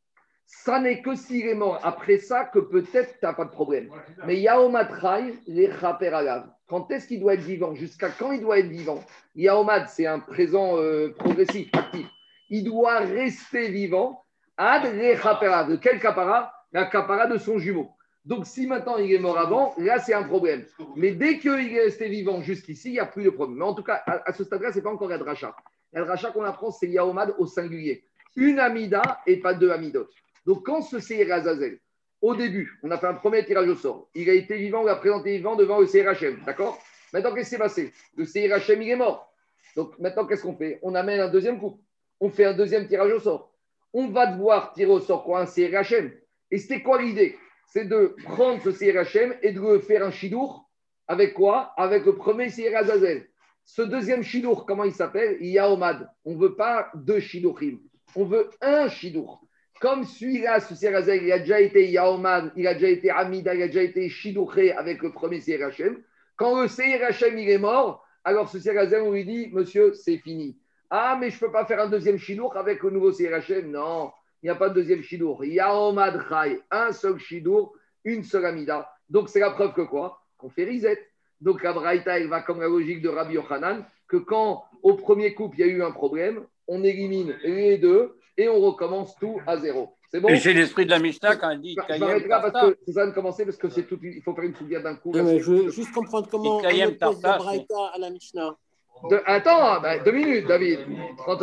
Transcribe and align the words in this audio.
ça 0.53 0.81
n'est 0.81 1.01
que 1.01 1.15
s'il 1.15 1.47
est 1.47 1.55
mort 1.55 1.79
après 1.85 2.19
ça 2.19 2.45
que 2.45 2.59
peut-être 2.59 3.19
tu 3.19 3.25
n'as 3.25 3.33
pas 3.33 3.45
de 3.45 3.51
problème. 3.51 3.89
Mais 4.27 4.41
Yaomatrai, 4.41 5.35
les 5.47 5.71
Alav. 5.71 6.51
Quand 6.69 6.91
est-ce 6.91 7.07
qu'il 7.07 7.21
doit 7.21 7.35
être 7.35 7.41
vivant? 7.41 7.75
Jusqu'à 7.75 8.11
quand 8.11 8.33
il 8.33 8.41
doit 8.41 8.59
être 8.59 8.69
vivant? 8.69 9.01
Yaomad, 9.37 9.89
c'est 9.89 10.07
un 10.07 10.19
présent 10.19 10.77
euh, 10.77 11.15
progressif, 11.19 11.71
actif. 11.73 12.07
Il 12.49 12.65
doit 12.65 12.99
rester 12.99 13.71
vivant. 13.71 14.25
Ad 14.57 14.83
De 14.83 15.77
quel 15.77 16.01
capara? 16.01 16.53
La 16.73 16.85
capara 16.85 17.27
de 17.27 17.39
son 17.39 17.59
jumeau. 17.59 17.91
Donc 18.25 18.45
si 18.45 18.67
maintenant 18.67 18.99
il 18.99 19.13
est 19.13 19.19
mort 19.19 19.39
avant, 19.39 19.75
là 19.79 19.99
c'est 19.99 20.15
un 20.15 20.25
problème. 20.25 20.67
Mais 20.97 21.13
dès 21.13 21.39
qu'il 21.39 21.75
est 21.75 21.81
resté 21.81 22.09
vivant 22.09 22.43
jusqu'ici, 22.43 22.89
il 22.89 22.93
n'y 22.93 23.01
a 23.01 23.07
plus 23.07 23.25
de 23.25 23.31
problème. 23.31 23.59
Mais 23.59 23.65
en 23.65 23.75
tout 23.75 23.85
cas, 23.85 24.03
à, 24.07 24.33
ce 24.33 24.45
stade-là, 24.45 24.73
ce 24.73 24.77
n'est 24.77 24.83
pas 24.83 24.91
encore 24.91 25.11
Adracha. 25.11 25.57
Adracha 25.95 26.33
qu'on 26.33 26.45
apprend, 26.45 26.71
c'est 26.71 26.89
Yaomad 26.89 27.35
au 27.39 27.47
singulier. 27.47 28.05
Une 28.37 28.59
Amida 28.59 29.21
et 29.27 29.39
pas 29.39 29.55
deux 29.55 29.71
Amidot. 29.71 30.07
Donc, 30.47 30.65
quand 30.65 30.83
ce 30.83 30.99
Seir 30.99 31.33
Azazel, 31.33 31.79
au 32.23 32.35
début, 32.35 32.79
on 32.83 32.91
a 32.91 32.99
fait 32.99 33.07
un 33.07 33.15
premier 33.15 33.45
tirage 33.45 33.69
au 33.69 33.75
sort, 33.75 34.11
il 34.15 34.29
a 34.29 34.35
été 34.35 34.57
vivant, 34.57 34.83
on 34.83 34.85
l'a 34.85 34.97
présenté 34.97 35.37
vivant 35.37 35.57
devant 35.57 35.81
le 35.81 35.87
Seir 35.87 36.15
d'accord? 36.45 36.79
Maintenant, 37.13 37.35
qu'est-ce 37.35 37.51
qui 37.51 37.51
s'est 37.51 37.59
passé? 37.59 37.93
Le 38.17 38.25
Seir 38.25 38.59
il 38.69 38.89
est 38.91 38.97
mort. 38.97 39.33
Donc, 39.77 39.99
maintenant, 39.99 40.27
qu'est-ce 40.27 40.43
qu'on 40.43 40.57
fait? 40.57 40.79
On 40.83 40.95
amène 40.95 41.21
un 41.21 41.29
deuxième 41.29 41.59
couple. 41.59 41.83
On 42.21 42.31
fait 42.31 42.45
un 42.45 42.55
deuxième 42.55 42.87
tirage 42.87 43.13
au 43.13 43.21
sort. 43.21 43.53
On 43.93 44.09
va 44.09 44.27
devoir 44.27 44.73
tirer 44.73 44.91
au 44.91 45.01
sort 45.01 45.25
quoi 45.25 45.41
Un 45.41 45.47
Seir 45.47 45.73
Et 46.51 46.59
c'était 46.59 46.83
quoi 46.83 47.01
l'idée? 47.01 47.37
C'est 47.67 47.85
de 47.85 48.15
prendre 48.25 48.63
ce 48.63 48.73
Seir 48.73 49.07
et 49.43 49.53
de 49.53 49.79
faire 49.79 50.05
un 50.05 50.11
chidour. 50.11 50.69
Avec 51.09 51.35
quoi? 51.35 51.73
Avec 51.77 52.05
le 52.05 52.15
premier 52.15 52.47
Azazel. 52.75 53.29
Ce 53.65 53.83
deuxième 53.83 54.23
chidour, 54.23 54.67
comment 54.67 54.85
il 54.85 54.93
s'appelle? 54.93 55.39
Yaomad. 55.41 56.09
On 56.25 56.35
ne 56.35 56.39
veut 56.39 56.55
pas 56.57 56.91
deux 56.95 57.21
chidourim. 57.21 57.81
On 58.17 58.25
veut 58.25 58.51
un 58.61 58.89
chidour. 58.89 59.43
Comme 59.81 60.05
celui-là, 60.05 60.61
ce 60.61 60.75
Serazel, 60.75 61.23
il 61.23 61.33
a 61.33 61.39
déjà 61.39 61.59
été 61.59 61.91
Yaoman, 61.91 62.53
il 62.55 62.67
a 62.67 62.75
déjà 62.75 62.89
été 62.89 63.09
Amida, 63.09 63.55
il 63.55 63.63
a 63.63 63.67
déjà 63.67 63.83
été 63.83 64.11
Shidouché 64.11 64.73
avec 64.73 65.03
le 65.03 65.11
premier 65.11 65.41
Serachem. 65.41 66.03
Quand 66.37 66.61
le 66.61 66.69
Serachem 66.69 67.39
il 67.39 67.49
est 67.49 67.59
mort, 67.59 68.07
alors 68.23 68.51
ce 68.51 68.59
Serazel, 68.59 69.01
on 69.01 69.13
lui 69.13 69.25
dit, 69.25 69.49
monsieur, 69.53 69.95
c'est 69.95 70.19
fini. 70.19 70.59
Ah, 70.91 71.17
mais 71.19 71.31
je 71.31 71.37
ne 71.37 71.41
peux 71.41 71.53
pas 71.53 71.65
faire 71.65 71.81
un 71.81 71.89
deuxième 71.89 72.19
Shidour 72.19 72.55
avec 72.59 72.83
le 72.83 72.91
nouveau 72.91 73.11
Serachem. 73.11 73.71
Non, 73.71 74.13
il 74.43 74.47
n'y 74.47 74.51
a 74.51 74.55
pas 74.55 74.69
de 74.69 74.75
deuxième 74.75 75.03
Shidour. 75.03 75.47
Yaomad 75.47 76.27
Chai, 76.29 76.61
un 76.71 76.93
seul 76.93 77.19
Shidour, 77.19 77.75
une 78.05 78.23
seule 78.23 78.45
Amida. 78.45 78.93
Donc 79.09 79.31
c'est 79.31 79.41
la 79.41 79.51
preuve 79.51 79.73
que 79.73 79.81
quoi? 79.81 80.21
Qu'on 80.37 80.51
fait 80.51 80.65
Rizet. 80.65 80.99
Donc 81.41 81.63
la 81.63 81.73
Braïta, 81.73 82.23
va 82.27 82.43
comme 82.43 82.61
la 82.61 82.69
logique 82.69 83.01
de 83.01 83.09
Rabbi 83.09 83.35
Yochanan, 83.35 83.87
que 84.09 84.19
quand 84.19 84.65
au 84.83 84.93
premier 84.93 85.33
couple 85.33 85.57
il 85.59 85.67
y 85.67 85.71
a 85.71 85.73
eu 85.73 85.83
un 85.83 85.91
problème, 85.91 86.45
on 86.69 86.85
élimine 86.85 87.35
les 87.45 87.79
deux 87.79 88.20
et 88.41 88.49
on 88.49 88.61
recommence 88.61 89.15
tout 89.17 89.39
à 89.47 89.59
zéro. 89.59 89.95
C'est 90.11 90.21
bon 90.21 90.29
Et 90.29 90.39
c'est 90.39 90.55
l'esprit 90.55 90.87
de 90.87 90.91
la 90.91 90.99
Mishnah 90.99 91.37
quand 91.37 91.51
elle 91.51 91.61
dit 91.61 91.77
Je 91.89 91.99
m'arrête 91.99 92.27
là 92.27 92.41
parce 92.41 92.75
que 92.75 92.93
ça 92.93 93.07
de 93.07 93.13
commencer 93.13 93.45
parce 93.45 93.59
que 93.59 93.69
c'est 93.69 93.85
tout. 93.85 93.99
Il 94.03 94.23
faut 94.23 94.35
faire 94.35 94.45
une 94.45 94.57
souvière 94.57 94.83
d'un 94.83 94.97
coup. 94.97 95.13
je 95.15 95.21
veux 95.21 95.71
juste 95.71 95.93
comprendre 95.93 96.29
comment 96.31 96.57
on 96.57 96.59
oppose 96.59 97.23
la 97.23 97.39
Braïta 97.39 97.75
à 97.95 97.99
la 97.99 98.11
Mishnah. 98.11 98.57
attends, 99.27 99.81
bah, 99.81 99.99
deux 99.99 100.13
minutes, 100.13 100.47
David. 100.47 100.81